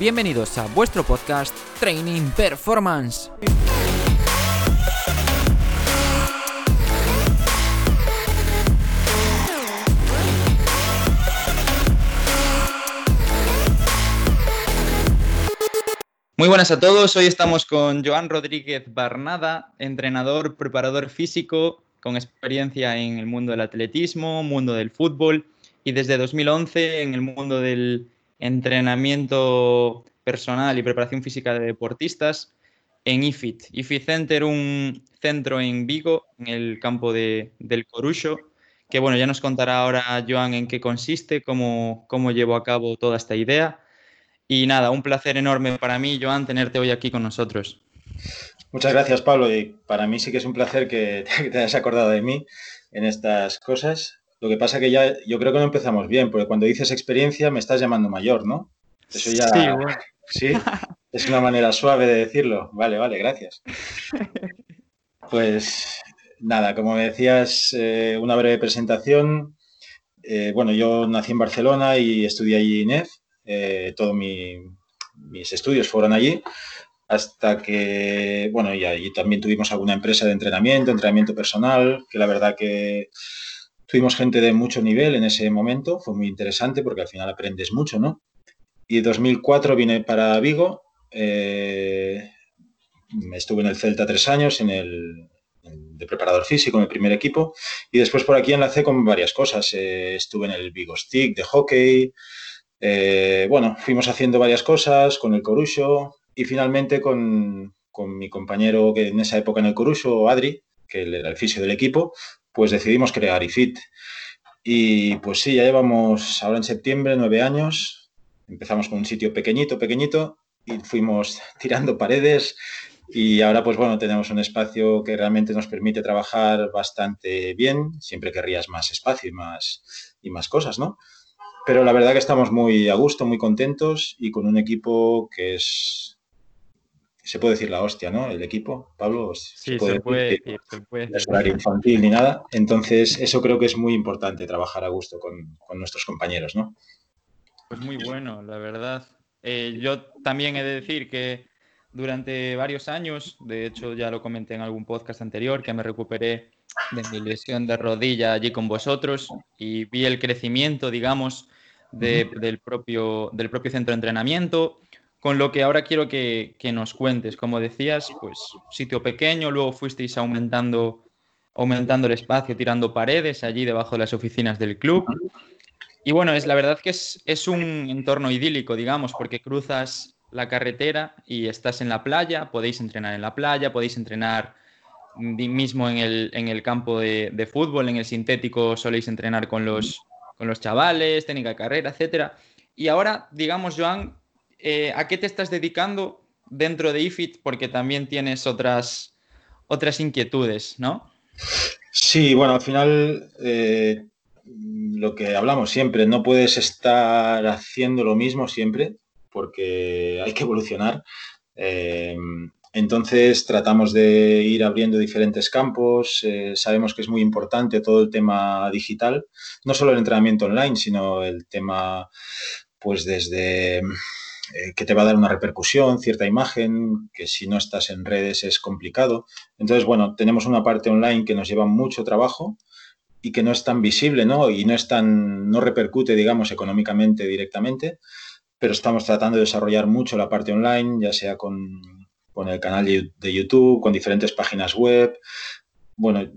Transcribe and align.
Bienvenidos 0.00 0.56
a 0.58 0.66
vuestro 0.68 1.02
podcast 1.02 1.52
Training 1.80 2.30
Performance. 2.36 3.32
Muy 16.36 16.46
buenas 16.46 16.70
a 16.70 16.78
todos, 16.78 17.16
hoy 17.16 17.26
estamos 17.26 17.66
con 17.66 18.04
Joan 18.04 18.28
Rodríguez 18.28 18.84
Barnada, 18.86 19.74
entrenador, 19.80 20.54
preparador 20.54 21.08
físico, 21.08 21.82
con 21.98 22.14
experiencia 22.14 22.96
en 22.96 23.18
el 23.18 23.26
mundo 23.26 23.50
del 23.50 23.62
atletismo, 23.62 24.44
mundo 24.44 24.74
del 24.74 24.90
fútbol 24.90 25.44
y 25.82 25.90
desde 25.90 26.18
2011 26.18 27.02
en 27.02 27.14
el 27.14 27.20
mundo 27.20 27.60
del 27.60 28.06
entrenamiento 28.38 30.04
personal 30.24 30.78
y 30.78 30.82
preparación 30.82 31.22
física 31.22 31.54
de 31.54 31.66
deportistas 31.66 32.54
en 33.04 33.22
IFIT. 33.22 33.64
IFIT 33.72 34.04
Center, 34.04 34.44
un 34.44 35.04
centro 35.20 35.60
en 35.60 35.86
Vigo, 35.86 36.26
en 36.38 36.48
el 36.48 36.78
campo 36.80 37.12
de, 37.12 37.52
del 37.58 37.86
Corucho, 37.86 38.38
que 38.90 38.98
bueno, 38.98 39.16
ya 39.16 39.26
nos 39.26 39.40
contará 39.40 39.80
ahora 39.80 40.24
Joan 40.28 40.54
en 40.54 40.66
qué 40.66 40.80
consiste, 40.80 41.42
cómo, 41.42 42.06
cómo 42.08 42.30
llevó 42.30 42.56
a 42.56 42.64
cabo 42.64 42.96
toda 42.96 43.16
esta 43.16 43.36
idea. 43.36 43.80
Y 44.46 44.66
nada, 44.66 44.90
un 44.90 45.02
placer 45.02 45.36
enorme 45.36 45.78
para 45.78 45.98
mí, 45.98 46.18
Joan, 46.20 46.46
tenerte 46.46 46.78
hoy 46.78 46.90
aquí 46.90 47.10
con 47.10 47.22
nosotros. 47.22 47.82
Muchas 48.72 48.92
gracias, 48.92 49.22
Pablo. 49.22 49.54
Y 49.54 49.76
para 49.86 50.06
mí 50.06 50.18
sí 50.18 50.30
que 50.30 50.38
es 50.38 50.44
un 50.44 50.52
placer 50.52 50.88
que 50.88 51.24
te 51.52 51.58
hayas 51.58 51.74
acordado 51.74 52.10
de 52.10 52.22
mí 52.22 52.46
en 52.92 53.04
estas 53.04 53.58
cosas. 53.58 54.18
Lo 54.40 54.48
que 54.48 54.56
pasa 54.56 54.78
que 54.80 54.90
ya 54.90 55.16
yo 55.26 55.38
creo 55.38 55.52
que 55.52 55.58
no 55.58 55.64
empezamos 55.64 56.08
bien, 56.08 56.30
porque 56.30 56.46
cuando 56.46 56.66
dices 56.66 56.90
experiencia 56.90 57.50
me 57.50 57.58
estás 57.58 57.80
llamando 57.80 58.08
mayor, 58.08 58.46
¿no? 58.46 58.72
Eso 59.12 59.30
ya. 59.32 59.48
Sí, 59.48 59.58
bueno. 59.58 59.96
sí, 60.26 60.52
es 61.12 61.28
una 61.28 61.40
manera 61.40 61.72
suave 61.72 62.06
de 62.06 62.14
decirlo. 62.14 62.70
Vale, 62.72 62.98
vale, 62.98 63.18
gracias. 63.18 63.62
Pues 65.30 66.00
nada, 66.40 66.74
como 66.74 66.94
me 66.94 67.04
decías, 67.04 67.74
eh, 67.76 68.18
una 68.18 68.34
breve 68.36 68.58
presentación. 68.58 69.56
Eh, 70.22 70.52
bueno, 70.54 70.72
yo 70.72 71.06
nací 71.06 71.32
en 71.32 71.38
Barcelona 71.38 71.98
y 71.98 72.24
estudié 72.24 72.56
allí 72.56 72.82
en 72.82 72.90
EF. 72.92 73.10
Eh, 73.44 73.94
todos 73.96 74.14
mis 74.14 75.52
estudios 75.52 75.88
fueron 75.88 76.12
allí 76.12 76.42
hasta 77.08 77.56
que, 77.58 78.50
bueno, 78.52 78.74
y 78.74 78.84
allí 78.84 79.12
también 79.12 79.40
tuvimos 79.40 79.72
alguna 79.72 79.94
empresa 79.94 80.26
de 80.26 80.32
entrenamiento, 80.32 80.90
entrenamiento 80.90 81.34
personal, 81.34 82.04
que 82.10 82.18
la 82.18 82.26
verdad 82.26 82.54
que 82.56 83.08
Tuvimos 83.88 84.16
gente 84.16 84.40
de 84.42 84.52
mucho 84.52 84.82
nivel 84.82 85.14
en 85.14 85.24
ese 85.24 85.50
momento, 85.50 85.98
fue 85.98 86.14
muy 86.14 86.28
interesante 86.28 86.82
porque 86.82 87.00
al 87.00 87.08
final 87.08 87.28
aprendes 87.28 87.72
mucho, 87.72 87.98
¿no? 87.98 88.20
Y 88.86 88.98
en 88.98 89.02
2004 89.04 89.74
vine 89.74 90.04
para 90.04 90.38
Vigo, 90.40 90.82
eh, 91.10 92.30
estuve 93.32 93.62
en 93.62 93.68
el 93.68 93.76
Celta 93.76 94.06
tres 94.06 94.28
años, 94.28 94.60
en 94.60 94.70
el 94.70 95.28
de 95.62 96.06
preparador 96.06 96.44
físico, 96.44 96.76
en 96.78 96.82
el 96.82 96.88
primer 96.88 97.12
equipo, 97.12 97.54
y 97.90 97.98
después 97.98 98.24
por 98.24 98.36
aquí 98.36 98.52
enlacé 98.52 98.82
con 98.82 99.04
varias 99.04 99.32
cosas. 99.32 99.72
Eh, 99.74 100.16
estuve 100.16 100.46
en 100.46 100.52
el 100.52 100.70
Vigo 100.70 100.96
Stick 100.96 101.36
de 101.36 101.42
hockey, 101.42 102.12
eh, 102.80 103.46
bueno, 103.50 103.76
fuimos 103.78 104.06
haciendo 104.08 104.38
varias 104.38 104.62
cosas 104.62 105.18
con 105.18 105.34
el 105.34 105.42
Corucho 105.42 106.14
y 106.34 106.44
finalmente 106.44 107.00
con, 107.00 107.74
con 107.90 108.16
mi 108.16 108.28
compañero 108.30 108.92
que 108.94 109.08
en 109.08 109.20
esa 109.20 109.38
época 109.38 109.60
en 109.60 109.66
el 109.66 109.74
Corucho, 109.74 110.28
Adri, 110.28 110.62
que 110.86 111.02
era 111.02 111.28
el 111.28 111.36
fisio 111.36 111.60
del 111.60 111.72
equipo, 111.72 112.12
pues 112.58 112.72
decidimos 112.72 113.12
crear 113.12 113.40
IFIT. 113.40 113.78
Y 114.64 115.14
pues 115.18 115.40
sí, 115.42 115.54
ya 115.54 115.62
llevamos 115.62 116.42
ahora 116.42 116.56
en 116.56 116.64
septiembre 116.64 117.16
nueve 117.16 117.40
años. 117.40 118.10
Empezamos 118.48 118.88
con 118.88 118.98
un 118.98 119.04
sitio 119.04 119.32
pequeñito, 119.32 119.78
pequeñito, 119.78 120.38
y 120.66 120.80
fuimos 120.80 121.40
tirando 121.60 121.96
paredes. 121.96 122.56
Y 123.06 123.42
ahora, 123.42 123.62
pues 123.62 123.76
bueno, 123.76 123.96
tenemos 123.96 124.30
un 124.30 124.40
espacio 124.40 125.04
que 125.04 125.16
realmente 125.16 125.52
nos 125.52 125.68
permite 125.68 126.02
trabajar 126.02 126.72
bastante 126.74 127.54
bien. 127.54 127.92
Siempre 128.00 128.32
querrías 128.32 128.68
más 128.68 128.90
espacio 128.90 129.30
y 129.30 129.32
más, 129.32 130.16
y 130.20 130.30
más 130.30 130.48
cosas, 130.48 130.80
¿no? 130.80 130.98
Pero 131.64 131.84
la 131.84 131.92
verdad 131.92 132.10
que 132.10 132.18
estamos 132.18 132.50
muy 132.50 132.88
a 132.88 132.94
gusto, 132.94 133.24
muy 133.24 133.38
contentos 133.38 134.16
y 134.18 134.32
con 134.32 134.46
un 134.46 134.58
equipo 134.58 135.30
que 135.30 135.54
es 135.54 136.17
se 137.28 137.38
puede 137.38 137.56
decir 137.56 137.68
la 137.68 137.82
hostia, 137.82 138.10
¿no? 138.10 138.30
El 138.30 138.42
equipo, 138.42 138.94
Pablo. 138.96 139.34
Sí, 139.34 139.78
se 139.78 140.00
puede, 140.00 140.30
decir, 140.30 140.58
se 140.70 140.80
puede 140.80 141.08
No 141.10 141.38
es 141.38 141.46
infantil 141.46 142.00
ni 142.00 142.08
nada. 142.08 142.44
Entonces, 142.52 143.20
eso 143.20 143.42
creo 143.42 143.58
que 143.58 143.66
es 143.66 143.76
muy 143.76 143.92
importante, 143.92 144.46
trabajar 144.46 144.82
a 144.82 144.88
gusto 144.88 145.20
con, 145.20 145.58
nuestros 145.78 146.06
compañeros, 146.06 146.56
¿no? 146.56 146.74
Pues 147.68 147.82
muy 147.82 147.98
bueno, 147.98 148.40
la 148.40 148.56
verdad. 148.56 149.06
Eh, 149.42 149.78
yo 149.78 150.06
también 150.24 150.56
he 150.56 150.64
de 150.64 150.80
decir 150.80 151.10
que 151.10 151.44
durante 151.92 152.56
varios 152.56 152.88
años, 152.88 153.36
de 153.40 153.66
hecho 153.66 153.92
ya 153.92 154.10
lo 154.10 154.22
comenté 154.22 154.54
en 154.54 154.62
algún 154.62 154.86
podcast 154.86 155.20
anterior, 155.20 155.62
que 155.62 155.74
me 155.74 155.82
recuperé 155.82 156.52
de 156.92 157.02
mi 157.10 157.20
lesión 157.20 157.66
de 157.66 157.76
rodilla 157.76 158.32
allí 158.32 158.52
con 158.52 158.68
vosotros 158.68 159.28
y 159.58 159.84
vi 159.84 160.06
el 160.06 160.18
crecimiento, 160.18 160.90
digamos, 160.90 161.50
del, 161.92 162.58
propio, 162.58 163.28
del 163.34 163.50
propio 163.50 163.70
centro 163.70 163.92
de 163.92 163.96
entrenamiento 163.96 164.80
con 165.20 165.38
lo 165.38 165.50
que 165.50 165.62
ahora 165.62 165.82
quiero 165.82 166.08
que, 166.08 166.54
nos 166.72 166.94
cuentes. 166.94 167.36
Como 167.36 167.60
decías, 167.60 168.10
pues 168.20 168.38
sitio 168.70 169.02
pequeño, 169.02 169.50
luego 169.50 169.72
fuisteis 169.72 170.16
aumentando, 170.16 171.04
aumentando 171.54 172.06
el 172.06 172.12
espacio, 172.12 172.56
tirando 172.56 172.94
paredes 172.94 173.42
allí 173.44 173.64
debajo 173.64 173.92
de 173.92 174.00
las 174.00 174.12
oficinas 174.12 174.58
del 174.58 174.78
club. 174.78 175.06
Y 176.04 176.12
bueno, 176.12 176.32
es 176.32 176.46
la 176.46 176.54
verdad 176.54 176.78
que 176.78 176.90
es, 176.90 177.48
un 177.48 177.62
entorno 177.90 178.30
idílico, 178.30 178.76
digamos, 178.76 179.12
porque 179.12 179.40
cruzas 179.40 180.16
la 180.30 180.48
carretera 180.48 181.16
y 181.26 181.48
estás 181.48 181.80
en 181.80 181.88
la 181.88 182.04
playa, 182.04 182.50
podéis 182.50 182.80
entrenar 182.80 183.14
en 183.14 183.22
la 183.22 183.34
playa, 183.34 183.72
podéis 183.72 183.96
entrenar 183.96 184.54
mismo 185.16 185.88
en 185.90 185.98
el, 185.98 186.62
campo 186.62 187.00
de, 187.00 187.48
fútbol, 187.52 187.88
en 187.88 187.96
el 187.96 188.04
sintético 188.04 188.76
soléis 188.76 189.08
entrenar 189.08 189.48
con 189.48 189.64
los, 189.64 190.00
chavales, 190.60 191.26
técnica 191.26 191.50
de 191.50 191.56
carrera, 191.56 191.94
etc. 191.98 192.32
Y 192.76 192.86
ahora, 192.86 193.26
digamos, 193.32 193.74
Joan, 193.76 194.14
eh, 194.58 194.92
¿a 194.94 195.06
qué 195.06 195.18
te 195.18 195.26
estás 195.26 195.50
dedicando 195.50 196.24
dentro 196.50 196.92
de 196.92 197.00
IFIT? 197.02 197.38
Porque 197.42 197.68
también 197.68 198.08
tienes 198.08 198.46
otras, 198.46 199.16
otras 199.66 200.00
inquietudes, 200.00 200.78
¿no? 200.78 201.10
Sí, 201.92 202.34
bueno, 202.34 202.54
al 202.54 202.60
final 202.60 203.30
eh, 203.40 204.04
lo 204.44 205.14
que 205.14 205.36
hablamos 205.36 205.70
siempre, 205.70 206.06
no 206.06 206.22
puedes 206.22 206.56
estar 206.56 207.46
haciendo 207.46 208.02
lo 208.04 208.16
mismo 208.16 208.48
siempre 208.48 208.96
porque 209.30 210.20
hay 210.24 210.32
que 210.32 210.42
evolucionar. 210.42 211.04
Eh, 211.54 212.16
entonces 212.72 213.46
tratamos 213.46 213.92
de 213.92 214.42
ir 214.42 214.64
abriendo 214.64 214.98
diferentes 214.98 215.48
campos. 215.50 216.24
sabemos 216.54 216.94
que 216.94 217.02
es 217.02 217.08
muy 217.08 217.20
importante 217.20 217.80
todo 217.80 218.02
el 218.02 218.10
tema 218.10 218.70
digital, 218.70 219.24
no 219.64 219.74
solo 219.74 219.92
el 219.92 219.98
entrenamiento 219.98 220.46
online, 220.46 220.76
sino 220.76 221.22
el 221.22 221.46
tema, 221.46 222.08
pues 222.78 223.04
desde 223.04 223.82
eh, 224.54 224.72
que 224.74 224.84
te 224.84 224.94
va 224.94 225.02
a 225.02 225.04
dar 225.06 225.16
una 225.16 225.28
repercusión, 225.28 225.98
cierta 225.98 226.26
imagen, 226.26 227.10
que 227.12 227.26
si 227.26 227.46
no 227.46 227.56
estás 227.56 227.90
en 227.90 228.04
redes 228.04 228.44
es 228.44 228.58
complicado. 228.58 229.26
Entonces, 229.58 229.84
bueno, 229.84 230.14
tenemos 230.14 230.46
una 230.46 230.62
parte 230.62 230.90
online 230.90 231.24
que 231.24 231.34
nos 231.34 231.48
lleva 231.48 231.66
mucho 231.66 232.04
trabajo 232.04 232.56
y 233.20 233.32
que 233.32 233.42
no 233.42 233.52
es 233.52 233.64
tan 233.64 233.82
visible, 233.82 234.24
¿no? 234.24 234.50
Y 234.50 234.64
no 234.64 234.74
es 234.74 234.88
tan, 234.88 235.50
no 235.50 235.60
repercute, 235.60 236.14
digamos, 236.14 236.50
económicamente 236.50 237.26
directamente, 237.26 237.98
pero 238.58 238.72
estamos 238.72 239.04
tratando 239.04 239.36
de 239.36 239.44
desarrollar 239.44 239.86
mucho 239.86 240.16
la 240.16 240.28
parte 240.28 240.52
online, 240.52 240.98
ya 241.00 241.12
sea 241.12 241.36
con, 241.36 241.82
con 242.32 242.48
el 242.48 242.60
canal 242.60 242.84
de 242.84 243.32
YouTube, 243.32 243.80
con 243.80 243.92
diferentes 243.92 244.32
páginas 244.32 244.74
web. 244.74 245.18
Bueno, 245.96 246.28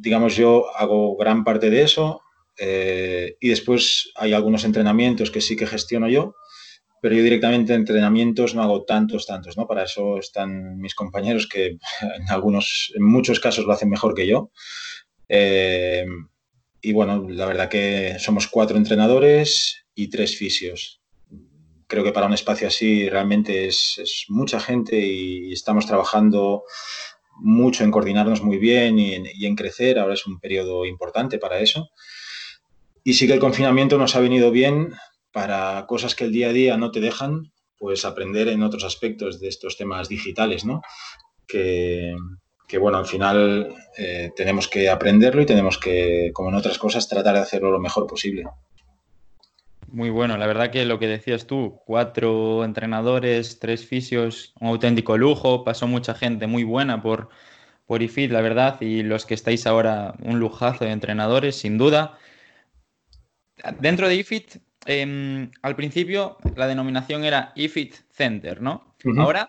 digamos, 0.00 0.34
yo 0.34 0.74
hago 0.76 1.16
gran 1.16 1.44
parte 1.44 1.70
de 1.70 1.82
eso 1.82 2.22
eh, 2.58 3.36
y 3.40 3.48
después 3.48 4.12
hay 4.16 4.32
algunos 4.32 4.64
entrenamientos 4.64 5.30
que 5.30 5.40
sí 5.40 5.56
que 5.56 5.66
gestiono 5.66 6.08
yo 6.08 6.34
pero 7.00 7.14
yo 7.14 7.22
directamente 7.22 7.74
entrenamientos 7.74 8.54
no 8.54 8.62
hago 8.62 8.84
tantos, 8.84 9.26
tantos, 9.26 9.56
¿no? 9.56 9.66
Para 9.66 9.84
eso 9.84 10.18
están 10.18 10.78
mis 10.78 10.94
compañeros 10.94 11.48
que 11.48 11.78
en 12.00 12.30
algunos, 12.30 12.92
en 12.94 13.04
muchos 13.04 13.40
casos 13.40 13.64
lo 13.64 13.72
hacen 13.72 13.88
mejor 13.88 14.14
que 14.14 14.26
yo. 14.26 14.50
Eh, 15.28 16.04
y 16.82 16.92
bueno, 16.92 17.26
la 17.28 17.46
verdad 17.46 17.68
que 17.68 18.16
somos 18.18 18.46
cuatro 18.46 18.76
entrenadores 18.76 19.84
y 19.94 20.08
tres 20.08 20.36
fisios. 20.36 21.00
Creo 21.86 22.04
que 22.04 22.12
para 22.12 22.26
un 22.26 22.34
espacio 22.34 22.68
así 22.68 23.08
realmente 23.08 23.66
es, 23.66 24.24
mucha 24.28 24.60
gente 24.60 24.98
y 24.98 25.52
estamos 25.52 25.86
trabajando 25.86 26.62
mucho 27.36 27.84
en 27.84 27.90
coordinarnos 27.90 28.42
muy 28.42 28.58
bien 28.58 28.98
y 28.98 29.14
en, 29.14 29.26
y 29.34 29.46
en 29.46 29.56
crecer. 29.56 29.98
Ahora 29.98 30.14
es 30.14 30.26
un 30.26 30.38
periodo 30.38 30.86
importante 30.86 31.38
para 31.38 31.58
eso. 31.58 31.90
Y 33.02 33.14
sí 33.14 33.26
que 33.26 33.32
el 33.32 33.40
confinamiento 33.40 33.98
nos 33.98 34.14
ha 34.14 34.20
venido 34.20 34.50
bien 34.50 34.94
para 35.32 35.86
cosas 35.86 36.14
que 36.14 36.24
el 36.24 36.32
día 36.32 36.48
a 36.48 36.52
día 36.52 36.76
no 36.76 36.90
te 36.90 37.00
dejan, 37.00 37.52
pues 37.78 38.04
aprender 38.04 38.48
en 38.48 38.62
otros 38.62 38.84
aspectos 38.84 39.40
de 39.40 39.48
estos 39.48 39.76
temas 39.76 40.08
digitales, 40.08 40.64
¿no? 40.64 40.82
Que, 41.46 42.14
bueno, 42.78 42.98
al 42.98 43.06
final 43.06 43.74
eh, 43.96 44.30
tenemos 44.36 44.68
que 44.68 44.88
aprenderlo 44.90 45.42
y 45.42 45.46
tenemos 45.46 45.78
que, 45.78 46.30
como 46.32 46.50
en 46.50 46.56
otras 46.56 46.78
cosas, 46.78 47.08
tratar 47.08 47.34
de 47.34 47.40
hacerlo 47.40 47.70
lo 47.70 47.80
mejor 47.80 48.06
posible. 48.06 48.44
Muy 49.88 50.10
bueno, 50.10 50.36
la 50.36 50.46
verdad 50.46 50.70
que 50.70 50.84
lo 50.84 51.00
que 51.00 51.08
decías 51.08 51.46
tú, 51.46 51.80
cuatro 51.84 52.64
entrenadores, 52.64 53.58
tres 53.58 53.84
fisios, 53.86 54.52
un 54.60 54.68
auténtico 54.68 55.16
lujo, 55.16 55.64
pasó 55.64 55.88
mucha 55.88 56.14
gente 56.14 56.46
muy 56.46 56.62
buena 56.62 57.02
por, 57.02 57.30
por 57.86 58.02
IFIT, 58.02 58.30
la 58.30 58.40
verdad, 58.40 58.80
y 58.80 59.02
los 59.02 59.26
que 59.26 59.34
estáis 59.34 59.66
ahora, 59.66 60.14
un 60.22 60.38
lujazo 60.38 60.84
de 60.84 60.92
entrenadores, 60.92 61.56
sin 61.56 61.76
duda. 61.76 62.18
Dentro 63.80 64.06
de 64.06 64.14
IFIT, 64.14 64.58
em, 64.86 65.50
al 65.62 65.76
principio 65.76 66.38
la 66.56 66.66
denominación 66.66 67.24
era 67.24 67.52
IFIT 67.54 67.94
Center, 68.10 68.60
¿no? 68.60 68.94
Ahora, 69.18 69.48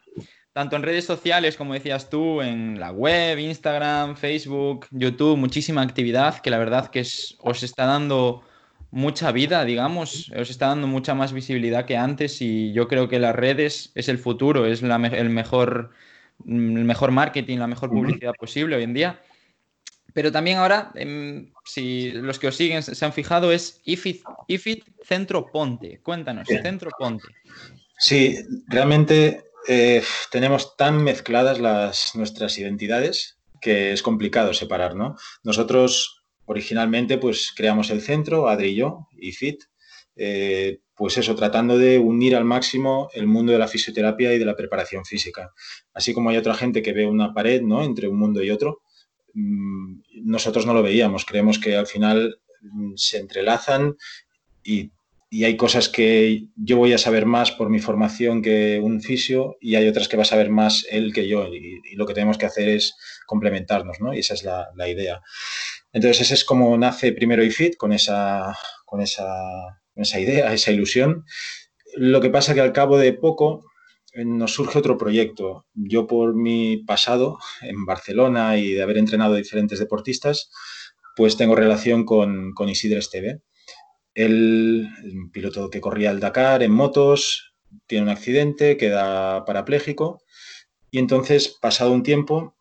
tanto 0.54 0.76
en 0.76 0.84
redes 0.84 1.06
sociales, 1.06 1.58
como 1.58 1.74
decías 1.74 2.10
tú, 2.10 2.42
en 2.42 2.80
la 2.80 2.92
web, 2.92 3.40
Instagram, 3.40 4.16
Facebook, 4.16 4.88
YouTube, 4.92 5.38
muchísima 5.38 5.82
actividad 5.82 6.40
que 6.40 6.50
la 6.50 6.58
verdad 6.58 6.90
que 6.90 7.02
os 7.02 7.64
está 7.64 7.86
dando 7.86 8.44
mucha 8.92 9.32
vida, 9.32 9.64
digamos, 9.64 10.32
os 10.38 10.50
está 10.50 10.68
dando 10.68 10.88
mucha 10.88 11.16
más 11.16 11.32
visibilidad 11.32 11.86
que 11.86 11.98
antes 11.98 12.42
y 12.42 12.74
yo 12.74 12.88
creo 12.88 13.08
que 13.08 13.20
las 13.20 13.36
redes 13.36 13.92
es 13.96 14.10
el 14.10 14.18
futuro, 14.18 14.66
es 14.66 14.84
el, 14.84 15.30
mejor, 15.30 15.92
el 16.46 16.86
mejor 16.86 17.12
marketing, 17.12 17.58
la 17.58 17.68
mejor 17.68 17.90
publicidad 17.90 18.34
posible 18.38 18.76
hoy 18.76 18.84
en 18.84 18.94
día. 18.94 19.22
Pero 20.14 20.32
también 20.32 20.58
ahora, 20.58 20.92
em, 20.96 21.52
si 21.66 22.12
los 22.12 22.40
que 22.40 22.48
os 22.48 22.56
siguen 22.56 22.84
se 22.84 23.06
han 23.06 23.14
fijado, 23.14 23.52
es 23.52 23.82
IFIT, 23.86 24.24
IFIT 24.48 24.84
Centro 25.04 25.52
Ponte. 25.52 26.00
Cuéntanos, 26.02 26.48
Centro 26.48 26.90
Ponte. 26.98 27.28
Sí, 27.98 28.38
realmente 28.68 29.44
eh, 29.68 30.04
tenemos 30.32 30.76
tan 30.76 31.04
mezcladas 31.04 31.60
las, 31.60 32.16
nuestras 32.16 32.58
identidades 32.58 33.38
que 33.62 33.92
es 33.92 34.02
complicado 34.02 34.54
separar, 34.54 34.96
¿no? 34.96 35.16
Nosotros 35.44 36.24
originalmente 36.46 37.18
pues 37.18 37.54
creamos 37.56 37.92
el 37.92 38.02
centro, 38.02 38.50
Adri 38.50 38.70
y 38.70 38.76
yo, 38.76 39.08
IFIT, 39.18 39.64
eh, 40.16 40.80
pues 40.96 41.18
eso, 41.18 41.36
tratando 41.36 41.78
de 41.78 42.00
unir 42.00 42.36
al 42.36 42.44
máximo 42.44 43.10
el 43.14 43.28
mundo 43.28 43.54
de 43.54 43.60
la 43.60 43.68
fisioterapia 43.68 44.34
y 44.34 44.40
de 44.40 44.46
la 44.46 44.56
preparación 44.56 45.06
física. 45.06 45.52
Así 45.94 46.14
como 46.14 46.30
hay 46.30 46.38
otra 46.38 46.54
gente 46.54 46.82
que 46.82 46.94
ve 46.94 47.06
una 47.06 47.34
pared, 47.34 47.62
¿no? 47.62 47.84
Entre 47.84 48.08
un 48.08 48.18
mundo 48.18 48.44
y 48.44 48.52
otro, 48.52 48.82
nosotros 49.34 50.66
no 50.66 50.74
lo 50.74 50.84
veíamos. 50.84 51.26
Creemos 51.26 51.60
que 51.60 51.76
al 51.76 51.88
final 51.88 52.40
mm, 52.62 52.94
se 52.96 53.18
entrelazan 53.18 53.96
y, 54.64 54.92
hay 55.46 55.56
cosas 55.56 55.88
que 55.88 56.48
yo 56.58 56.76
voy 56.76 56.92
a 56.92 56.98
saber 56.98 57.26
más 57.26 57.52
por 57.52 57.70
mi 57.70 57.80
formación 57.80 58.42
que 58.42 58.82
un 58.84 59.02
fisio 59.02 59.56
y 59.62 59.76
hay 59.76 59.88
otras 59.88 60.10
que 60.10 60.18
va 60.18 60.24
a 60.24 60.26
saber 60.26 60.50
más 60.50 60.86
él 60.92 61.14
que 61.14 61.26
yo 61.26 61.48
y, 61.48 61.96
lo 61.96 62.06
que 62.06 62.14
tenemos 62.14 62.38
que 62.38 62.46
hacer 62.46 62.68
es 62.68 62.94
complementarnos, 63.28 64.02
¿no? 64.02 64.14
Y 64.14 64.20
esa 64.20 64.34
es 64.34 64.44
la, 64.44 64.90
idea. 64.90 65.22
Entonces, 65.94 66.24
ese 66.24 66.34
es 66.34 66.44
como 66.44 66.78
nace 66.78 67.14
primero 67.14 67.46
IFIT, 67.46 67.78
con 67.78 67.94
esa, 67.94 68.58
con 68.86 69.00
esa, 69.00 69.26
esa 69.96 70.20
idea, 70.20 70.54
esa 70.54 70.72
ilusión. 70.72 71.24
Lo 71.96 72.20
que 72.20 72.30
pasa 72.30 72.54
que 72.54 72.60
al 72.60 72.74
cabo 72.74 72.98
de 72.98 73.14
poco 73.14 73.71
nos 74.14 74.54
surge 74.54 74.80
otro 74.80 74.98
proyecto. 74.98 75.66
Yo 75.74 76.08
por 76.08 76.36
mi 76.36 76.78
pasado 76.78 77.40
en 77.62 77.86
Barcelona 77.86 78.58
y 78.58 78.74
de 78.74 78.84
haber 78.84 78.98
entrenado 78.98 79.34
a 79.34 79.38
diferentes 79.38 79.80
deportistas, 79.80 80.52
pues 81.16 81.38
tengo 81.38 81.56
relación 81.56 82.06
con, 82.06 82.54
con 82.54 82.70
Isidre 82.70 83.00
Esteve. 83.00 83.42
Él, 84.14 84.90
un 85.04 85.32
piloto 85.32 85.70
que 85.70 85.82
corría 85.82 86.12
el 86.12 86.20
Dakar 86.20 86.64
en 86.64 86.72
motos, 86.72 87.54
tiene 87.88 88.04
un 88.04 88.10
accidente, 88.10 88.78
queda 88.78 89.46
parapléjico 89.46 90.22
y 90.92 91.00
entonces, 91.00 91.48
pasado 91.48 91.94
un 91.94 92.04
tiempo, 92.04 92.54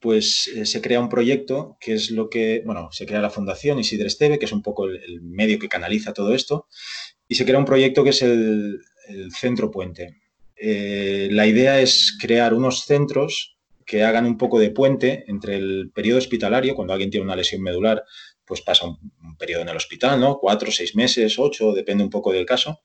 pues 0.00 0.48
eh, 0.48 0.66
se 0.66 0.82
crea 0.82 1.00
un 1.00 1.08
proyecto 1.08 1.78
que 1.80 1.94
es 1.94 2.10
lo 2.10 2.28
que, 2.28 2.62
bueno, 2.66 2.90
se 2.92 3.06
crea 3.06 3.22
la 3.22 3.30
Fundación 3.30 3.78
Isidre 3.78 4.08
Esteve, 4.08 4.38
que 4.38 4.44
es 4.44 4.52
un 4.52 4.62
poco 4.62 4.86
el, 4.86 5.22
medio 5.22 5.58
que 5.58 5.70
canaliza 5.70 6.12
todo 6.12 6.34
esto, 6.34 6.68
y 7.26 7.36
se 7.36 7.46
crea 7.46 7.58
un 7.58 7.64
proyecto 7.64 8.04
que 8.04 8.10
es 8.10 8.20
el, 8.22 8.80
Centro 9.38 9.70
Puente. 9.70 10.16
Eh, 10.56 11.28
la 11.30 11.46
idea 11.46 11.80
es 11.80 12.16
crear 12.20 12.54
unos 12.54 12.84
centros 12.84 13.56
que 13.86 14.02
hagan 14.04 14.26
un 14.26 14.38
poco 14.38 14.58
de 14.58 14.70
puente 14.70 15.24
entre 15.28 15.56
el 15.56 15.90
periodo 15.94 16.18
hospitalario, 16.18 16.74
cuando 16.74 16.92
alguien 16.92 17.10
tiene 17.10 17.26
una 17.26 17.36
lesión 17.36 17.62
medular, 17.62 18.02
pues 18.44 18.62
pasa 18.62 18.86
un, 18.86 18.98
un 19.22 19.36
periodo 19.36 19.62
en 19.62 19.68
el 19.68 19.76
hospital, 19.76 20.20
¿no? 20.20 20.38
Cuatro, 20.38 20.70
seis 20.70 20.94
meses, 20.96 21.38
ocho, 21.38 21.72
depende 21.72 22.04
un 22.04 22.10
poco 22.10 22.32
del 22.32 22.46
caso. 22.46 22.80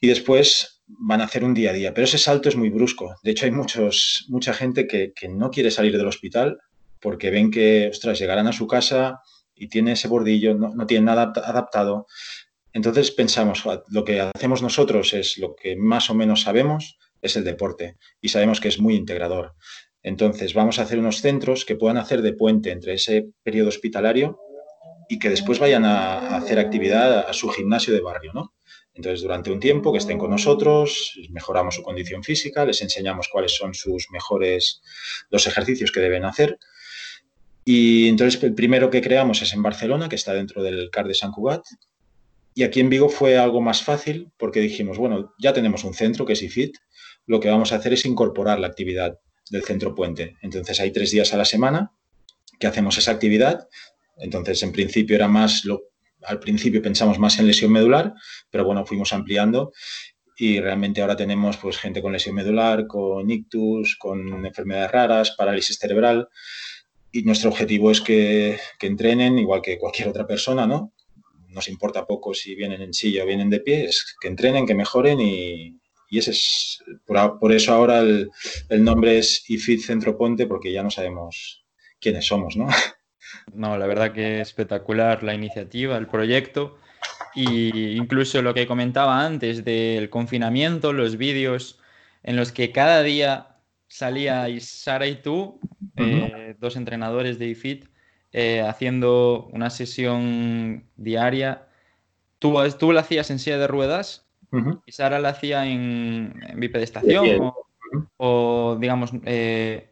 Y 0.00 0.08
después 0.08 0.76
van 0.86 1.20
a 1.20 1.24
hacer 1.24 1.44
un 1.44 1.54
día 1.54 1.70
a 1.70 1.72
día, 1.72 1.94
pero 1.94 2.04
ese 2.04 2.18
salto 2.18 2.48
es 2.48 2.56
muy 2.56 2.70
brusco. 2.70 3.16
De 3.22 3.32
hecho, 3.32 3.46
hay 3.46 3.52
mucha 3.52 4.54
gente 4.54 4.86
que, 4.86 5.12
no 5.28 5.50
quiere 5.50 5.70
salir 5.70 5.96
del 5.96 6.06
hospital 6.06 6.58
porque 7.00 7.30
ven 7.30 7.50
que, 7.50 7.88
ostras, 7.90 8.18
llegarán 8.18 8.46
a 8.46 8.52
su 8.52 8.66
casa 8.66 9.20
y 9.54 9.68
tiene 9.68 9.92
ese 9.92 10.08
bordillo, 10.08 10.54
no, 10.54 10.74
no 10.74 10.86
tiene 10.86 11.06
nada 11.06 11.32
adaptado. 11.34 12.06
Entonces 12.76 13.10
pensamos, 13.10 13.64
lo 13.88 14.04
que 14.04 14.20
hacemos 14.20 14.60
nosotros 14.60 15.14
es 15.14 15.38
lo 15.38 15.56
que 15.56 15.76
más 15.76 16.10
o 16.10 16.14
menos 16.14 16.42
sabemos, 16.42 16.98
es 17.22 17.34
el 17.36 17.42
deporte 17.42 17.96
y 18.20 18.28
sabemos 18.28 18.60
que 18.60 18.68
es 18.68 18.78
muy 18.78 18.96
integrador. 18.96 19.54
Entonces 20.02 20.52
vamos 20.52 20.78
a 20.78 20.82
hacer 20.82 20.98
unos 20.98 21.22
centros 21.22 21.64
que 21.64 21.76
puedan 21.76 21.96
hacer 21.96 22.20
de 22.20 22.34
puente 22.34 22.72
entre 22.72 22.92
ese 22.92 23.30
periodo 23.42 23.70
hospitalario 23.70 24.38
y 25.08 25.18
que 25.18 25.30
después 25.30 25.58
vayan 25.58 25.86
a, 25.86 26.36
hacer 26.36 26.58
actividad 26.58 27.20
a 27.26 27.32
su 27.32 27.48
gimnasio 27.48 27.94
de 27.94 28.02
barrio, 28.02 28.32
¿no? 28.34 28.52
Entonces, 28.92 29.22
durante 29.22 29.50
un 29.50 29.58
tiempo 29.60 29.90
que 29.90 29.98
estén 29.98 30.18
con 30.18 30.30
nosotros, 30.30 31.18
mejoramos 31.30 31.76
su 31.76 31.82
condición 31.82 32.24
física, 32.24 32.66
les 32.66 32.82
enseñamos 32.82 33.28
cuáles 33.32 33.56
son 33.56 33.72
sus 33.72 34.10
mejores, 34.10 34.82
los 35.30 35.46
ejercicios 35.46 35.90
que 35.92 36.00
deben 36.00 36.26
hacer. 36.26 36.58
Y 37.64 38.08
entonces 38.08 38.42
el 38.42 38.54
primero 38.54 38.90
que 38.90 39.00
creamos 39.00 39.40
es 39.40 39.54
en 39.54 39.62
Barcelona, 39.62 40.10
que 40.10 40.16
está 40.16 40.34
dentro 40.34 40.62
del 40.62 40.90
CAR 40.90 41.08
de 41.08 41.14
San 41.14 41.32
Cugat. 41.32 41.64
Y 42.56 42.62
aquí 42.62 42.80
en 42.80 42.88
Vigo 42.88 43.10
fue 43.10 43.36
algo 43.36 43.60
más 43.60 43.82
fácil 43.82 44.32
porque 44.38 44.60
dijimos, 44.60 44.96
bueno, 44.96 45.34
ya 45.38 45.52
tenemos 45.52 45.84
un 45.84 45.92
centro 45.92 46.24
que 46.24 46.32
es 46.32 46.42
IFIT, 46.42 46.74
lo 47.26 47.38
que 47.38 47.50
vamos 47.50 47.70
a 47.70 47.76
hacer 47.76 47.92
es 47.92 48.06
incorporar 48.06 48.58
la 48.58 48.66
actividad 48.66 49.20
del 49.50 49.62
centro 49.62 49.94
puente. 49.94 50.38
Entonces 50.40 50.80
hay 50.80 50.90
tres 50.90 51.10
días 51.10 51.34
a 51.34 51.36
la 51.36 51.44
semana 51.44 51.92
que 52.58 52.66
hacemos 52.66 52.96
esa 52.96 53.10
actividad. 53.10 53.68
Entonces, 54.16 54.62
en 54.62 54.72
principio 54.72 55.16
era 55.16 55.28
más 55.28 55.66
lo 55.66 55.82
al 56.22 56.40
principio 56.40 56.80
pensamos 56.80 57.18
más 57.18 57.38
en 57.38 57.46
lesión 57.46 57.70
medular, 57.70 58.14
pero 58.50 58.64
bueno, 58.64 58.86
fuimos 58.86 59.12
ampliando 59.12 59.72
y 60.38 60.58
realmente 60.58 61.02
ahora 61.02 61.14
tenemos 61.14 61.58
pues 61.58 61.76
gente 61.76 62.00
con 62.00 62.12
lesión 62.12 62.34
medular, 62.34 62.86
con 62.86 63.30
ictus, 63.30 63.96
con 63.96 64.46
enfermedades 64.46 64.90
raras, 64.90 65.34
parálisis 65.36 65.78
cerebral 65.78 66.30
y 67.12 67.22
nuestro 67.22 67.50
objetivo 67.50 67.90
es 67.90 68.00
que, 68.00 68.58
entrenen 68.80 69.38
igual 69.38 69.60
que 69.60 69.78
cualquier 69.78 70.08
otra 70.08 70.26
persona, 70.26 70.66
¿no? 70.66 70.94
Nos 71.56 71.68
importa 71.68 72.06
poco 72.06 72.34
si 72.34 72.54
vienen 72.54 72.82
en 72.82 72.92
silla 72.92 73.24
o 73.24 73.26
vienen 73.26 73.48
de 73.48 73.60
pie, 73.60 73.86
es 73.86 74.14
que 74.20 74.28
entrenen, 74.28 74.66
que 74.66 74.74
mejoren 74.74 75.18
y, 75.20 75.80
ese 76.10 76.30
es, 76.30 76.84
por, 77.04 77.52
eso 77.52 77.72
ahora 77.72 77.98
el, 78.00 78.30
el, 78.68 78.84
nombre 78.84 79.18
es 79.18 79.48
IFIT 79.48 79.80
Centro 79.80 80.16
Ponte 80.16 80.46
porque 80.46 80.70
ya 80.70 80.82
no 80.82 80.90
sabemos 80.90 81.64
quiénes 81.98 82.26
somos, 82.26 82.56
¿no? 82.56 82.68
No, 83.52 83.76
la 83.76 83.88
verdad 83.88 84.12
que 84.12 84.40
espectacular 84.40 85.24
la 85.24 85.34
iniciativa, 85.34 85.96
el 85.96 86.06
proyecto 86.06 86.78
y 87.34 87.96
incluso 87.96 88.40
lo 88.40 88.54
que 88.54 88.68
comentaba 88.68 89.24
antes 89.24 89.64
del 89.64 90.08
confinamiento, 90.10 90.92
los 90.92 91.16
vídeos 91.16 91.80
en 92.22 92.36
los 92.36 92.52
que 92.52 92.70
cada 92.70 93.02
día 93.02 93.56
salíais 93.88 94.68
Sara 94.68 95.06
y 95.06 95.16
tú, 95.16 95.60
eh, 95.96 96.54
dos 96.58 96.76
entrenadores 96.76 97.38
de 97.38 97.48
IFIT, 97.48 97.86
eh, 98.38 98.60
haciendo 98.60 99.48
una 99.54 99.70
sesión 99.70 100.84
diaria. 100.98 101.68
Tú, 102.38 102.54
tú 102.78 102.92
la 102.92 103.00
hacías 103.00 103.30
en 103.30 103.38
silla 103.38 103.56
de 103.56 103.66
ruedas 103.66 104.26
y 104.84 104.92
Sara 104.92 105.20
la 105.20 105.30
hacía 105.30 105.64
en, 105.64 106.34
bipedestación 106.56 107.40
o, 107.40 107.66
o, 108.18 108.76
digamos, 108.78 109.12
eh, 109.24 109.88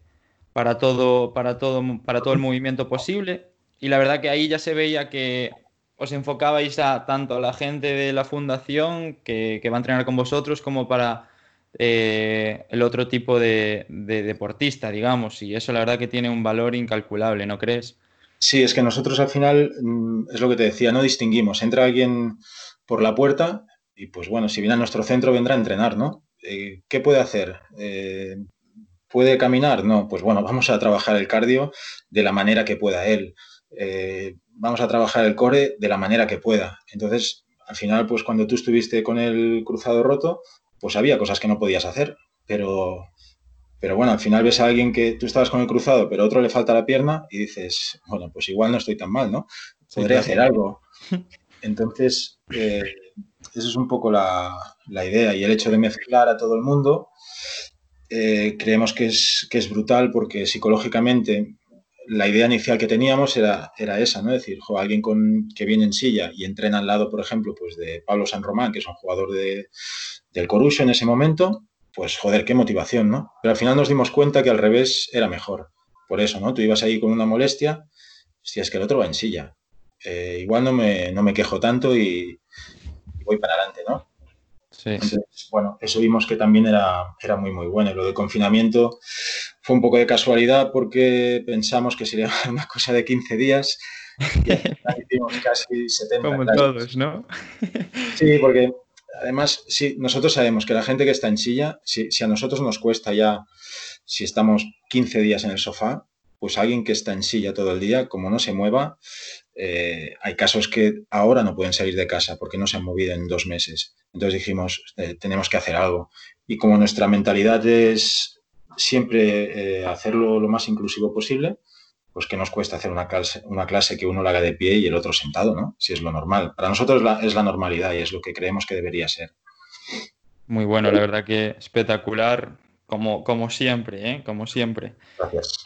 para 0.52 0.76
todo, 0.76 1.32
para 1.32 1.56
todo, 1.56 1.82
para 2.04 2.20
todo 2.20 2.34
el 2.34 2.38
movimiento 2.38 2.86
posible. 2.86 3.48
Y 3.80 3.88
la 3.88 3.96
verdad 3.96 4.20
que 4.20 4.28
ahí 4.28 4.46
ya 4.46 4.58
se 4.58 4.74
veía 4.74 5.08
que 5.08 5.50
os 5.96 6.12
enfocabais 6.12 6.78
a 6.78 7.06
tanto 7.06 7.36
a 7.36 7.40
la 7.40 7.54
gente 7.54 7.94
de 7.94 8.12
la 8.12 8.26
fundación 8.26 9.14
que, 9.24 9.66
va 9.72 9.78
a 9.78 9.80
entrenar 9.80 10.04
con 10.04 10.16
vosotros 10.16 10.60
como 10.60 10.86
para 10.86 11.30
eh, 11.78 12.66
el 12.68 12.82
otro 12.82 13.08
tipo 13.08 13.40
de, 13.40 13.86
deportista, 13.88 14.90
digamos. 14.90 15.40
Y 15.40 15.54
eso 15.54 15.72
la 15.72 15.78
verdad 15.78 15.98
que 15.98 16.08
tiene 16.08 16.28
un 16.28 16.42
valor 16.42 16.74
incalculable, 16.74 17.46
¿no 17.46 17.56
crees? 17.56 17.98
Sí, 18.38 18.62
es 18.62 18.74
que 18.74 18.82
nosotros 18.82 19.20
al 19.20 19.28
final, 19.28 19.72
mm, 19.80 20.26
es 20.32 20.40
lo 20.40 20.48
que 20.48 20.56
te 20.56 20.64
decía, 20.64 20.92
no 20.92 21.02
distinguimos. 21.02 21.62
Entra 21.62 21.84
alguien 21.84 22.38
por 22.86 23.02
la 23.02 23.14
puerta 23.14 23.64
y 23.94 24.08
pues 24.08 24.28
bueno, 24.28 24.48
si 24.48 24.60
viene 24.60 24.74
a 24.74 24.76
nuestro 24.76 25.02
centro 25.02 25.32
vendrá 25.32 25.54
a 25.54 25.58
entrenar, 25.58 25.96
¿no? 25.96 26.24
Eh, 26.42 26.82
¿Qué 26.88 27.00
puede 27.00 27.20
hacer? 27.20 27.60
Eh, 27.78 28.36
¿Puede 29.08 29.38
caminar? 29.38 29.84
No, 29.84 30.08
pues 30.08 30.22
bueno, 30.22 30.42
vamos 30.42 30.70
a 30.70 30.78
trabajar 30.78 31.16
el 31.16 31.28
cardio 31.28 31.72
de 32.10 32.22
la 32.22 32.32
manera 32.32 32.64
que 32.64 32.76
pueda 32.76 33.06
él. 33.06 33.34
Eh, 33.78 34.34
vamos 34.50 34.80
a 34.80 34.88
trabajar 34.88 35.24
el 35.24 35.36
core 35.36 35.76
de 35.78 35.88
la 35.88 35.96
manera 35.96 36.26
que 36.26 36.38
pueda. 36.38 36.78
Entonces, 36.92 37.44
al 37.66 37.76
final, 37.76 38.06
pues 38.06 38.24
cuando 38.24 38.46
tú 38.46 38.56
estuviste 38.56 39.02
con 39.02 39.18
el 39.18 39.62
cruzado 39.64 40.02
roto, 40.02 40.40
pues 40.80 40.96
había 40.96 41.18
cosas 41.18 41.40
que 41.40 41.48
no 41.48 41.58
podías 41.58 41.84
hacer, 41.84 42.16
pero, 42.46 43.06
pero 43.84 43.96
bueno, 43.96 44.12
al 44.12 44.18
final 44.18 44.42
ves 44.42 44.60
a 44.60 44.64
alguien 44.64 44.94
que 44.94 45.12
tú 45.12 45.26
estabas 45.26 45.50
con 45.50 45.60
el 45.60 45.66
cruzado, 45.66 46.08
pero 46.08 46.22
a 46.22 46.26
otro 46.26 46.40
le 46.40 46.48
falta 46.48 46.72
la 46.72 46.86
pierna 46.86 47.26
y 47.28 47.40
dices, 47.40 48.00
bueno, 48.06 48.30
pues 48.32 48.48
igual 48.48 48.72
no 48.72 48.78
estoy 48.78 48.96
tan 48.96 49.12
mal, 49.12 49.30
¿no? 49.30 49.46
Podré 49.94 50.16
hacer 50.16 50.40
algo. 50.40 50.80
Entonces, 51.60 52.40
eh, 52.50 52.82
esa 53.54 53.68
es 53.68 53.76
un 53.76 53.86
poco 53.86 54.10
la, 54.10 54.56
idea 54.88 55.36
y 55.36 55.44
el 55.44 55.50
hecho 55.50 55.70
de 55.70 55.76
mezclar 55.76 56.30
a 56.30 56.38
todo 56.38 56.54
el 56.54 56.62
mundo. 56.62 57.10
Eh, 58.08 58.56
creemos 58.58 58.94
que 58.94 59.04
es, 59.04 59.46
que 59.50 59.58
es 59.58 59.68
brutal 59.68 60.10
porque 60.10 60.46
psicológicamente 60.46 61.56
la 62.06 62.26
idea 62.26 62.46
inicial 62.46 62.78
que 62.78 62.86
teníamos 62.86 63.36
era, 63.36 63.70
era 63.76 64.00
esa, 64.00 64.22
¿no? 64.22 64.32
Es 64.32 64.46
decir, 64.46 64.60
alguien 64.78 65.02
con, 65.02 65.50
que 65.54 65.66
viene 65.66 65.84
en 65.84 65.92
silla 65.92 66.30
y 66.34 66.46
entrena 66.46 66.78
al 66.78 66.86
lado, 66.86 67.10
por 67.10 67.20
ejemplo, 67.20 67.54
pues 67.54 67.76
de 67.76 68.02
Pablo 68.06 68.24
San 68.24 68.42
Román, 68.42 68.72
que 68.72 68.78
es 68.78 68.86
un 68.86 68.94
jugador 68.94 69.30
de, 69.30 69.66
del 70.32 70.48
Corucho 70.48 70.82
en 70.84 70.88
ese 70.88 71.04
momento, 71.04 71.66
pues 71.94 72.18
joder, 72.18 72.44
qué 72.44 72.54
motivación, 72.54 73.10
¿no? 73.10 73.32
Pero 73.42 73.52
al 73.52 73.56
final 73.56 73.76
nos 73.76 73.88
dimos 73.88 74.10
cuenta 74.10 74.42
que 74.42 74.50
al 74.50 74.58
revés 74.58 75.08
era 75.12 75.28
mejor. 75.28 75.70
Por 76.08 76.20
eso, 76.20 76.40
¿no? 76.40 76.52
Tú 76.52 76.62
ibas 76.62 76.82
ahí 76.82 77.00
con 77.00 77.12
una 77.12 77.26
molestia, 77.26 77.86
si 78.42 78.60
es 78.60 78.70
que 78.70 78.76
el 78.76 78.82
otro 78.82 78.98
va 78.98 79.06
en 79.06 79.14
silla. 79.14 79.56
Eh, 80.04 80.38
igual 80.40 80.64
no 80.64 80.72
me, 80.72 81.12
no 81.12 81.22
me 81.22 81.32
quejo 81.32 81.60
tanto 81.60 81.96
y, 81.96 82.38
voy 83.24 83.38
para 83.38 83.54
adelante, 83.54 83.82
¿no? 83.88 84.08
Sí. 84.70 84.98
bueno, 85.50 85.78
eso 85.80 86.00
vimos 86.00 86.26
que 86.26 86.36
también 86.36 86.66
era, 86.66 87.14
era 87.22 87.36
muy, 87.36 87.52
muy 87.52 87.68
bueno. 87.68 87.94
lo 87.94 88.04
de 88.04 88.12
confinamiento 88.12 88.98
fue 89.62 89.76
un 89.76 89.80
poco 89.80 89.96
de 89.96 90.06
casualidad 90.06 90.72
porque 90.72 91.42
pensamos 91.46 91.96
que 91.96 92.06
sería 92.06 92.28
una 92.48 92.66
cosa 92.66 92.92
de 92.92 93.04
15 93.04 93.36
días 93.36 93.78
y 94.44 95.02
hicimos 95.02 95.32
casi 95.42 95.88
70. 95.88 96.28
Como 96.28 96.44
todos, 96.44 96.96
¿no? 96.96 97.26
sí, 98.16 98.38
porque 98.40 98.72
además, 99.20 99.64
sí, 99.68 99.96
nosotros 99.98 100.32
sabemos 100.32 100.66
que 100.66 100.74
la 100.74 100.82
gente 100.82 101.04
que 101.04 101.10
está 101.10 101.28
en 101.28 101.38
silla, 101.38 101.80
si, 101.84 102.08
a 102.22 102.26
nosotros 102.26 102.60
nos 102.60 102.78
cuesta 102.78 103.12
ya, 103.12 103.40
si 104.04 104.24
estamos 104.24 104.64
15 104.90 105.20
días 105.20 105.44
en 105.44 105.50
el 105.50 105.58
sofá, 105.58 106.06
pues 106.38 106.58
alguien 106.58 106.84
que 106.84 106.92
está 106.92 107.12
en 107.12 107.22
silla 107.22 107.54
todo 107.54 107.72
el 107.72 107.80
día, 107.80 108.08
como 108.08 108.28
no 108.30 108.38
se 108.38 108.52
mueva, 108.52 108.98
eh, 109.54 110.14
hay 110.20 110.36
casos 110.36 110.68
que 110.68 111.04
ahora 111.10 111.42
no 111.42 111.54
pueden 111.54 111.72
salir 111.72 111.96
de 111.96 112.06
casa 112.06 112.36
porque 112.36 112.58
no 112.58 112.66
se 112.66 112.76
han 112.76 112.84
movido 112.84 113.14
en 113.14 113.28
dos 113.28 113.46
meses. 113.46 113.94
Entonces 114.12 114.40
dijimos, 114.40 114.82
eh, 114.96 115.16
tenemos 115.18 115.48
que 115.48 115.56
hacer 115.56 115.76
algo. 115.76 116.10
Y 116.46 116.56
como 116.58 116.76
nuestra 116.76 117.08
mentalidad 117.08 117.66
es 117.66 118.40
siempre 118.76 119.80
eh, 119.80 119.86
hacerlo 119.86 120.40
lo 120.40 120.48
más 120.48 120.68
inclusivo 120.68 121.14
posible, 121.14 121.58
pues 122.14 122.28
que 122.28 122.36
nos 122.36 122.50
cuesta 122.50 122.76
hacer 122.76 122.92
una 122.92 123.08
clase, 123.08 123.42
una 123.44 123.66
clase 123.66 123.98
que 123.98 124.06
uno 124.06 124.22
la 124.22 124.30
haga 124.30 124.40
de 124.40 124.52
pie 124.52 124.74
y 124.74 124.86
el 124.86 124.94
otro 124.94 125.12
sentado, 125.12 125.54
¿no? 125.54 125.74
Si 125.78 125.92
es 125.92 126.00
lo 126.00 126.12
normal. 126.12 126.54
Para 126.54 126.68
nosotros 126.68 127.02
es 127.22 127.34
la 127.34 127.42
normalidad 127.42 127.92
y 127.92 127.98
es 127.98 128.12
lo 128.12 128.20
que 128.20 128.32
creemos 128.32 128.66
que 128.66 128.76
debería 128.76 129.08
ser. 129.08 129.32
Muy 130.46 130.64
bueno, 130.64 130.92
la 130.92 131.00
verdad 131.00 131.24
que 131.24 131.56
espectacular, 131.58 132.56
como, 132.86 133.24
como 133.24 133.50
siempre, 133.50 134.10
¿eh? 134.10 134.22
Como 134.24 134.46
siempre. 134.46 134.94
Gracias. 135.18 135.58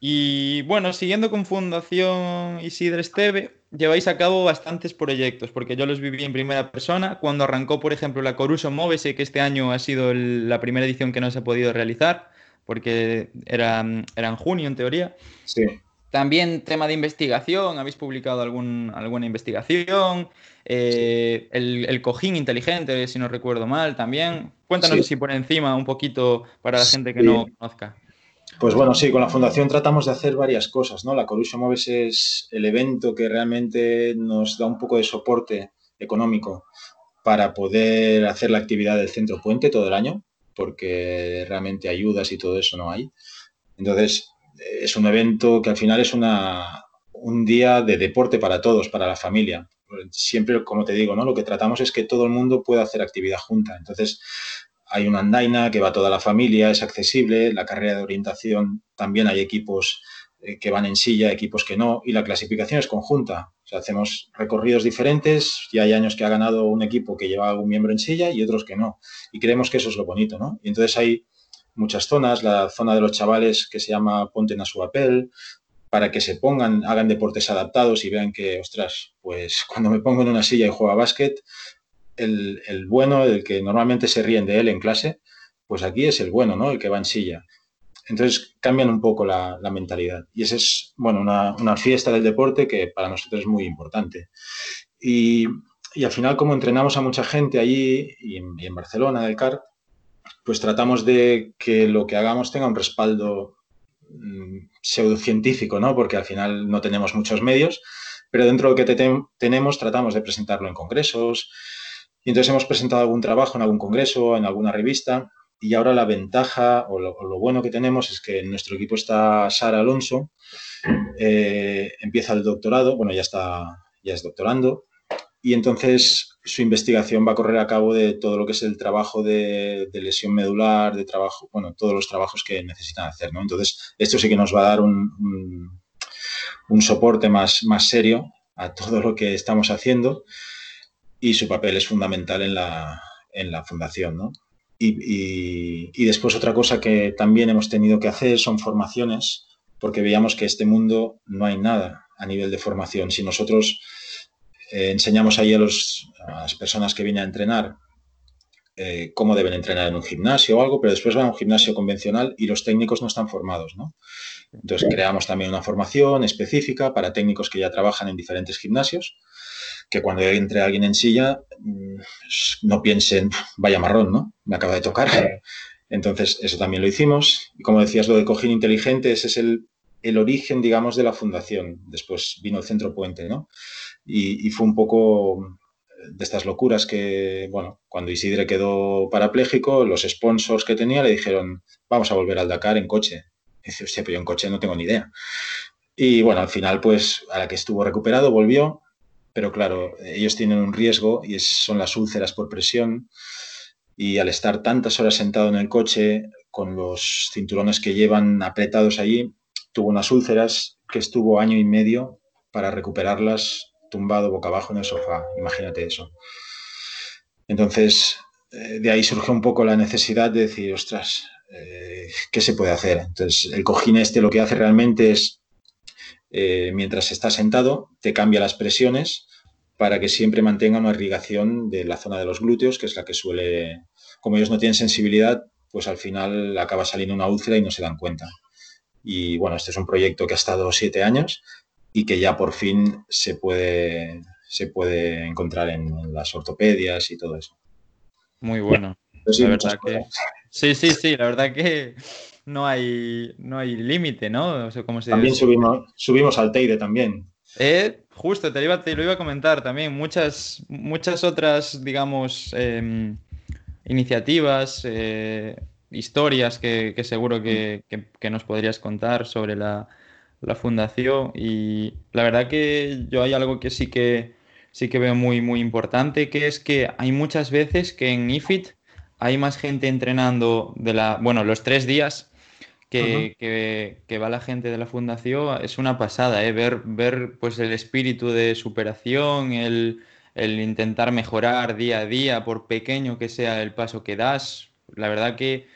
Y 0.00 0.62
bueno, 0.62 0.92
siguiendo 0.92 1.30
con 1.30 1.46
Fundación 1.46 2.58
Isidre 2.60 3.00
Esteve, 3.00 3.54
lleváis 3.70 4.08
a 4.08 4.18
cabo 4.18 4.44
bastantes 4.44 4.94
proyectos, 4.94 5.52
porque 5.52 5.76
yo 5.76 5.86
los 5.86 6.00
viví 6.00 6.24
en 6.24 6.32
primera 6.32 6.72
persona. 6.72 7.20
Cuando 7.20 7.44
arrancó, 7.44 7.78
por 7.78 7.92
ejemplo, 7.92 8.20
la 8.20 8.34
Coruso 8.34 8.72
Móvese, 8.72 9.14
que 9.14 9.22
este 9.22 9.40
año 9.40 9.70
ha 9.70 9.78
sido 9.78 10.12
la 10.12 10.60
primera 10.60 10.86
edición 10.86 11.12
que 11.12 11.20
no 11.20 11.30
se 11.30 11.38
ha 11.38 11.44
podido 11.44 11.72
realizar, 11.72 12.32
porque 12.66 13.30
era, 13.46 13.84
era 14.16 14.28
en 14.28 14.36
junio 14.36 14.66
en 14.66 14.74
teoría. 14.74 15.16
Sí. 15.44 15.64
También 16.14 16.60
tema 16.60 16.86
de 16.86 16.92
investigación, 16.92 17.76
habéis 17.76 17.96
publicado 17.96 18.40
algún, 18.40 18.92
alguna 18.94 19.26
investigación, 19.26 20.28
eh, 20.64 21.48
el, 21.50 22.00
cojín 22.02 22.36
inteligente, 22.36 23.08
si 23.08 23.18
no 23.18 23.26
recuerdo 23.26 23.66
mal, 23.66 23.96
también. 23.96 24.52
Cuéntanos 24.68 25.04
si 25.04 25.16
por 25.16 25.32
encima 25.32 25.74
un 25.74 25.84
poquito 25.84 26.44
para 26.62 26.78
la 26.78 26.84
gente 26.84 27.12
que 27.14 27.24
no 27.24 27.46
conozca. 27.58 27.96
Pues 28.60 28.76
bueno, 28.76 28.94
sí, 28.94 29.10
con 29.10 29.22
la 29.22 29.28
Fundación 29.28 29.66
tratamos 29.66 30.06
de 30.06 30.12
hacer 30.12 30.36
varias 30.36 30.68
cosas, 30.68 31.04
¿no? 31.04 31.16
La 31.16 31.26
Corucho 31.26 31.58
Moves 31.58 31.88
es 31.88 32.46
el 32.52 32.64
evento 32.64 33.12
que 33.12 33.28
realmente 33.28 34.14
nos 34.16 34.56
da 34.56 34.66
un 34.66 34.78
poco 34.78 34.98
de 34.98 35.02
soporte 35.02 35.72
económico 35.98 36.66
para 37.24 37.52
poder 37.52 38.24
hacer 38.26 38.52
la 38.52 38.58
actividad 38.58 38.98
del 38.98 39.08
Centro 39.08 39.42
Puente 39.42 39.68
todo 39.68 39.88
el 39.88 39.94
año, 39.94 40.22
porque 40.54 41.44
realmente 41.48 41.88
ayudas 41.88 42.30
y 42.30 42.38
todo 42.38 42.56
eso 42.56 42.76
no 42.76 42.92
hay. 42.92 43.10
Entonces, 43.76 44.33
es 44.80 44.96
un 44.96 45.06
evento 45.06 45.62
que 45.62 45.70
al 45.70 45.76
final 45.76 46.00
es 46.00 46.14
una, 46.14 46.84
un 47.12 47.44
día 47.44 47.82
de 47.82 47.96
deporte 47.96 48.38
para 48.38 48.60
todos, 48.60 48.88
para 48.88 49.06
la 49.06 49.16
familia. 49.16 49.68
Siempre, 50.10 50.64
como 50.64 50.84
te 50.84 50.92
digo, 50.92 51.14
¿no? 51.14 51.24
Lo 51.24 51.34
que 51.34 51.42
tratamos 51.42 51.80
es 51.80 51.92
que 51.92 52.04
todo 52.04 52.24
el 52.24 52.30
mundo 52.30 52.62
pueda 52.62 52.82
hacer 52.82 53.00
actividad 53.00 53.38
junta. 53.38 53.76
Entonces, 53.76 54.20
hay 54.86 55.06
una 55.06 55.20
andaina 55.20 55.70
que 55.70 55.80
va 55.80 55.92
toda 55.92 56.10
la 56.10 56.20
familia, 56.20 56.70
es 56.70 56.82
accesible, 56.82 57.52
la 57.52 57.64
carrera 57.64 57.96
de 57.96 58.02
orientación 58.02 58.82
también 58.96 59.26
hay 59.26 59.40
equipos 59.40 60.02
eh, 60.40 60.58
que 60.58 60.70
van 60.70 60.84
en 60.84 60.96
silla, 60.96 61.32
equipos 61.32 61.64
que 61.64 61.76
no, 61.76 62.02
y 62.04 62.12
la 62.12 62.24
clasificación 62.24 62.78
es 62.78 62.86
conjunta. 62.86 63.48
O 63.64 63.66
sea, 63.66 63.78
hacemos 63.78 64.30
recorridos 64.34 64.84
diferentes 64.84 65.68
y 65.72 65.78
hay 65.78 65.94
años 65.94 66.16
que 66.16 66.24
ha 66.24 66.28
ganado 66.28 66.64
un 66.64 66.82
equipo 66.82 67.16
que 67.16 67.28
lleva 67.28 67.48
a 67.48 67.58
un 67.58 67.68
miembro 67.68 67.92
en 67.92 67.98
silla 67.98 68.30
y 68.30 68.42
otros 68.42 68.64
que 68.64 68.76
no. 68.76 68.98
Y 69.32 69.40
creemos 69.40 69.70
que 69.70 69.78
eso 69.78 69.88
es 69.88 69.96
lo 69.96 70.04
bonito, 70.04 70.38
¿no? 70.38 70.60
Y 70.62 70.68
entonces 70.68 70.96
hay 70.98 71.26
muchas 71.74 72.06
zonas, 72.06 72.42
la 72.42 72.68
zona 72.70 72.94
de 72.94 73.00
los 73.00 73.12
chavales 73.12 73.68
que 73.68 73.80
se 73.80 73.92
llama 73.92 74.30
Ponte 74.30 74.56
a 74.60 74.64
su 74.64 74.78
papel, 74.78 75.30
para 75.94 76.10
que 76.10 76.20
se 76.20 76.34
pongan, 76.34 76.84
hagan 76.84 77.06
deportes 77.06 77.50
adaptados 77.50 78.04
y 78.04 78.10
vean 78.10 78.32
que, 78.32 78.58
ostras, 78.60 79.14
pues 79.20 79.64
cuando 79.68 79.90
me 79.90 80.00
pongo 80.00 80.22
en 80.22 80.28
una 80.28 80.42
silla 80.42 80.66
y 80.66 80.70
juego 80.70 80.90
a 80.90 80.96
básquet, 80.96 81.40
el, 82.16 82.86
bueno, 82.88 83.24
el 83.24 83.44
que 83.44 83.62
normalmente 83.62 84.08
se 84.08 84.22
ríen 84.22 84.46
de 84.46 84.58
él 84.58 84.68
en 84.68 84.80
clase, 84.80 85.20
pues 85.66 85.82
aquí 85.82 86.06
es 86.06 86.20
el 86.20 86.30
bueno, 86.30 86.56
¿no? 86.56 86.70
El 86.70 86.78
que 86.78 86.88
va 86.88 86.98
en 86.98 87.04
silla. 87.04 87.44
Entonces 88.08 88.56
cambian 88.60 88.90
un 88.90 89.00
poco 89.00 89.24
la, 89.24 89.58
mentalidad. 89.70 90.24
Y 90.34 90.42
esa 90.42 90.56
es, 90.56 90.94
bueno, 90.96 91.20
una, 91.20 91.76
fiesta 91.76 92.12
del 92.12 92.22
deporte 92.22 92.68
que 92.68 92.88
para 92.88 93.08
nosotros 93.08 93.42
es 93.42 93.46
muy 93.46 93.64
importante. 93.64 94.30
Y, 95.00 95.46
al 96.04 96.10
final, 96.10 96.36
como 96.36 96.54
entrenamos 96.54 96.96
a 96.96 97.02
mucha 97.02 97.22
gente 97.22 97.58
allí 97.60 98.10
y 98.18 98.36
en, 98.36 98.74
Barcelona, 98.74 99.22
del 99.22 99.36
CAR, 99.36 99.62
pues 100.44 100.60
tratamos 100.60 101.04
de 101.04 101.54
que 101.58 101.88
lo 101.88 102.06
que 102.06 102.16
hagamos 102.16 102.52
tenga 102.52 102.66
un 102.66 102.76
respaldo 102.76 103.56
mm, 104.08 104.68
pseudocientífico, 104.82 105.80
¿no? 105.80 105.94
Porque 105.94 106.16
al 106.16 106.24
final 106.24 106.68
no 106.68 106.80
tenemos 106.80 107.14
muchos 107.14 107.42
medios, 107.42 107.80
pero 108.30 108.44
dentro 108.44 108.68
de 108.68 108.82
lo 108.82 108.86
que 108.86 109.26
tenemos 109.38 109.78
tratamos 109.78 110.14
de 110.14 110.20
presentarlo 110.20 110.68
en 110.68 110.74
congresos, 110.74 111.50
y 112.22 112.30
entonces 112.30 112.50
hemos 112.50 112.66
presentado 112.66 113.02
algún 113.02 113.20
trabajo 113.20 113.56
en 113.56 113.62
algún 113.62 113.78
congreso, 113.78 114.36
en 114.36 114.44
alguna 114.44 114.72
revista, 114.72 115.30
y 115.60 115.74
ahora 115.74 115.94
la 115.94 116.04
ventaja 116.04 116.86
o 116.88 116.98
lo, 116.98 117.38
bueno 117.38 117.62
que 117.62 117.70
tenemos 117.70 118.10
es 118.10 118.20
que 118.20 118.40
en 118.40 118.50
nuestro 118.50 118.76
equipo 118.76 118.96
está 118.96 119.48
Sara 119.50 119.80
Alonso, 119.80 120.30
eh, 121.18 121.92
empieza 122.00 122.34
el 122.34 122.42
doctorado, 122.42 122.96
bueno, 122.96 123.12
ya 123.12 123.22
está, 123.22 123.64
ya 124.02 124.14
es 124.14 124.22
doctorando, 124.22 124.84
y 125.40 125.54
entonces 125.54 126.33
su 126.44 126.62
investigación 126.62 127.26
va 127.26 127.32
a 127.32 127.34
correr 127.34 127.58
a 127.58 127.66
cabo 127.66 127.94
de 127.94 128.12
todo 128.12 128.36
lo 128.36 128.44
que 128.44 128.52
es 128.52 128.62
el 128.62 128.76
trabajo 128.76 129.22
de, 129.22 129.88
lesión 129.94 130.34
medular, 130.34 130.94
de 130.94 131.04
trabajo, 131.04 131.48
bueno, 131.52 131.74
todos 131.74 131.94
los 131.94 132.08
trabajos 132.08 132.44
que 132.44 132.62
necesitan 132.62 133.08
hacer, 133.08 133.32
¿no? 133.32 133.40
Entonces, 133.40 133.94
esto 133.98 134.18
sí 134.18 134.28
que 134.28 134.36
nos 134.36 134.54
va 134.54 134.60
a 134.60 134.68
dar 134.68 134.80
un, 134.80 135.80
un 136.68 136.82
soporte 136.82 137.28
más, 137.28 137.64
más 137.64 137.88
serio 137.88 138.32
a 138.56 138.74
todo 138.74 139.00
lo 139.00 139.14
que 139.14 139.34
estamos 139.34 139.70
haciendo 139.70 140.24
y 141.20 141.34
su 141.34 141.48
papel 141.48 141.76
es 141.76 141.86
fundamental 141.86 142.42
en 142.42 142.54
la, 142.54 143.00
en 143.32 143.50
la 143.50 143.64
fundación. 143.64 144.16
¿no? 144.16 144.32
Y, 144.78 145.90
y, 145.94 146.04
después 146.04 146.34
otra 146.34 146.52
cosa 146.52 146.80
que 146.80 147.14
también 147.16 147.48
hemos 147.50 147.68
tenido 147.68 147.98
que 147.98 148.08
hacer 148.08 148.38
son 148.38 148.58
formaciones, 148.58 149.46
porque 149.78 150.02
veíamos 150.02 150.36
que 150.36 150.44
este 150.44 150.66
mundo 150.66 151.20
no 151.26 151.46
hay 151.46 151.58
nada 151.58 152.06
a 152.18 152.26
nivel 152.26 152.50
de 152.50 152.58
formación. 152.58 153.10
Si 153.10 153.22
nosotros 153.22 153.80
eh, 154.74 154.90
enseñamos 154.90 155.38
ahí 155.38 155.54
a, 155.54 155.58
los, 155.58 156.10
a, 156.26 156.42
las 156.42 156.54
personas 156.54 156.94
que 156.94 157.02
vienen 157.02 157.22
a 157.22 157.26
entrenar 157.26 157.76
eh, 158.76 159.12
cómo 159.14 159.36
deben 159.36 159.52
entrenar 159.52 159.88
en 159.88 159.94
un 159.94 160.02
gimnasio 160.02 160.58
o 160.58 160.62
algo, 160.62 160.80
pero 160.80 160.90
después 160.90 161.14
van 161.14 161.26
a 161.26 161.28
un 161.30 161.36
gimnasio 161.36 161.74
convencional 161.74 162.34
y 162.36 162.46
los 162.46 162.64
técnicos 162.64 163.00
no 163.00 163.06
están 163.06 163.28
formados, 163.28 163.74
¿no? 163.76 163.94
Entonces 164.52 164.88
creamos 164.90 165.26
también 165.26 165.50
una 165.50 165.62
formación 165.62 166.24
específica 166.24 166.92
para 166.92 167.12
técnicos 167.12 167.50
que 167.50 167.60
ya 167.60 167.70
trabajan 167.70 168.08
en 168.08 168.16
diferentes 168.16 168.58
gimnasios 168.58 169.16
que 169.90 170.02
cuando 170.02 170.22
entre 170.22 170.60
alguien 170.60 170.84
en 170.84 170.94
silla 170.94 171.40
mm, 171.58 171.96
no 172.62 172.82
piensen, 172.82 173.30
vaya 173.56 173.78
marrón, 173.78 174.12
¿no? 174.12 174.32
Me 174.44 174.56
acaba 174.56 174.74
de 174.74 174.80
tocar. 174.80 175.08
Entonces, 175.88 176.38
eso 176.42 176.58
también 176.58 176.82
lo 176.82 176.88
hicimos. 176.88 177.52
Y 177.58 177.62
como 177.62 177.80
decías, 177.80 178.08
lo 178.08 178.16
de 178.16 178.24
cojín 178.24 178.50
inteligente, 178.50 179.12
ese 179.12 179.28
es 179.28 179.36
el, 179.36 179.68
origen, 180.18 180.60
digamos, 180.60 180.96
de 180.96 181.04
la 181.04 181.12
fundación. 181.12 181.80
Después 181.86 182.40
vino 182.42 182.58
el 182.58 182.64
Centro 182.64 182.94
Puente, 182.94 183.28
¿no? 183.28 183.48
Y, 184.06 184.50
fue 184.50 184.66
un 184.66 184.74
poco 184.74 185.58
de 186.10 186.24
estas 186.24 186.44
locuras 186.44 186.86
que, 186.86 187.48
bueno, 187.50 187.80
cuando 187.88 188.10
Isidre 188.10 188.46
quedó 188.46 189.08
parapléjico, 189.10 189.84
los 189.84 190.02
sponsors 190.02 190.64
que 190.64 190.74
tenía 190.74 191.02
le 191.02 191.10
dijeron, 191.10 191.62
vamos 191.88 192.10
a 192.10 192.14
volver 192.14 192.38
al 192.38 192.48
Dakar 192.48 192.76
en 192.76 192.86
coche. 192.86 193.24
Y 193.62 193.70
dice, 193.70 193.84
hostia, 193.84 194.02
pero 194.04 194.14
yo 194.14 194.18
en 194.18 194.26
coche 194.26 194.50
no 194.50 194.60
tengo 194.60 194.76
ni 194.76 194.84
idea. 194.84 195.10
Y 195.96 196.22
bueno, 196.22 196.40
al 196.40 196.48
final, 196.48 196.80
pues, 196.80 197.24
a 197.32 197.38
la 197.38 197.48
que 197.48 197.54
estuvo 197.54 197.82
recuperado, 197.82 198.30
volvió 198.30 198.82
pero 199.34 199.50
claro, 199.50 199.96
ellos 200.00 200.36
tienen 200.36 200.58
un 200.58 200.72
riesgo 200.72 201.22
y 201.24 201.38
son 201.40 201.76
las 201.76 201.96
úlceras 201.96 202.32
por 202.32 202.48
presión 202.48 203.10
y 203.96 204.18
al 204.18 204.28
estar 204.28 204.62
tantas 204.62 205.00
horas 205.00 205.16
sentado 205.16 205.48
en 205.48 205.56
el 205.56 205.68
coche 205.68 206.30
con 206.52 206.76
los 206.76 207.30
cinturones 207.32 207.80
que 207.80 207.94
llevan 207.94 208.42
apretados 208.44 209.00
allí, 209.00 209.34
tuvo 209.72 209.88
unas 209.88 210.12
úlceras 210.12 210.78
que 210.88 211.00
estuvo 211.00 211.40
año 211.40 211.58
y 211.58 211.64
medio 211.64 212.20
para 212.52 212.70
recuperarlas 212.70 213.73
tumbado 213.94 214.30
boca 214.30 214.48
abajo 214.48 214.72
en 214.72 214.78
el 214.78 214.84
sofá, 214.84 215.24
imagínate 215.38 215.84
eso. 215.84 216.10
Entonces, 217.46 218.16
eh, 218.50 218.80
de 218.80 218.90
ahí 218.90 219.04
surge 219.04 219.30
un 219.30 219.40
poco 219.40 219.64
la 219.64 219.76
necesidad 219.76 220.30
de 220.32 220.40
decir, 220.40 220.74
ostras, 220.74 221.28
eh, 221.50 222.08
¿qué 222.32 222.40
se 222.40 222.54
puede 222.54 222.72
hacer? 222.72 222.98
Entonces, 222.98 223.52
el 223.52 223.62
cojín 223.62 223.96
este 223.96 224.20
lo 224.20 224.30
que 224.30 224.40
hace 224.40 224.56
realmente 224.56 225.12
es, 225.12 225.40
eh, 226.30 226.72
mientras 226.74 227.12
estás 227.12 227.34
sentado, 227.34 227.90
te 228.00 228.12
cambia 228.12 228.40
las 228.40 228.54
presiones 228.54 229.28
para 229.76 230.00
que 230.00 230.08
siempre 230.08 230.42
mantenga 230.42 230.78
una 230.78 230.90
irrigación 230.90 231.70
de 231.70 231.84
la 231.84 231.96
zona 231.96 232.18
de 232.18 232.24
los 232.24 232.40
glúteos, 232.40 232.78
que 232.78 232.86
es 232.86 232.96
la 232.96 233.04
que 233.04 233.14
suele, 233.14 233.82
como 234.20 234.36
ellos 234.36 234.50
no 234.50 234.58
tienen 234.58 234.74
sensibilidad, 234.74 235.44
pues 235.70 235.86
al 235.86 235.98
final 235.98 236.58
acaba 236.58 236.84
saliendo 236.84 237.14
una 237.14 237.28
úlcera 237.28 237.56
y 237.56 237.62
no 237.62 237.70
se 237.70 237.82
dan 237.82 237.96
cuenta. 237.96 238.28
Y 239.04 239.36
bueno, 239.38 239.56
este 239.56 239.70
es 239.70 239.76
un 239.76 239.86
proyecto 239.86 240.26
que 240.26 240.34
ha 240.34 240.42
estado 240.42 240.72
siete 240.72 241.04
años 241.04 241.42
y 241.96 242.04
que 242.04 242.18
ya 242.18 242.36
por 242.36 242.52
fin 242.52 243.04
se 243.08 243.36
puede, 243.36 244.20
se 244.48 244.66
puede 244.66 245.24
encontrar 245.26 245.70
en, 245.70 246.12
las 246.12 246.34
ortopedias 246.34 247.08
y 247.12 247.16
todo 247.16 247.36
eso. 247.36 247.56
Muy 248.40 248.60
bueno. 248.60 248.98
la 249.24 249.48
verdad 249.48 249.78
que... 249.86 250.04
Sí, 250.50 250.74
sí, 250.74 250.90
sí, 250.90 251.16
la 251.16 251.26
verdad 251.26 251.54
que 251.54 251.94
no 252.46 252.66
hay, 252.66 253.32
no 253.38 253.58
hay 253.58 253.76
límite, 253.76 254.28
¿no? 254.28 254.68
también 254.70 255.34
subimos, 255.36 255.92
subimos 255.94 256.36
al 256.36 256.50
Teide 256.50 256.76
también. 256.76 257.26
Eh, 257.60 258.04
justo, 258.10 258.52
te, 258.52 258.64
iba, 258.64 258.82
te 258.82 258.96
lo 258.96 259.04
iba 259.04 259.12
a 259.12 259.18
comentar 259.18 259.62
también. 259.62 259.92
Muchas, 259.92 260.64
muchas 260.68 261.22
otras, 261.22 261.84
digamos, 261.84 262.52
em, 262.54 263.16
iniciativas, 263.84 264.82
eh, 264.84 265.56
historias 265.92 266.58
que, 266.58 267.00
seguro 267.04 267.40
que, 267.40 267.84
nos 268.30 268.42
podrías 268.42 268.80
contar 268.80 269.26
sobre 269.26 269.54
la, 269.54 269.88
fundación. 270.54 271.32
Y 271.34 271.94
la 272.12 272.22
verdad 272.22 272.48
que 272.48 273.06
yo 273.08 273.22
hay 273.22 273.32
algo 273.32 273.60
que 273.60 273.70
sí 273.70 273.86
que 273.88 274.34
sí 274.72 274.88
que 274.88 274.98
veo 274.98 275.14
muy, 275.14 275.40
muy 275.40 275.60
importante, 275.60 276.28
que 276.30 276.46
es 276.46 276.58
que 276.60 276.90
hay 276.98 277.12
muchas 277.12 277.50
veces 277.50 277.92
que 277.92 278.10
en 278.10 278.30
IFIT 278.30 278.70
hay 279.20 279.38
más 279.38 279.56
gente 279.56 279.88
entrenando 279.88 280.74
de 280.76 280.92
la, 280.94 281.18
bueno, 281.22 281.44
los 281.44 281.62
tres 281.62 281.86
días 281.86 282.32
que, 282.90 284.18
va 284.20 284.28
la 284.28 284.40
gente 284.40 284.70
de 284.70 284.78
la 284.78 284.86
fundación, 284.86 285.62
es 285.62 285.78
una 285.78 285.98
pasada, 285.98 286.44
¿eh? 286.44 286.52
ver, 286.52 286.82
ver 286.84 287.38
pues 287.40 287.58
el 287.58 287.72
espíritu 287.72 288.28
de 288.30 288.54
superación, 288.54 289.52
el, 289.52 290.02
el 290.34 290.60
intentar 290.60 291.12
mejorar 291.12 291.76
día 291.76 292.00
a 292.00 292.06
día, 292.06 292.44
por 292.44 292.66
pequeño 292.66 293.18
que 293.18 293.28
sea 293.28 293.62
el 293.62 293.74
paso 293.74 294.04
que 294.04 294.16
das. 294.16 294.70
La 294.94 295.08
verdad 295.08 295.36
que 295.36 295.66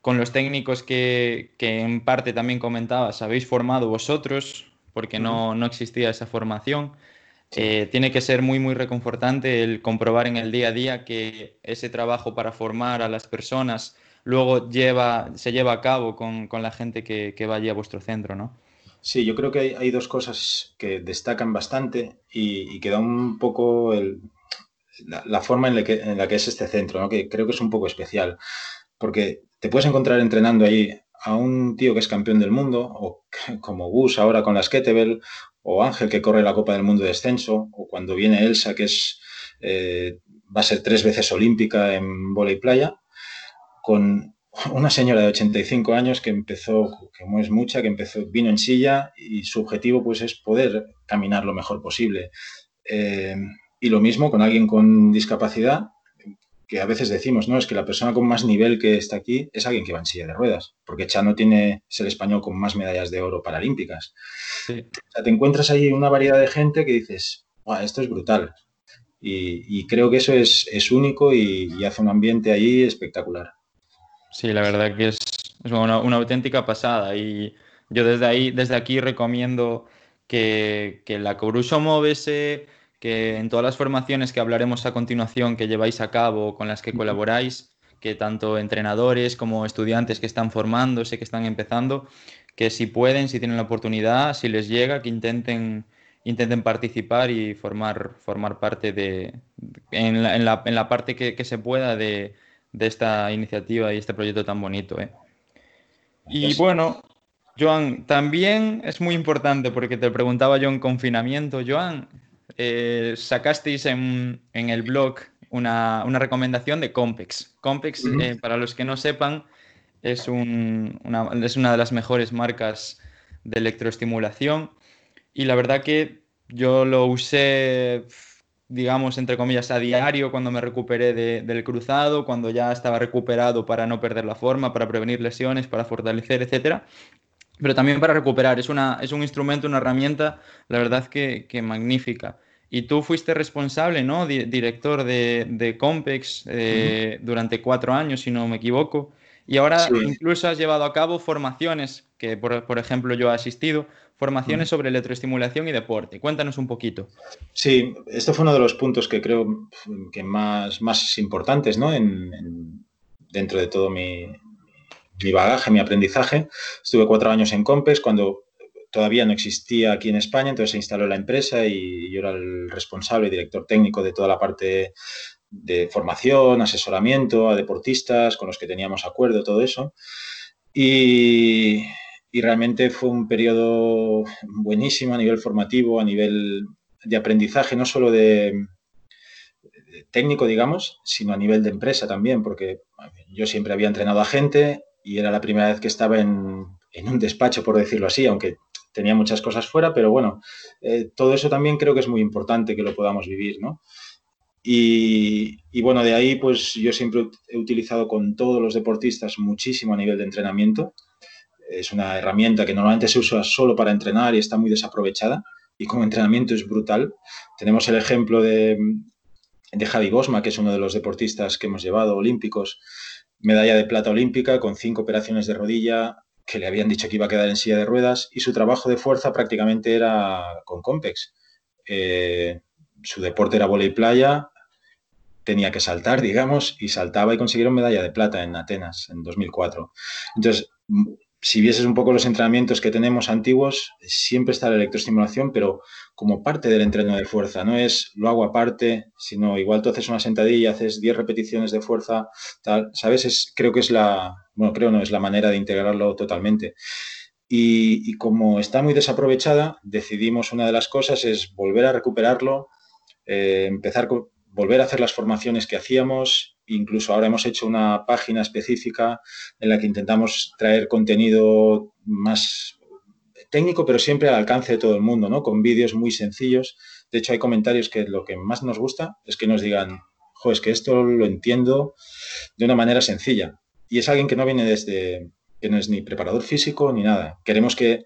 con 0.00 0.18
los 0.18 0.32
técnicos 0.32 0.82
que, 0.82 1.54
en 1.58 2.04
parte 2.04 2.32
también 2.32 2.58
comentabas, 2.58 3.22
habéis 3.22 3.46
formado 3.46 3.88
vosotros, 3.88 4.72
porque 4.92 5.18
no, 5.18 5.64
existía 5.66 6.10
esa 6.10 6.26
formación. 6.26 6.92
Eh, 7.52 7.88
tiene 7.90 8.12
que 8.12 8.20
ser 8.20 8.42
muy, 8.42 8.60
muy 8.60 8.74
reconfortante 8.74 9.64
el 9.64 9.82
comprobar 9.82 10.28
en 10.28 10.36
el 10.36 10.52
día 10.52 10.68
a 10.68 10.72
día 10.72 11.04
que 11.04 11.58
ese 11.64 11.88
trabajo 11.90 12.34
para 12.34 12.52
formar 12.52 13.02
a 13.02 13.08
las 13.08 13.26
personas 13.26 13.96
luego 14.22 14.70
lleva, 14.70 15.30
se 15.34 15.50
lleva 15.50 15.72
a 15.72 15.80
cabo 15.80 16.14
con, 16.14 16.48
la 16.50 16.70
gente 16.70 17.02
que, 17.02 17.34
que 17.34 17.46
va 17.46 17.56
allí 17.56 17.68
a 17.68 17.74
vuestro 17.74 18.00
centro, 18.00 18.36
¿no? 18.36 18.56
Sí, 19.02 19.24
yo 19.24 19.34
creo 19.34 19.50
que 19.50 19.76
hay, 19.78 19.90
dos 19.90 20.08
cosas 20.08 20.74
que 20.78 21.00
destacan 21.00 21.52
bastante 21.52 22.18
y, 22.30 22.80
que 22.80 22.90
dan 22.90 23.04
un 23.04 23.38
poco 23.38 23.94
la, 25.06 25.40
forma 25.40 25.68
en 25.68 25.74
la, 25.76 25.84
que, 25.84 26.34
es 26.34 26.48
este 26.48 26.68
centro, 26.68 27.08
que 27.08 27.28
creo 27.28 27.46
que 27.46 27.52
es 27.52 27.60
un 27.62 27.70
poco 27.70 27.86
especial, 27.86 28.38
porque 28.98 29.42
te 29.60 29.68
puedes 29.68 29.86
encontrar 29.86 30.20
entrenando 30.20 30.64
allí 30.64 30.90
a 31.22 31.36
un 31.36 31.76
tío 31.76 31.92
que 31.92 32.00
es 32.00 32.08
campeón 32.08 32.40
del 32.40 32.50
mundo, 32.50 32.80
o 32.82 33.24
como 33.60 33.88
Gus 33.88 34.18
ahora 34.18 34.42
con 34.42 34.54
la 34.54 34.62
Kettlebell, 34.62 35.20
o 35.62 35.84
Ángel 35.84 36.08
que 36.08 36.22
corre 36.22 36.42
la 36.42 36.54
Copa 36.54 36.72
del 36.72 36.82
Mundo 36.82 37.02
de 37.02 37.08
Descenso, 37.08 37.68
o 37.72 37.86
cuando 37.86 38.14
viene 38.14 38.44
Elsa 38.44 38.74
que 38.74 38.84
es, 38.84 39.20
eh, 39.60 40.18
va 40.54 40.62
a 40.62 40.64
ser 40.64 40.82
tres 40.82 41.04
veces 41.04 41.30
olímpica 41.32 41.94
en 41.94 42.34
y 42.48 42.56
playa, 42.56 42.94
con 43.82 44.34
una 44.72 44.90
señora 44.90 45.20
de 45.20 45.28
85 45.28 45.92
años 45.94 46.20
que 46.20 46.30
empezó, 46.30 47.10
que 47.16 47.24
no 47.26 47.38
es 47.38 47.50
mucha, 47.50 47.82
que 47.82 47.88
empezó, 47.88 48.26
vino 48.26 48.50
en 48.50 48.58
silla 48.58 49.12
y 49.16 49.44
su 49.44 49.60
objetivo 49.60 50.02
pues 50.02 50.22
es 50.22 50.34
poder 50.40 50.86
caminar 51.06 51.44
lo 51.44 51.54
mejor 51.54 51.82
posible. 51.82 52.30
Eh, 52.84 53.36
y 53.78 53.88
lo 53.88 54.00
mismo 54.00 54.30
con 54.30 54.42
alguien 54.42 54.66
con 54.66 55.12
discapacidad, 55.12 55.88
que 56.70 56.80
a 56.80 56.86
veces 56.86 57.08
decimos, 57.08 57.48
no, 57.48 57.58
es 57.58 57.66
que 57.66 57.74
la 57.74 57.84
persona 57.84 58.14
con 58.14 58.26
más 58.26 58.44
nivel 58.44 58.78
que 58.78 58.96
está 58.96 59.16
aquí 59.16 59.50
es 59.52 59.66
alguien 59.66 59.84
que 59.84 59.92
va 59.92 59.98
en 59.98 60.06
silla 60.06 60.28
de 60.28 60.34
ruedas, 60.34 60.76
porque 60.86 61.08
Chano 61.08 61.34
tiene, 61.34 61.82
es 61.90 62.00
el 62.00 62.06
español 62.06 62.40
con 62.40 62.56
más 62.58 62.76
medallas 62.76 63.10
de 63.10 63.20
oro 63.20 63.42
paralímpicas. 63.42 64.14
O 64.68 64.72
sea, 65.12 65.24
te 65.24 65.30
encuentras 65.30 65.70
ahí 65.70 65.92
una 65.92 66.08
variedad 66.08 66.40
de 66.40 66.46
gente 66.46 66.86
que 66.86 66.92
dices, 66.92 67.44
esto 67.82 68.02
es 68.02 68.08
brutal. 68.08 68.54
Y, 69.20 69.86
creo 69.86 70.10
que 70.10 70.18
eso 70.18 70.32
es, 70.32 70.90
único 70.92 71.34
y 71.34 71.84
hace 71.84 72.00
un 72.00 72.08
ambiente 72.08 72.52
ahí 72.52 72.84
espectacular. 72.84 73.52
Sí, 74.30 74.52
la 74.52 74.62
verdad 74.62 74.96
que 74.96 75.08
es, 75.08 75.18
una, 75.64 75.96
auténtica 75.96 76.64
pasada 76.64 77.16
y 77.16 77.54
yo 77.90 78.04
desde 78.04 78.26
ahí, 78.26 78.50
desde 78.50 78.76
aquí 78.76 79.00
recomiendo 79.00 79.86
que, 80.26 81.02
la 81.06 81.36
Coruso 81.36 81.80
Móvese, 81.80 82.66
que 83.00 83.38
en 83.38 83.48
todas 83.48 83.64
las 83.64 83.76
formaciones 83.76 84.32
que 84.32 84.40
hablaremos 84.40 84.86
a 84.86 84.92
continuación 84.92 85.56
que 85.56 85.66
lleváis 85.66 86.00
a 86.00 86.10
cabo, 86.10 86.54
con 86.54 86.68
las 86.68 86.82
que 86.82 86.92
colaboráis, 86.92 87.74
que 87.98 88.14
tanto 88.14 88.58
entrenadores 88.58 89.36
como 89.36 89.66
estudiantes 89.66 90.20
que 90.20 90.26
están 90.26 90.50
formándose, 90.50 91.18
que 91.18 91.24
están 91.24 91.44
empezando, 91.44 92.06
que 92.54 92.70
si 92.70 92.86
pueden, 92.86 93.28
si 93.28 93.40
tienen 93.40 93.56
la 93.56 93.64
oportunidad, 93.64 94.34
si 94.34 94.48
les 94.48 94.68
llega, 94.68 95.02
que 95.02 95.08
intenten, 95.08 95.84
intenten 96.24 96.62
participar 96.62 97.30
y 97.30 97.54
formar, 97.54 98.12
formar 98.18 98.60
parte 98.60 98.92
de, 98.92 99.34
en 99.90 100.22
la, 100.22 100.36
en 100.36 100.44
la, 100.44 100.62
en 100.64 100.74
la 100.74 100.88
parte 100.88 101.16
que 101.16 101.44
se 101.44 101.58
pueda 101.58 101.96
de, 101.96 102.34
de 102.72 102.86
esta 102.86 103.32
iniciativa 103.32 103.92
y 103.92 103.98
este 103.98 104.14
proyecto 104.14 104.44
tan 104.44 104.60
bonito. 104.60 105.00
¿eh? 105.00 105.10
Y 106.28 106.54
bueno, 106.54 107.02
Joan, 107.58 108.06
también 108.06 108.82
es 108.84 109.00
muy 109.00 109.14
importante 109.14 109.70
porque 109.70 109.96
te 109.96 110.10
preguntaba 110.10 110.58
yo 110.58 110.68
en 110.68 110.78
confinamiento, 110.78 111.60
Joan, 111.66 112.08
eh, 112.56 113.14
sacasteis 113.16 113.86
en, 113.86 114.40
el 114.52 114.82
blog 114.82 115.16
una, 115.50 116.04
recomendación 116.18 116.80
de 116.80 116.92
Compex. 116.92 117.56
Compex, 117.60 118.04
eh, 118.20 118.36
para 118.40 118.56
los 118.56 118.74
que 118.74 118.84
no 118.84 118.96
sepan, 118.96 119.44
es, 120.02 120.28
una, 120.28 121.30
es 121.42 121.56
una 121.56 121.72
de 121.72 121.78
las 121.78 121.92
mejores 121.92 122.32
marcas 122.32 123.00
de 123.44 123.58
electroestimulación 123.58 124.70
y 125.34 125.44
la 125.44 125.54
verdad 125.54 125.82
que 125.82 126.22
yo 126.48 126.84
lo 126.84 127.06
usé 127.06 128.06
digamos, 128.70 129.18
entre 129.18 129.36
comillas, 129.36 129.72
a 129.72 129.80
diario 129.80 130.30
cuando 130.30 130.52
me 130.52 130.60
recuperé 130.60 131.12
del 131.42 131.64
cruzado, 131.64 132.24
cuando 132.24 132.50
ya 132.50 132.70
estaba 132.70 133.00
recuperado 133.00 133.66
para 133.66 133.86
no 133.86 134.00
perder 134.00 134.24
la 134.24 134.36
forma, 134.36 134.72
para 134.72 134.86
prevenir 134.86 135.20
lesiones, 135.20 135.66
para 135.66 135.84
fortalecer, 135.84 136.40
etcétera. 136.40 136.86
Pero 137.60 137.74
también 137.74 138.00
para 138.00 138.14
recuperar. 138.14 138.58
Es, 138.58 138.68
una, 138.68 138.98
es 139.02 139.12
un 139.12 139.22
instrumento, 139.22 139.66
una 139.66 139.78
herramienta, 139.78 140.40
la 140.68 140.78
verdad 140.78 141.06
que, 141.08 141.46
que 141.48 141.62
magnífica. 141.62 142.38
Y 142.70 142.82
tú 142.82 143.02
fuiste 143.02 143.34
responsable, 143.34 144.04
¿no? 144.04 144.26
director 144.26 145.02
de, 145.02 145.44
de 145.48 145.76
Compex 145.76 146.44
eh, 146.46 147.18
durante 147.20 147.60
cuatro 147.60 147.92
años, 147.92 148.20
si 148.20 148.30
no 148.30 148.46
me 148.46 148.56
equivoco. 148.56 149.12
Y 149.46 149.56
ahora 149.56 149.88
incluso 149.90 150.48
has 150.48 150.56
llevado 150.56 150.84
a 150.84 150.92
cabo 150.92 151.18
formaciones, 151.18 152.08
que 152.16 152.36
por, 152.36 152.66
por 152.66 152.78
ejemplo 152.78 153.14
yo 153.14 153.28
he 153.28 153.34
asistido, 153.34 153.86
formaciones 154.16 154.68
sobre 154.68 154.90
electroestimulación 154.90 155.66
y 155.66 155.72
deporte. 155.72 156.20
Cuéntanos 156.20 156.58
un 156.58 156.68
poquito. 156.68 157.08
Sí, 157.52 157.92
esto 158.06 158.32
fue 158.32 158.42
uno 158.42 158.52
de 158.52 158.60
los 158.60 158.74
puntos 158.74 159.08
que 159.08 159.20
creo 159.20 159.68
que 160.12 160.22
más, 160.22 160.80
más 160.80 161.18
importantes 161.18 161.76
¿no? 161.78 161.92
en, 161.92 162.84
dentro 163.30 163.58
de 163.58 163.66
todo 163.66 163.90
mi, 163.90 164.26
mi, 165.22 165.32
bagaje, 165.32 165.70
mi 165.70 165.78
aprendizaje. 165.78 166.48
Estuve 166.82 167.06
cuatro 167.06 167.30
años 167.30 167.52
en 167.52 167.64
Compes 167.64 168.00
cuando 168.00 168.44
todavía 168.90 169.24
no 169.24 169.32
existía 169.32 169.92
aquí 169.92 170.08
en 170.08 170.16
España, 170.16 170.50
entonces 170.50 170.72
se 170.72 170.76
instaló 170.76 171.06
la 171.06 171.14
empresa 171.14 171.64
y 171.66 172.10
yo 172.12 172.20
era 172.20 172.30
el 172.30 172.68
responsable 172.70 173.30
director 173.30 173.64
técnico 173.66 174.02
de 174.02 174.12
toda 174.12 174.28
la 174.28 174.38
parte 174.38 174.94
de 175.48 175.88
formación, 175.88 176.62
asesoramiento 176.62 177.48
a 177.48 177.56
deportistas 177.56 178.36
con 178.36 178.48
los 178.48 178.58
que 178.58 178.66
teníamos 178.66 179.04
acuerdo, 179.04 179.44
todo 179.44 179.62
eso. 179.62 179.94
Y, 180.72 181.84
y 182.32 182.40
realmente 182.40 182.90
fue 182.90 183.10
un 183.10 183.28
periodo 183.28 184.24
buenísimo 184.42 185.14
a 185.14 185.18
nivel 185.18 185.38
formativo, 185.38 186.00
a 186.00 186.04
nivel 186.04 186.66
de 187.04 187.16
aprendizaje, 187.16 187.76
no 187.76 187.86
solo 187.86 188.10
de, 188.10 188.66
técnico, 190.10 190.46
digamos, 190.46 191.00
sino 191.04 191.32
a 191.32 191.36
nivel 191.36 191.62
de 191.62 191.70
empresa 191.70 192.06
también, 192.06 192.42
porque 192.42 192.80
yo 193.28 193.46
siempre 193.46 193.72
había 193.72 193.88
entrenado 193.88 194.20
a 194.20 194.24
gente 194.24 194.84
y 195.04 195.18
era 195.18 195.30
la 195.30 195.40
primera 195.40 195.68
vez 195.68 195.80
que 195.80 195.88
estaba 195.88 196.18
en, 196.20 196.66
un 197.04 197.18
despacho, 197.18 197.62
por 197.62 197.76
decirlo 197.76 198.06
así, 198.06 198.26
aunque 198.26 198.56
tenía 198.92 199.14
muchas 199.14 199.40
cosas 199.40 199.66
fuera, 199.66 199.94
pero 199.94 200.10
bueno, 200.10 200.40
eh, 200.80 201.10
todo 201.14 201.34
eso 201.34 201.48
también 201.48 201.76
creo 201.76 201.94
que 201.94 202.00
es 202.00 202.08
muy 202.08 202.20
importante 202.20 202.74
que 202.74 202.82
lo 202.82 202.94
podamos 202.94 203.26
vivir, 203.26 203.58
¿no? 203.60 203.80
Y, 204.62 205.56
y, 205.72 205.80
bueno, 205.80 206.04
de 206.04 206.12
ahí 206.12 206.36
pues 206.36 206.74
yo 206.74 206.92
siempre 206.92 207.28
he 207.48 207.56
utilizado 207.56 208.08
con 208.08 208.36
todos 208.36 208.60
los 208.60 208.74
deportistas 208.74 209.38
muchísimo 209.38 209.94
a 209.94 209.96
nivel 209.96 210.18
de 210.18 210.24
entrenamiento 210.24 210.92
es 211.70 211.92
una 211.92 212.18
herramienta 212.18 212.66
que 212.66 212.74
normalmente 212.74 213.08
se 213.08 213.18
usa 213.18 213.44
solo 213.44 213.76
para 213.76 213.92
entrenar 213.92 214.34
y 214.34 214.38
está 214.38 214.56
muy 214.56 214.70
desaprovechada 214.70 215.44
y 215.78 215.86
como 215.86 216.02
entrenamiento 216.02 216.54
es 216.54 216.66
brutal. 216.68 217.14
Tenemos 217.56 217.88
el 217.88 217.96
ejemplo 217.96 218.42
de, 218.42 218.76
de 219.72 219.86
Javi 219.86 220.10
Bosma, 220.10 220.42
que 220.42 220.50
es 220.50 220.58
uno 220.58 220.72
de 220.72 220.78
los 220.78 220.92
deportistas 220.92 221.56
que 221.56 221.68
hemos 221.68 221.82
llevado 221.82 222.16
olímpicos, 222.16 222.80
medalla 223.40 223.74
de 223.74 223.84
plata 223.84 224.10
olímpica 224.10 224.60
con 224.60 224.76
cinco 224.76 225.02
operaciones 225.02 225.46
de 225.46 225.54
rodilla, 225.54 226.24
que 226.46 226.58
le 226.58 226.66
habían 226.66 226.88
dicho 226.88 227.08
que 227.08 227.16
iba 227.16 227.26
a 227.26 227.28
quedar 227.28 227.48
en 227.48 227.56
silla 227.56 227.78
de 227.78 227.84
ruedas, 227.84 228.28
y 228.32 228.40
su 228.40 228.52
trabajo 228.52 228.88
de 228.88 228.96
fuerza 228.96 229.32
prácticamente 229.32 229.94
era 229.94 230.42
con 230.64 230.82
Compex. 230.82 231.34
Eh, 231.86 232.60
su 233.02 233.20
deporte 233.20 233.56
era 233.56 233.68
y 233.82 233.90
playa, 233.90 234.50
tenía 235.44 235.70
que 235.70 235.80
saltar, 235.80 236.20
digamos, 236.20 236.76
y 236.80 236.88
saltaba 236.88 237.34
y 237.34 237.38
consiguieron 237.38 237.74
medalla 237.74 238.02
de 238.02 238.10
plata 238.10 238.42
en 238.42 238.56
Atenas 238.56 239.08
en 239.10 239.22
2004. 239.22 239.92
Entonces, 240.36 240.68
si 241.42 241.60
vieses 241.60 241.86
un 241.86 241.94
poco 241.94 242.12
los 242.12 242.26
entrenamientos 242.26 242.80
que 242.80 242.90
tenemos 242.90 243.30
antiguos, 243.30 243.92
siempre 244.00 244.52
está 244.52 244.68
la 244.68 244.76
electroestimulación, 244.76 245.52
pero 245.52 245.80
como 246.14 246.42
parte 246.42 246.68
del 246.68 246.82
entreno 246.82 247.16
de 247.16 247.24
fuerza. 247.24 247.64
No 247.64 247.76
es 247.76 248.12
lo 248.14 248.28
hago 248.28 248.44
aparte, 248.44 249.06
sino 249.16 249.58
igual 249.58 249.80
tú 249.80 249.88
haces 249.88 250.08
una 250.08 250.20
sentadilla, 250.20 250.72
haces 250.72 251.00
10 251.00 251.16
repeticiones 251.16 251.70
de 251.70 251.80
fuerza, 251.80 252.28
tal, 252.62 252.90
¿sabes? 252.92 253.24
Es, 253.24 253.52
creo 253.56 253.72
que 253.72 253.80
es 253.80 253.90
la, 253.90 254.34
bueno, 254.54 254.74
creo 254.74 254.90
no, 254.90 255.00
es 255.00 255.10
la 255.10 255.20
manera 255.20 255.48
de 255.50 255.56
integrarlo 255.56 256.14
totalmente. 256.14 256.74
Y, 257.52 258.16
como 258.18 258.60
está 258.60 258.80
muy 258.80 258.94
desaprovechada, 258.94 259.78
decidimos 259.82 260.52
una 260.52 260.66
de 260.66 260.72
las 260.72 260.86
cosas 260.86 261.24
es 261.24 261.52
volver 261.56 261.84
a 261.84 261.92
recuperarlo, 261.92 262.68
eh, 263.26 263.66
empezar 263.66 264.08
volver 264.52 264.80
a 264.80 264.84
hacer 264.84 265.00
las 265.00 265.12
formaciones 265.12 265.66
que 265.66 265.76
hacíamos. 265.76 266.58
Incluso 266.70 267.12
ahora 267.12 267.26
hemos 267.26 267.46
hecho 267.46 267.66
una 267.66 268.04
página 268.06 268.42
específica 268.42 269.20
en 269.58 269.68
la 269.68 269.78
que 269.78 269.86
intentamos 269.86 270.52
traer 270.56 270.86
contenido 270.88 271.94
más 272.04 272.78
técnico, 273.50 273.84
pero 273.84 273.98
siempre 273.98 274.28
al 274.28 274.36
alcance 274.36 274.72
de 274.72 274.78
todo 274.78 274.94
el 274.94 275.02
mundo, 275.02 275.28
¿no? 275.28 275.42
Con 275.42 275.62
vídeos 275.62 275.94
muy 275.94 276.10
sencillos. 276.10 276.76
De 277.10 277.18
hecho, 277.18 277.32
hay 277.32 277.38
comentarios 277.38 277.88
que 277.88 278.04
lo 278.04 278.24
que 278.24 278.36
más 278.36 278.62
nos 278.62 278.78
gusta 278.78 279.16
es 279.24 279.36
que 279.36 279.48
nos 279.48 279.62
digan, 279.62 279.98
jo, 280.34 280.52
es 280.52 280.60
que 280.60 280.70
esto 280.70 281.02
lo 281.02 281.26
entiendo 281.26 281.94
de 282.56 282.64
una 282.64 282.76
manera 282.76 283.00
sencilla. 283.00 283.60
Y 283.88 283.98
es 283.98 284.08
alguien 284.08 284.28
que 284.28 284.36
no 284.36 284.46
viene 284.46 284.64
desde, 284.64 285.32
que 285.60 285.68
no 285.68 285.76
es 285.76 285.88
ni 285.88 286.02
preparador 286.02 286.42
físico 286.42 286.92
ni 286.92 287.02
nada. 287.02 287.38
Queremos 287.44 287.74
que, 287.74 288.04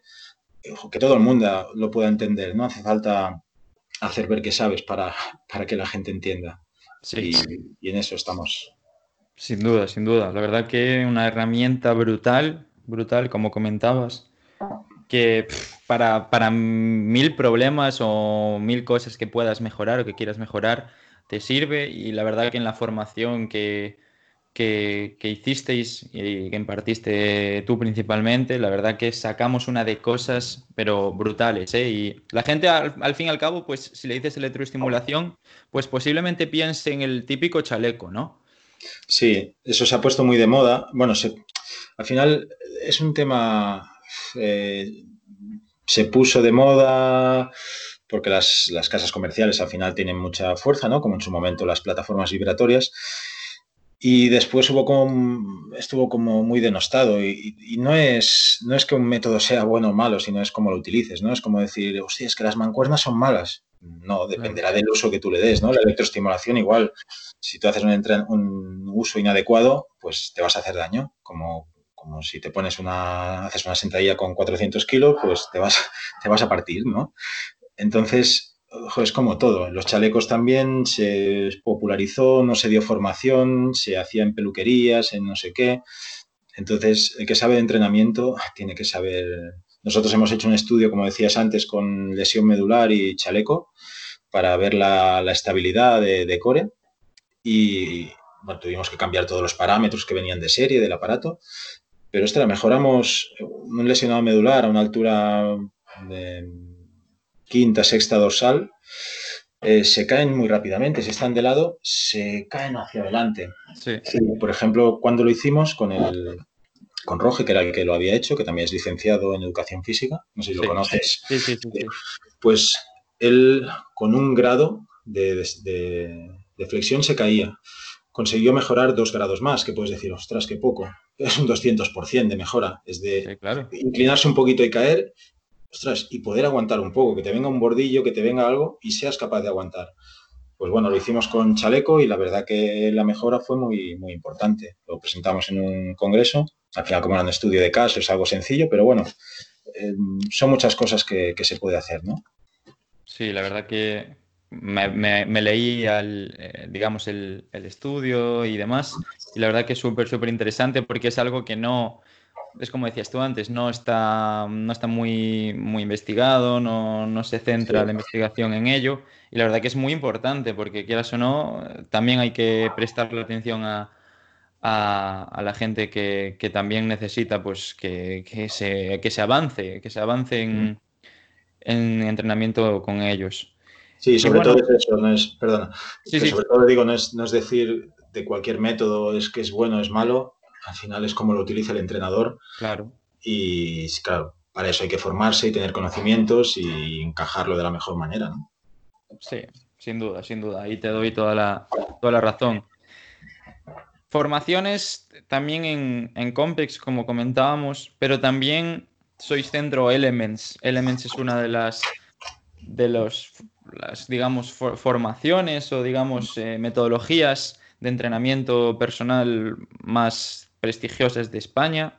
que 0.90 0.98
todo 0.98 1.14
el 1.14 1.20
mundo 1.20 1.68
lo 1.74 1.90
pueda 1.90 2.08
entender, 2.08 2.56
no 2.56 2.64
hace 2.64 2.82
falta 2.82 3.42
hacer 4.00 4.26
ver 4.26 4.40
que 4.40 4.52
sabes 4.52 4.82
para, 4.82 5.14
para 5.52 5.66
que 5.66 5.76
la 5.76 5.86
gente 5.86 6.10
entienda. 6.10 6.63
Sí. 7.04 7.30
Y, 7.80 7.90
en 7.90 7.96
eso 7.96 8.14
estamos. 8.14 8.74
Sin 9.36 9.60
duda, 9.60 9.86
sin 9.88 10.04
duda. 10.04 10.32
La 10.32 10.40
verdad 10.40 10.66
que 10.66 11.04
una 11.06 11.26
herramienta 11.26 11.92
brutal, 11.92 12.66
brutal, 12.86 13.30
como 13.30 13.50
comentabas, 13.50 14.30
que 15.08 15.46
para, 15.86 16.30
para 16.30 16.50
mil 16.50 17.36
problemas 17.36 17.98
o 18.00 18.58
mil 18.58 18.84
cosas 18.84 19.18
que 19.18 19.26
puedas 19.26 19.60
mejorar 19.60 20.00
o 20.00 20.04
que 20.04 20.14
quieras 20.14 20.38
mejorar, 20.38 20.90
te 21.28 21.40
sirve 21.40 21.88
y 21.88 22.12
la 22.12 22.24
verdad 22.24 22.50
que 22.50 22.56
en 22.56 22.64
la 22.64 22.72
formación 22.72 23.48
que, 23.48 23.98
que, 24.54 25.18
hicisteis 25.20 26.08
y 26.12 26.48
que 26.48 26.56
impartiste 26.56 27.62
tú 27.66 27.76
principalmente, 27.76 28.58
la 28.58 28.70
verdad 28.70 28.96
que 28.96 29.10
sacamos 29.10 29.66
una 29.66 29.84
de 29.84 29.98
cosas, 29.98 30.64
pero 30.76 31.12
brutales. 31.12 31.74
¿eh? 31.74 31.90
Y 31.90 32.22
la 32.30 32.44
gente, 32.44 32.68
al, 32.68 33.14
fin 33.16 33.26
y 33.26 33.30
al 33.30 33.38
cabo, 33.38 33.66
pues 33.66 33.90
si 33.92 34.06
le 34.06 34.14
dices 34.14 34.36
electroestimulación, 34.36 35.36
pues 35.70 35.88
posiblemente 35.88 36.46
piense 36.46 36.92
en 36.92 37.02
el 37.02 37.26
típico 37.26 37.60
chaleco, 37.62 38.12
¿no? 38.12 38.44
Sí, 39.08 39.56
eso 39.64 39.86
se 39.86 39.94
ha 39.94 40.00
puesto 40.00 40.22
muy 40.24 40.36
de 40.36 40.46
moda. 40.46 40.86
Bueno, 40.92 41.14
al 41.96 42.06
final 42.06 42.48
es 42.80 43.00
un 43.00 43.12
tema, 43.12 43.98
eh, 44.36 45.02
se 45.84 46.04
puso 46.04 46.42
de 46.42 46.52
moda 46.52 47.50
porque 48.08 48.30
las, 48.30 48.68
las 48.70 48.88
casas 48.88 49.10
comerciales 49.10 49.60
al 49.60 49.68
final 49.68 49.96
tienen 49.96 50.16
mucha 50.16 50.54
fuerza, 50.56 50.88
¿no? 50.88 51.00
Como 51.00 51.16
en 51.16 51.20
su 51.20 51.32
momento 51.32 51.66
las 51.66 51.80
plataformas 51.80 52.30
vibratorias. 52.30 52.92
Y 53.98 54.28
después 54.28 54.68
hubo 54.70 54.84
como, 54.84 55.74
estuvo 55.76 56.08
como 56.08 56.42
muy 56.42 56.60
denostado. 56.60 57.22
Y, 57.22 57.76
no, 57.78 57.94
es, 57.94 58.58
no 58.66 58.74
es 58.74 58.84
que 58.84 58.94
un 58.94 59.04
método 59.04 59.40
sea 59.40 59.64
bueno 59.64 59.90
o 59.90 59.92
malo, 59.92 60.20
sino 60.20 60.42
es 60.42 60.52
como 60.52 60.70
lo 60.70 60.76
utilices, 60.76 61.22
¿no? 61.22 61.32
Es 61.32 61.40
como 61.40 61.60
decir, 61.60 62.00
hostia, 62.02 62.26
es 62.26 62.34
que 62.34 62.44
las 62.44 62.56
mancuernas 62.56 63.00
son 63.00 63.18
malas. 63.18 63.64
No, 63.80 64.26
dependerá 64.26 64.72
del 64.72 64.88
uso 64.90 65.10
que 65.10 65.20
tú 65.20 65.30
le 65.30 65.40
des, 65.40 65.62
¿no? 65.62 65.72
La 65.72 65.80
electroestimulación 65.82 66.56
igual, 66.56 66.92
si 67.38 67.58
tú 67.58 67.68
haces 67.68 67.82
un, 67.82 67.90
un 68.28 68.90
uso 68.94 69.18
inadecuado, 69.18 69.88
pues 70.00 70.32
te 70.34 70.42
vas 70.42 70.56
a 70.56 70.60
hacer 70.60 70.74
daño. 70.74 71.14
Como, 71.22 71.68
como 72.04 72.22
si 72.22 72.40
te 72.40 72.50
pones 72.50 72.78
una, 72.78 73.46
haces 73.46 73.64
una 73.64 73.74
sentadilla 73.74 74.16
con 74.16 74.34
400 74.34 74.84
kilos, 74.86 75.16
pues 75.22 75.48
te 75.52 75.58
vas, 75.58 75.90
te 76.22 76.28
vas 76.28 76.42
a 76.42 76.48
partir, 76.48 76.84
¿no? 76.84 77.14
Entonces, 77.76 78.53
es 79.02 79.12
como 79.12 79.38
todo. 79.38 79.70
Los 79.70 79.86
chalecos 79.86 80.28
también 80.28 80.86
se 80.86 81.50
popularizó, 81.62 82.42
no 82.42 82.54
se 82.54 82.68
dio 82.68 82.82
formación, 82.82 83.74
se 83.74 83.96
hacía 83.96 84.22
en 84.22 84.34
peluquerías, 84.34 85.12
en 85.12 85.24
no 85.26 85.36
sé 85.36 85.52
qué. 85.52 85.82
Entonces, 86.56 87.16
el 87.18 87.26
que 87.26 87.34
sabe 87.34 87.54
de 87.54 87.60
entrenamiento 87.60 88.36
tiene 88.54 88.74
que 88.74 88.84
saber. 88.84 89.26
Nosotros 89.82 90.12
hemos 90.14 90.32
hecho 90.32 90.48
un 90.48 90.54
estudio, 90.54 90.90
como 90.90 91.04
decías 91.04 91.36
antes, 91.36 91.66
con 91.66 92.14
lesión 92.14 92.46
medular 92.46 92.90
y 92.92 93.16
chaleco 93.16 93.70
para 94.30 94.56
ver 94.56 94.74
la, 94.74 95.20
estabilidad 95.30 96.00
de, 96.00 96.38
core 96.40 96.70
y 97.42 98.08
tuvimos 98.60 98.90
que 98.90 98.96
cambiar 98.96 99.26
todos 99.26 99.42
los 99.42 99.54
parámetros 99.54 100.06
que 100.06 100.14
venían 100.14 100.40
de 100.40 100.48
serie 100.48 100.80
del 100.80 100.92
aparato. 100.92 101.38
Pero, 102.10 102.24
ostras, 102.24 102.46
mejoramos 102.46 103.32
un 103.40 103.86
lesionado 103.86 104.22
medular 104.22 104.64
a 104.64 104.68
una 104.68 104.80
altura 104.80 105.56
de 106.08 106.48
quinta, 107.54 107.84
sexta 107.84 108.16
dorsal, 108.16 108.72
eh, 109.60 109.84
se 109.84 110.08
caen 110.08 110.36
muy 110.36 110.48
rápidamente. 110.48 111.02
Si 111.02 111.10
están 111.10 111.34
de 111.34 111.42
lado, 111.42 111.78
se 111.82 112.48
caen 112.50 112.76
hacia 112.76 113.02
adelante. 113.02 113.50
por 114.40 114.50
ejemplo, 114.50 114.98
cuando 115.00 115.22
lo 115.22 115.30
hicimos 115.30 115.76
con 115.76 115.92
el 115.92 116.36
con 117.04 117.20
Roge, 117.20 117.44
que 117.44 117.52
era 117.52 117.60
el 117.60 117.70
que 117.70 117.84
lo 117.84 117.94
había 117.94 118.16
hecho, 118.16 118.34
que 118.34 118.42
también 118.42 118.64
es 118.64 118.72
licenciado 118.72 119.34
en 119.34 119.44
educación 119.44 119.84
física, 119.84 120.24
no 120.34 120.42
sé 120.42 120.52
si 120.52 120.58
lo 120.58 120.66
conoces. 120.66 121.22
Pues 122.40 122.76
él, 123.20 123.68
con 123.94 124.16
un 124.16 124.34
grado 124.34 124.80
de, 125.04 125.36
de, 125.62 126.66
flexión, 126.66 127.04
se 127.04 127.14
caía. 127.14 127.56
Consiguió 128.10 128.52
mejorar 128.52 128.96
dos 128.96 129.12
grados 129.12 129.42
más, 129.42 129.64
que 129.64 129.74
puedes 129.74 129.92
decir, 129.92 130.12
ostras, 130.12 130.48
qué 130.48 130.56
poco. 130.56 130.88
Es 131.16 131.38
un 131.38 131.46
200% 131.46 132.26
de 132.26 132.36
mejora. 132.36 132.82
Es 132.84 133.00
de 133.00 133.38
inclinarse 133.70 134.26
un 134.26 134.34
poquito 134.34 134.64
y 134.64 134.70
caer 134.70 135.12
ostras, 135.74 136.06
y 136.10 136.20
poder 136.20 136.46
aguantar 136.46 136.80
un 136.80 136.92
poco, 136.92 137.16
que 137.16 137.22
te 137.22 137.32
venga 137.32 137.48
un 137.48 137.60
bordillo, 137.60 138.02
que 138.02 138.12
te 138.12 138.22
venga 138.22 138.46
algo 138.46 138.78
y 138.80 138.92
seas 138.92 139.18
capaz 139.18 139.42
de 139.42 139.48
aguantar. 139.48 139.92
Pues 140.56 140.70
bueno, 140.70 140.88
lo 140.88 140.96
hicimos 140.96 141.28
con 141.28 141.56
chaleco 141.56 142.00
y 142.00 142.06
la 142.06 142.16
verdad 142.16 142.44
que 142.46 142.90
la 142.92 143.04
mejora 143.04 143.40
fue 143.40 143.56
muy, 143.56 143.96
muy 143.96 144.12
importante. 144.12 144.76
Lo 144.86 145.00
presentamos 145.00 145.48
en 145.50 145.60
un 145.60 145.94
congreso, 145.94 146.46
al 146.76 146.86
final 146.86 147.02
como 147.02 147.14
era 147.14 147.24
un 147.24 147.28
estudio 147.28 147.60
de 147.60 147.70
caso 147.70 148.00
es 148.00 148.08
algo 148.08 148.24
sencillo, 148.24 148.68
pero 148.70 148.84
bueno, 148.84 149.04
eh, 149.74 149.92
son 150.30 150.50
muchas 150.50 150.76
cosas 150.76 151.04
que, 151.04 151.34
se 151.36 151.56
puede 151.58 151.76
hacer, 151.76 152.04
¿no? 152.04 152.22
Sí, 153.04 153.32
la 153.32 153.42
verdad 153.42 153.66
que 153.66 154.16
me, 154.50 155.42
leí, 155.42 155.84
eh, 155.86 156.66
digamos, 156.70 157.08
el, 157.08 157.46
el, 157.52 157.66
estudio 157.66 158.44
y 158.44 158.56
demás, 158.56 158.94
y 159.34 159.40
la 159.40 159.48
verdad 159.48 159.66
que 159.66 159.72
es 159.72 159.78
súper, 159.78 160.08
súper 160.08 160.28
interesante 160.28 160.82
porque 160.82 161.08
es 161.08 161.18
algo 161.18 161.44
que 161.44 161.56
no, 161.56 162.00
es 162.60 162.70
como 162.70 162.86
decías 162.86 163.10
tú 163.10 163.20
antes, 163.20 163.50
no 163.50 163.68
está, 163.68 164.46
no 164.48 164.72
está 164.72 164.86
muy, 164.86 165.54
muy 165.54 165.82
investigado, 165.82 166.60
no, 166.60 167.24
se 167.24 167.38
centra 167.38 167.84
la 167.84 167.90
investigación 167.90 168.54
en 168.54 168.66
ello. 168.66 169.02
Y 169.30 169.38
la 169.38 169.44
verdad 169.44 169.60
que 169.60 169.68
es 169.68 169.76
muy 169.76 169.92
importante, 169.92 170.54
porque 170.54 170.86
quieras 170.86 171.12
o 171.12 171.18
no, 171.18 171.64
también 171.90 172.20
hay 172.20 172.30
que 172.30 172.70
prestarle 172.76 173.20
atención 173.20 173.62
a, 173.64 173.90
la 174.62 175.54
gente 175.54 175.90
que, 175.90 176.50
también 176.52 176.88
necesita 176.88 177.42
pues, 177.42 177.74
que, 177.74 178.48
se, 178.48 179.00
que 179.00 179.10
se 179.10 179.20
avance, 179.20 179.80
que 179.80 179.90
se 179.90 180.00
avance 180.00 180.42
en, 180.42 180.78
entrenamiento 181.60 182.82
con 182.82 183.02
ellos. 183.02 183.54
Sí, 183.98 184.18
sobre 184.18 184.40
todo 184.40 184.56
es 184.56 184.68
eso, 184.68 184.96
no 184.96 185.12
es, 185.12 185.28
perdona, 185.40 185.70
sobre 186.04 186.44
todo 186.44 186.66
digo, 186.66 186.84
no 186.84 186.92
es, 186.92 187.14
no 187.14 187.24
es 187.24 187.30
decir 187.30 187.90
de 188.12 188.24
cualquier 188.24 188.60
método 188.60 189.16
es 189.16 189.30
que 189.30 189.40
es 189.40 189.50
bueno, 189.50 189.80
es 189.80 189.90
malo, 189.90 190.34
al 190.66 190.74
final 190.74 191.04
es 191.04 191.14
como 191.14 191.34
lo 191.34 191.40
utiliza 191.40 191.72
el 191.72 191.78
entrenador. 191.78 192.38
Claro. 192.58 192.92
Y 193.22 193.88
claro, 194.00 194.34
para 194.52 194.68
eso 194.68 194.82
hay 194.82 194.88
que 194.88 194.98
formarse 194.98 195.48
y 195.48 195.52
tener 195.52 195.72
conocimientos 195.72 196.56
y 196.56 197.02
encajarlo 197.02 197.56
de 197.56 197.62
la 197.62 197.70
mejor 197.70 197.96
manera, 197.96 198.28
¿no? 198.30 198.50
Sí, 199.20 199.42
sin 199.78 199.98
duda, 199.98 200.22
sin 200.22 200.40
duda. 200.40 200.62
Ahí 200.62 200.78
te 200.78 200.88
doy 200.88 201.12
toda 201.12 201.34
la, 201.34 201.66
toda 202.00 202.12
la 202.12 202.20
razón. 202.20 202.64
Formaciones 204.08 205.08
también 205.28 205.64
en, 205.64 206.12
en 206.14 206.32
Complex, 206.32 206.78
como 206.78 207.04
comentábamos, 207.04 207.94
pero 207.98 208.20
también 208.20 208.88
sois 209.18 209.50
centro 209.50 209.90
Elements. 209.90 210.58
Elements 210.62 211.06
es 211.06 211.14
una 211.14 211.40
de 211.40 211.48
las 211.48 211.82
de 212.60 212.88
los 212.88 213.32
las 213.72 214.06
digamos 214.06 214.52
formaciones 214.52 215.72
o 215.72 215.82
digamos 215.82 216.36
eh, 216.38 216.58
metodologías 216.58 217.60
de 217.80 217.88
entrenamiento 217.88 218.78
personal 218.78 219.56
más 219.82 220.50
prestigiosas 220.64 221.30
de 221.30 221.38
España. 221.38 221.92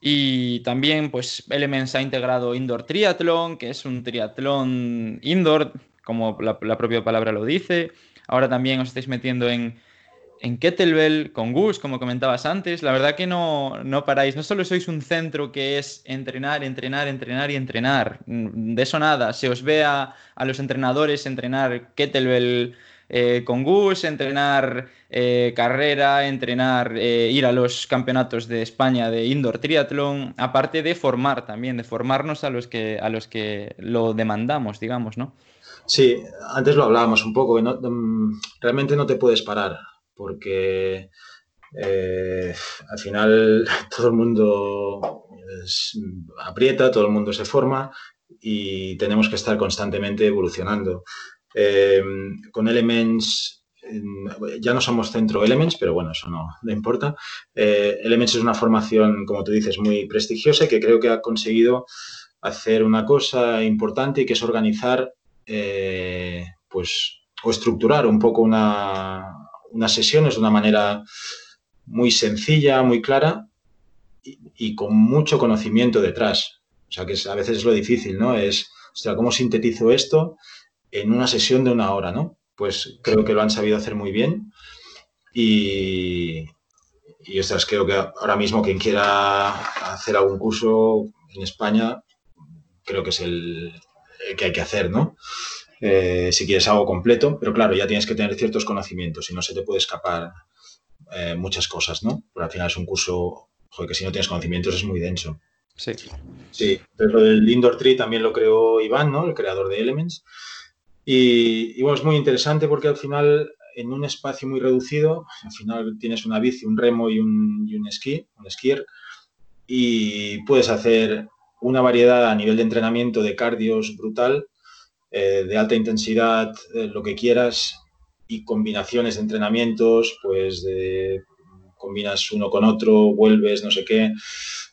Y 0.00 0.60
también, 0.60 1.10
pues, 1.10 1.44
Elements 1.50 1.94
ha 1.96 2.00
integrado 2.00 2.54
Indoor 2.54 2.84
Triathlon, 2.84 3.56
que 3.58 3.70
es 3.70 3.84
un 3.84 4.04
triatlón 4.04 5.18
indoor, 5.22 5.72
como 6.04 6.38
la, 6.40 6.78
propia 6.78 7.02
palabra 7.02 7.32
lo 7.32 7.44
dice. 7.44 7.90
ahora 8.28 8.48
también 8.48 8.80
os 8.80 8.88
estáis 8.88 9.08
metiendo 9.08 9.48
en, 9.48 9.74
en 10.40 10.58
Kettlebell 10.58 11.32
con 11.32 11.52
Gus, 11.52 11.78
como 11.78 11.98
comentabas 11.98 12.46
antes. 12.46 12.82
La 12.82 12.92
verdad 12.92 13.16
que 13.16 13.26
no, 13.26 13.82
no 13.82 14.04
paráis. 14.04 14.36
No 14.36 14.42
solo 14.42 14.64
sois 14.64 14.86
un 14.88 15.00
centro 15.00 15.50
que 15.50 15.78
es 15.78 16.02
entrenar, 16.04 16.62
entrenar, 16.62 17.08
entrenar 17.08 17.50
y 17.50 17.56
entrenar. 17.56 18.18
De 18.26 18.82
eso 18.82 18.98
nada. 18.98 19.32
Se 19.32 19.48
os 19.48 19.62
ve 19.62 19.84
a, 19.84 20.14
los 20.44 20.60
entrenadores 20.60 21.26
entrenar 21.26 21.94
Kettlebell 21.94 22.76
eh, 23.08 23.42
con 23.44 23.64
Gus, 23.64 24.04
entrenar 24.04 24.88
eh, 25.16 25.52
carrera, 25.54 26.26
entrenar, 26.26 26.96
eh, 26.96 27.30
ir 27.30 27.46
a 27.46 27.52
los 27.52 27.86
campeonatos 27.86 28.48
de 28.48 28.62
España 28.62 29.12
de 29.12 29.26
indoor 29.26 29.58
triatlón, 29.58 30.34
aparte 30.38 30.82
de 30.82 30.96
formar 30.96 31.46
también, 31.46 31.76
de 31.76 31.84
formarnos 31.84 32.42
a 32.42 32.50
los 32.50 32.66
que, 32.66 32.98
a 33.00 33.08
los 33.10 33.28
que 33.28 33.76
lo 33.78 34.12
demandamos, 34.12 34.80
digamos, 34.80 35.16
¿no? 35.16 35.36
Sí, 35.86 36.20
antes 36.56 36.74
lo 36.74 36.82
hablábamos 36.82 37.24
un 37.24 37.32
poco, 37.32 37.60
mm, 37.62 38.40
realmente 38.60 38.96
no 38.96 39.06
te 39.06 39.14
puedes 39.14 39.42
parar, 39.42 39.78
porque 40.14 41.10
al 41.80 42.98
final 42.98 43.64
todo 43.96 44.08
el 44.08 44.14
mundo 44.14 45.28
aprieta, 46.44 46.90
todo 46.90 47.06
el 47.06 47.12
mundo 47.12 47.32
se 47.32 47.44
forma 47.44 47.92
y 48.40 48.96
tenemos 48.96 49.28
que 49.28 49.36
estar 49.36 49.56
constantemente 49.56 50.26
evolucionando. 50.26 51.04
Con 52.50 52.66
Elements, 52.66 53.63
ya 54.60 54.74
no 54.74 54.80
somos 54.80 55.10
centro 55.10 55.44
Elements, 55.44 55.76
pero 55.76 55.94
bueno, 55.94 56.12
eso 56.12 56.28
no, 56.28 56.48
le 56.62 56.72
importa. 56.72 57.14
Eh, 57.54 57.98
Elements 58.02 58.34
es 58.34 58.40
una 58.40 58.54
formación, 58.54 59.24
como 59.26 59.44
tú 59.44 59.52
dices, 59.52 59.78
muy 59.78 60.06
prestigiosa 60.06 60.64
y 60.64 60.68
que 60.68 60.80
creo 60.80 61.00
que 61.00 61.08
ha 61.08 61.20
conseguido 61.20 61.86
hacer 62.40 62.82
una 62.82 63.04
cosa 63.04 63.62
importante 63.62 64.22
y 64.22 64.26
que 64.26 64.34
es 64.34 64.42
organizar, 64.42 65.12
eh, 65.46 66.46
pues, 66.68 67.20
o 67.42 67.50
estructurar 67.50 68.06
un 68.06 68.18
poco 68.18 68.42
una, 68.42 69.24
unas 69.70 69.92
sesiones 69.92 70.34
de 70.34 70.40
una 70.40 70.50
manera 70.50 71.02
muy 71.86 72.10
sencilla, 72.10 72.82
muy 72.82 73.02
clara 73.02 73.46
y, 74.22 74.74
con 74.74 74.96
mucho 74.96 75.38
conocimiento 75.38 76.00
detrás. 76.00 76.60
O 76.88 76.92
sea, 76.92 77.04
que 77.04 77.16
a 77.28 77.34
veces 77.34 77.58
es 77.58 77.64
lo 77.64 77.72
difícil, 77.72 78.18
¿no? 78.18 78.36
Es, 78.36 78.70
o 78.92 78.96
sea, 78.96 79.14
¿cómo 79.16 79.30
sintetizo 79.30 79.90
esto? 79.90 80.36
en 80.94 81.12
una 81.12 81.26
sesión 81.26 81.64
de 81.64 81.72
una 81.72 81.92
hora, 81.92 82.12
¿no? 82.12 82.38
Pues 82.56 82.98
creo 83.02 83.24
que 83.24 83.32
lo 83.32 83.42
han 83.42 83.50
sabido 83.50 83.76
hacer 83.76 83.94
muy 83.94 84.12
bien 84.12 84.52
y, 85.32 86.44
y 87.24 87.40
ostras, 87.40 87.66
creo 87.66 87.86
que 87.86 87.94
ahora 87.94 88.36
mismo 88.36 88.62
quien 88.62 88.78
quiera 88.78 89.50
hacer 89.92 90.16
algún 90.16 90.38
curso 90.38 91.06
en 91.34 91.42
España, 91.42 92.02
creo 92.84 93.02
que 93.02 93.10
es 93.10 93.20
el, 93.20 93.72
que 94.36 94.46
hay 94.46 94.52
que 94.52 94.60
hacer, 94.60 94.90
¿no? 94.90 95.16
Eh, 95.80 96.30
si 96.32 96.46
quieres 96.46 96.68
algo 96.68 96.86
completo, 96.86 97.38
pero 97.38 97.52
claro, 97.52 97.74
ya 97.74 97.86
tienes 97.86 98.06
que 98.06 98.14
tener 98.14 98.34
ciertos 98.36 98.64
conocimientos 98.64 99.30
y 99.30 99.34
no 99.34 99.42
se 99.42 99.54
te 99.54 99.62
puede 99.62 99.78
escapar 99.78 100.32
eh, 101.12 101.34
muchas 101.34 101.68
cosas, 101.68 102.02
¿no? 102.02 102.22
Pero 102.32 102.44
al 102.44 102.50
final 102.50 102.68
es 102.68 102.76
un 102.76 102.86
curso, 102.86 103.48
joder, 103.68 103.88
que 103.88 103.94
si 103.94 104.04
no 104.04 104.12
tienes 104.12 104.28
conocimientos 104.28 104.74
es 104.74 104.84
muy 104.84 105.00
denso. 105.00 105.40
Sí. 105.76 105.92
Sí, 106.52 106.80
pero 106.96 107.14
lo 107.14 107.20
del 107.20 107.48
Indoor 107.48 107.76
Tree 107.76 107.96
también 107.96 108.22
lo 108.22 108.32
creó 108.32 108.80
Iván, 108.80 109.10
¿no? 109.10 109.26
El 109.26 109.34
creador 109.34 109.68
de 109.68 109.80
Elements. 109.80 110.24
Y, 111.04 111.82
bueno, 111.82 111.96
es 111.96 112.04
muy 112.04 112.16
interesante 112.16 112.68
porque 112.68 112.88
al 112.88 112.96
final, 112.96 113.50
en 113.76 113.92
un 113.92 114.04
espacio 114.04 114.48
muy 114.48 114.60
reducido, 114.60 115.26
al 115.42 115.52
final 115.52 115.96
tienes 115.98 116.24
una 116.24 116.38
bici, 116.38 116.64
un 116.64 116.76
remo 116.76 117.10
y 117.10 117.18
un, 117.18 117.66
y 117.68 117.76
un 117.76 117.86
esquí, 117.86 118.26
un 118.38 118.50
skier, 118.50 118.86
y 119.66 120.42
puedes 120.44 120.68
hacer 120.68 121.28
una 121.60 121.80
variedad 121.80 122.30
a 122.30 122.34
nivel 122.34 122.56
de 122.56 122.62
entrenamiento 122.62 123.22
de 123.22 123.36
cardios 123.36 123.96
brutal, 123.96 124.46
eh, 125.10 125.44
de 125.46 125.56
alta 125.56 125.74
intensidad, 125.74 126.52
eh, 126.74 126.88
lo 126.88 127.02
que 127.02 127.14
quieras, 127.14 127.80
y 128.26 128.44
combinaciones 128.44 129.16
de 129.16 129.22
entrenamientos, 129.22 130.18
pues 130.22 130.62
de 130.62 131.22
combinas 131.76 132.32
uno 132.32 132.48
con 132.48 132.64
otro, 132.64 133.14
vuelves, 133.14 133.62
no 133.62 133.70
sé 133.70 133.84
qué, 133.84 134.12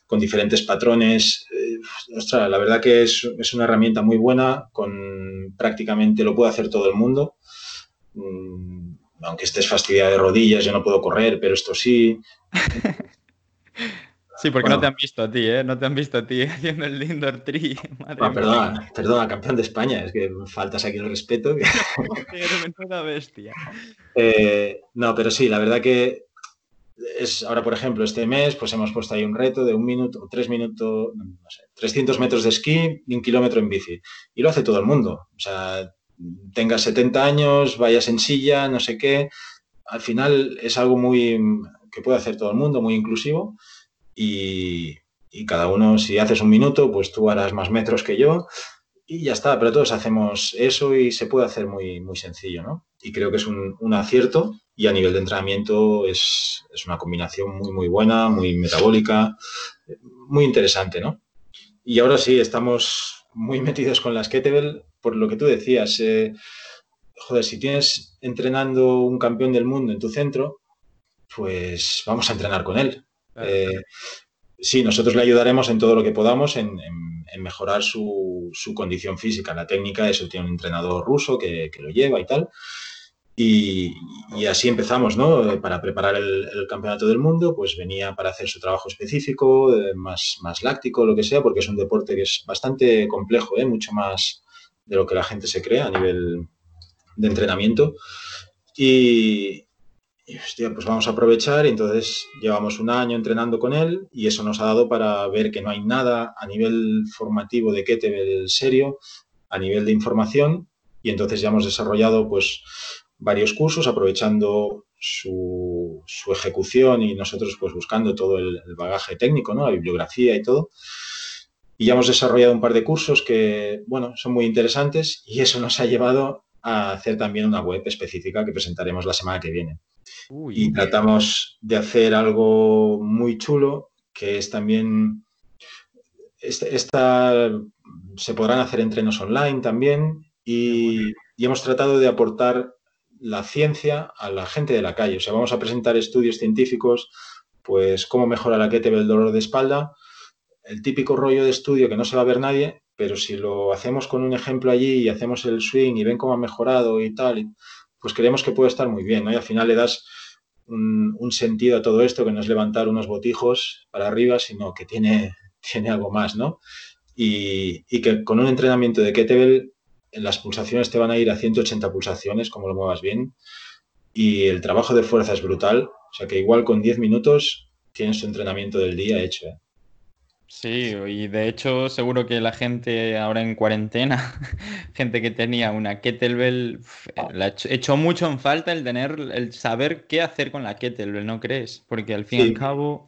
con 0.06 0.18
diferentes 0.18 0.62
patrones. 0.62 1.46
Eh, 1.74 2.48
la 2.48 2.58
verdad 2.58 2.80
que 2.80 3.02
es, 3.02 3.24
una 3.54 3.64
herramienta 3.64 4.02
muy 4.02 4.16
buena, 4.16 4.68
con 4.72 5.54
prácticamente 5.56 6.24
lo 6.24 6.34
puede 6.34 6.50
hacer 6.50 6.68
todo 6.68 6.88
el 6.88 6.94
mundo. 6.94 7.36
Mm, 8.14 8.94
aunque 9.22 9.44
estés 9.44 9.68
fastidiado 9.68 10.10
de 10.10 10.18
rodillas, 10.18 10.64
yo 10.64 10.72
no 10.72 10.82
puedo 10.82 11.00
correr, 11.00 11.38
pero 11.40 11.54
esto 11.54 11.74
sí. 11.74 12.18
Sí, 14.42 14.50
porque 14.50 14.70
no 14.70 14.80
te 14.80 14.86
han 14.86 14.96
visto 15.00 15.22
a 15.22 15.30
ti, 15.30 15.46
¿eh? 15.46 15.62
No 15.62 15.78
te 15.78 15.86
han 15.86 15.94
visto 15.94 16.18
a 16.18 16.26
ti 16.26 16.42
haciendo 16.50 16.84
el 16.84 17.00
indoor 17.00 17.44
tree. 17.44 17.76
Ah, 18.08 18.32
perdona, 18.32 18.90
perdona, 18.92 19.28
campeón 19.28 19.54
de 19.54 19.62
España, 19.62 20.04
es 20.04 20.12
que 20.12 20.28
faltas 20.46 20.84
aquí 20.84 20.98
el 20.98 21.08
respeto. 21.08 21.54
bestia. 23.04 23.54
Eh, 24.16 24.80
no, 24.94 25.14
pero 25.14 25.30
sí, 25.30 25.48
la 25.48 25.60
verdad 25.60 25.80
que 25.80 26.24
es 27.18 27.42
ahora, 27.42 27.62
por 27.62 27.72
ejemplo, 27.72 28.04
este 28.04 28.26
mes, 28.26 28.54
pues 28.56 28.72
hemos 28.72 28.92
puesto 28.92 29.14
ahí 29.14 29.24
un 29.24 29.34
reto 29.34 29.64
de 29.64 29.74
un 29.74 29.84
minuto, 29.84 30.28
tres 30.30 30.48
minutos, 30.48 31.12
no 31.14 31.50
sé, 31.50 31.62
300 31.74 32.18
metros 32.18 32.42
de 32.42 32.50
esquí 32.50 33.02
y 33.06 33.14
un 33.14 33.22
kilómetro 33.22 33.60
en 33.60 33.68
bici. 33.68 34.00
Y 34.34 34.42
lo 34.42 34.50
hace 34.50 34.62
todo 34.62 34.78
el 34.78 34.86
mundo. 34.86 35.12
O 35.34 35.38
sea, 35.38 35.90
tengas 36.54 36.82
70 36.82 37.24
años, 37.24 37.78
vayas 37.78 38.08
en 38.08 38.18
silla, 38.18 38.68
no 38.68 38.80
sé 38.80 38.98
qué. 38.98 39.28
Al 39.86 40.00
final 40.00 40.58
es 40.62 40.78
algo 40.78 40.96
muy 40.96 41.38
que 41.90 42.02
puede 42.02 42.18
hacer 42.18 42.36
todo 42.36 42.50
el 42.50 42.56
mundo, 42.56 42.80
muy 42.80 42.94
inclusivo. 42.94 43.56
Y, 44.14 44.96
cada 45.46 45.68
uno, 45.68 45.98
si 45.98 46.18
haces 46.18 46.42
un 46.42 46.50
minuto, 46.50 46.92
pues 46.92 47.10
tú 47.10 47.30
harás 47.30 47.52
más 47.54 47.70
metros 47.70 48.02
que 48.02 48.18
yo 48.18 48.46
y 49.06 49.24
ya 49.24 49.32
está, 49.32 49.58
pero 49.58 49.72
todos 49.72 49.90
hacemos 49.92 50.54
eso 50.58 50.94
y 50.94 51.10
se 51.10 51.26
puede 51.26 51.46
hacer 51.46 51.66
muy, 51.66 52.00
muy 52.00 52.16
sencillo, 52.16 52.62
¿no? 52.62 52.86
Y 53.02 53.12
creo 53.12 53.30
que 53.30 53.38
es 53.38 53.46
un 53.46 53.94
acierto 53.94 54.52
y 54.74 54.86
a 54.86 54.92
nivel 54.92 55.12
de 55.12 55.18
entrenamiento 55.20 56.06
es, 56.06 56.64
es, 56.72 56.86
una 56.86 56.98
combinación 56.98 57.56
muy, 57.56 57.72
muy 57.72 57.88
buena, 57.88 58.28
muy 58.28 58.56
metabólica, 58.56 59.36
muy 60.28 60.44
interesante, 60.44 61.00
¿no? 61.00 61.20
Y 61.84 61.98
ahora 61.98 62.18
sí, 62.18 62.38
estamos 62.40 63.26
muy 63.34 63.60
metidos 63.62 64.00
con 64.00 64.14
las 64.14 64.28
kettlebell, 64.28 64.84
por 65.00 65.16
lo 65.16 65.28
que 65.28 65.36
tú 65.36 65.46
decías, 65.46 65.98
eh, 66.00 66.32
joder, 67.16 67.44
si 67.44 67.58
tienes 67.58 68.16
entrenando 68.20 69.00
un 69.00 69.18
campeón 69.18 69.52
del 69.52 69.64
mundo 69.64 69.92
en 69.92 69.98
tu 69.98 70.08
centro, 70.08 70.60
pues 71.34 72.02
vamos 72.06 72.28
a 72.28 72.32
entrenar 72.32 72.62
con 72.64 72.78
él. 72.78 73.04
Eh, 73.36 73.82
sí, 74.58 74.82
nosotros 74.82 75.14
le 75.14 75.22
ayudaremos 75.22 75.68
en 75.68 75.78
todo 75.78 75.94
lo 75.94 76.02
que 76.02 76.12
podamos 76.12 76.56
en, 76.56 76.78
mejorar 77.38 77.82
su, 77.82 78.50
su, 78.52 78.74
condición 78.74 79.16
física. 79.16 79.54
La 79.54 79.66
técnica, 79.66 80.08
eso 80.08 80.28
tiene 80.28 80.46
un 80.46 80.52
entrenador 80.52 81.04
ruso 81.06 81.38
que, 81.38 81.70
que 81.72 81.80
lo 81.80 81.88
lleva 81.88 82.20
y 82.20 82.26
tal. 82.26 82.48
Y, 83.34 83.94
y, 84.36 84.44
así 84.44 84.68
empezamos, 84.68 85.16
¿no? 85.16 85.60
Para 85.62 85.80
preparar 85.80 86.16
el, 86.16 86.48
el, 86.52 86.66
campeonato 86.68 87.06
del 87.06 87.18
mundo, 87.18 87.56
pues 87.56 87.76
venía 87.78 88.14
para 88.14 88.28
hacer 88.28 88.46
su 88.46 88.60
trabajo 88.60 88.88
específico, 88.88 89.74
eh, 89.74 89.94
más, 89.94 90.36
más 90.42 90.62
láctico, 90.62 91.06
lo 91.06 91.16
que 91.16 91.22
sea, 91.22 91.42
porque 91.42 91.60
es 91.60 91.68
un 91.68 91.76
deporte 91.76 92.14
que 92.14 92.22
es 92.22 92.44
bastante 92.46 93.08
complejo, 93.08 93.56
¿eh? 93.56 93.64
mucho 93.64 93.92
más 93.92 94.42
de 94.84 94.96
lo 94.96 95.06
que 95.06 95.14
la 95.14 95.24
gente 95.24 95.46
se 95.46 95.62
cree 95.62 95.80
a 95.80 95.90
nivel 95.90 96.46
de 97.16 97.28
entrenamiento. 97.28 97.94
Y, 98.76 99.66
y 100.26 100.38
hostia, 100.38 100.72
pues 100.72 100.86
vamos 100.86 101.06
a 101.08 101.10
aprovechar 101.10 101.66
y 101.66 101.70
entonces 101.70 102.26
llevamos 102.40 102.78
un 102.78 102.90
año 102.90 103.16
entrenando 103.16 103.58
con 103.58 103.72
él 103.72 104.08
y 104.12 104.26
eso 104.26 104.42
nos 104.42 104.60
ha 104.60 104.66
dado 104.66 104.88
para 104.88 105.26
ver 105.28 105.50
que 105.50 105.62
no 105.62 105.70
hay 105.70 105.82
nada 105.82 106.34
a 106.38 106.46
nivel 106.46 107.04
formativo 107.16 107.72
de 107.72 107.84
Kettlebell 107.84 108.48
serio, 108.48 108.98
a 109.48 109.58
nivel 109.58 109.84
de 109.84 109.92
información 109.92 110.68
y 111.02 111.10
entonces 111.10 111.40
ya 111.40 111.48
hemos 111.48 111.64
desarrollado 111.64 112.28
pues 112.28 112.62
varios 113.22 113.54
cursos 113.54 113.86
aprovechando 113.86 114.86
su, 114.98 116.02
su 116.06 116.32
ejecución 116.32 117.02
y 117.02 117.14
nosotros 117.14 117.56
pues 117.58 117.72
buscando 117.72 118.14
todo 118.14 118.38
el, 118.38 118.60
el, 118.66 118.74
bagaje 118.76 119.16
técnico, 119.16 119.54
¿no? 119.54 119.64
la 119.64 119.72
bibliografía 119.72 120.34
y 120.34 120.42
todo. 120.42 120.70
Y 121.78 121.86
ya 121.86 121.94
hemos 121.94 122.08
desarrollado 122.08 122.52
un 122.52 122.60
par 122.60 122.74
de 122.74 122.84
cursos 122.84 123.22
que, 123.22 123.82
bueno, 123.86 124.12
son 124.16 124.32
muy 124.32 124.44
interesantes 124.44 125.22
y 125.26 125.40
eso 125.40 125.60
nos 125.60 125.80
ha 125.80 125.86
llevado 125.86 126.44
a 126.62 126.92
hacer 126.92 127.16
también 127.16 127.46
una 127.46 127.60
web 127.60 127.82
específica 127.84 128.44
que 128.44 128.52
presentaremos 128.52 129.04
la 129.06 129.12
semana 129.12 129.40
que 129.40 129.50
viene. 129.50 129.78
Uy, 130.28 130.54
y 130.56 130.72
tratamos 130.72 131.58
de 131.60 131.76
hacer 131.76 132.14
algo 132.14 133.02
muy 133.02 133.38
chulo, 133.38 133.90
que 134.12 134.38
es 134.38 134.50
también, 134.50 135.24
esta, 136.40 136.66
esta 136.66 137.50
se 138.16 138.34
podrán 138.34 138.60
hacer 138.60 138.80
entrenos 138.80 139.20
online 139.20 139.60
también 139.60 140.24
y, 140.44 141.12
y, 141.36 141.44
hemos 141.44 141.62
tratado 141.62 141.98
de 141.98 142.08
aportar 142.08 142.74
la 143.22 143.44
ciencia 143.44 144.12
a 144.18 144.30
la 144.30 144.46
gente 144.46 144.74
de 144.74 144.82
la 144.82 144.96
calle. 144.96 145.18
O 145.18 145.20
sea, 145.20 145.32
vamos 145.32 145.52
a 145.52 145.58
presentar 145.58 145.96
estudios 145.96 146.38
científicos, 146.38 147.10
pues 147.62 148.06
cómo 148.06 148.26
mejora 148.26 148.58
la 148.58 148.68
kettlebell 148.68 149.02
el 149.02 149.08
dolor 149.08 149.30
de 149.30 149.38
espalda, 149.38 149.92
el 150.64 150.82
típico 150.82 151.14
rollo 151.14 151.44
de 151.44 151.50
estudio 151.50 151.88
que 151.88 151.96
no 151.96 152.04
se 152.04 152.16
va 152.16 152.22
a 152.22 152.26
ver 152.26 152.40
nadie, 152.40 152.82
pero 152.96 153.16
si 153.16 153.36
lo 153.36 153.72
hacemos 153.72 154.08
con 154.08 154.22
un 154.22 154.32
ejemplo 154.32 154.72
allí 154.72 154.94
y 154.94 155.08
hacemos 155.08 155.44
el 155.44 155.60
swing 155.60 155.96
y 155.96 156.04
ven 156.04 156.18
cómo 156.18 156.34
ha 156.34 156.36
mejorado 156.36 157.00
y 157.00 157.14
tal, 157.14 157.46
pues 158.00 158.12
creemos 158.12 158.42
que 158.42 158.50
puede 158.50 158.68
estar 158.68 158.88
muy 158.88 159.04
bien, 159.04 159.24
¿no? 159.24 159.32
Y 159.32 159.36
al 159.36 159.42
final 159.42 159.68
le 159.68 159.76
das 159.76 160.04
un, 160.66 161.14
un, 161.18 161.30
sentido 161.30 161.78
a 161.78 161.82
todo 161.82 162.02
esto, 162.02 162.24
que 162.24 162.32
no 162.32 162.40
es 162.40 162.48
levantar 162.48 162.88
unos 162.88 163.06
botijos 163.06 163.86
para 163.92 164.08
arriba, 164.08 164.40
sino 164.40 164.74
que 164.74 164.84
tiene, 164.84 165.36
tiene 165.72 165.90
algo 165.90 166.10
más, 166.10 166.34
¿no? 166.34 166.58
Y, 167.14 167.84
y 167.88 168.00
que 168.00 168.24
con 168.24 168.40
un 168.40 168.48
entrenamiento 168.48 169.00
de 169.00 169.12
kettlebell 169.12 169.71
las 170.12 170.38
pulsaciones 170.38 170.90
te 170.90 170.98
van 170.98 171.10
a 171.10 171.18
ir 171.18 171.30
a 171.30 171.36
180 171.36 171.90
pulsaciones, 171.92 172.50
como 172.50 172.68
lo 172.68 172.74
muevas 172.74 173.00
bien, 173.00 173.34
y 174.12 174.46
el 174.46 174.60
trabajo 174.60 174.94
de 174.94 175.02
fuerza 175.02 175.32
es 175.32 175.42
brutal, 175.42 175.84
o 175.84 176.14
sea 176.14 176.26
que 176.26 176.38
igual 176.38 176.64
con 176.64 176.82
10 176.82 176.98
minutos 176.98 177.70
tienes 177.92 178.20
tu 178.20 178.26
entrenamiento 178.26 178.78
del 178.78 178.96
día 178.96 179.22
hecho. 179.22 179.46
¿eh? 179.46 179.58
Sí, 180.46 180.94
y 181.08 181.28
de 181.28 181.48
hecho 181.48 181.88
seguro 181.88 182.26
que 182.26 182.38
la 182.42 182.52
gente 182.52 183.16
ahora 183.16 183.40
en 183.40 183.54
cuarentena, 183.54 184.38
gente 184.94 185.22
que 185.22 185.30
tenía 185.30 185.70
una 185.70 186.02
kettlebell, 186.02 186.80
la 187.32 187.54
echó 187.64 187.96
mucho 187.96 188.26
en 188.26 188.38
falta 188.38 188.72
el 188.72 188.84
tener, 188.84 189.18
el 189.32 189.54
saber 189.54 190.06
qué 190.06 190.20
hacer 190.20 190.52
con 190.52 190.62
la 190.62 190.76
kettlebell, 190.76 191.24
¿no 191.24 191.40
crees? 191.40 191.82
Porque 191.88 192.14
al 192.14 192.26
fin 192.26 192.40
y 192.40 192.42
al 192.42 192.52
cabo... 192.52 193.06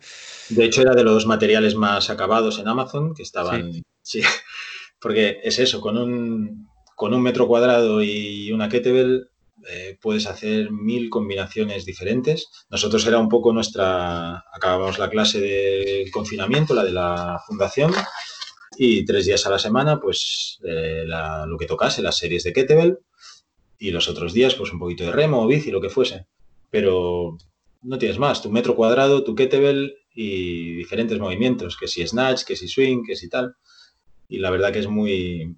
De 0.49 0.64
hecho 0.64 0.81
era 0.81 0.95
de 0.95 1.05
los 1.05 1.27
materiales 1.27 1.75
más 1.75 2.09
acabados 2.09 2.59
en 2.59 2.69
Amazon, 2.69 3.14
que 3.14 3.23
estaban... 3.23 3.73
Sí, 4.01 4.23
porque 4.99 5.40
es 5.45 5.59
eso, 5.59 5.83
con 5.83 5.99
un, 5.99 6.67
con 6.94 7.14
un 7.14 7.22
metro 7.22 7.46
cuadrado 7.46 8.02
y 8.02 8.52
una 8.52 8.68
kettlebell 8.68 9.28
eh, 9.68 9.98
puedes 10.00 10.26
hacer 10.26 10.70
mil 10.70 11.09
combinaciones 11.09 11.85
diferentes. 11.85 12.48
Nosotros 12.70 13.07
era 13.07 13.18
un 13.18 13.28
poco 13.28 13.52
nuestra, 13.52 14.44
acabamos 14.52 14.98
la 14.98 15.09
clase 15.09 15.40
de 15.40 16.11
confinamiento, 16.12 16.74
la 16.74 16.85
de 16.85 16.92
la 16.92 17.40
fundación, 17.46 17.92
y 18.76 19.04
tres 19.04 19.26
días 19.26 19.46
a 19.46 19.50
la 19.50 19.59
semana, 19.59 20.00
pues 20.00 20.59
eh, 20.64 21.04
lo 21.07 21.57
que 21.57 21.66
tocase, 21.66 22.02
las 22.02 22.18
series 22.18 22.44
de 22.44 22.52
kettlebell, 22.52 22.98
y 23.78 23.90
los 23.90 24.09
otros 24.09 24.33
días, 24.33 24.54
pues 24.54 24.72
un 24.72 24.78
poquito 24.78 25.04
de 25.04 25.12
remo 25.12 25.42
o 25.42 25.46
bici, 25.46 25.70
lo 25.70 25.80
que 25.80 25.90
fuese. 25.90 26.26
Pero 26.70 27.37
no 27.83 27.98
tienes 27.98 28.18
más, 28.18 28.42
tu 28.42 28.50
metro 28.50 28.74
cuadrado, 28.74 29.24
tu 29.24 29.35
kettlebell 29.35 29.94
y 30.14 30.74
diferentes 30.74 31.18
movimientos, 31.18 31.76
que 31.76 31.88
si 31.88 32.07
snatch, 32.07 32.44
que 32.44 32.57
si 32.57 32.68
swing, 32.68 33.02
que 33.04 33.16
si 33.16 33.28
tal. 33.28 33.57
Y 34.28 34.38
la 34.38 34.50
verdad 34.50 34.72
que 34.72 34.80
es 34.80 34.88
muy, 34.88 35.57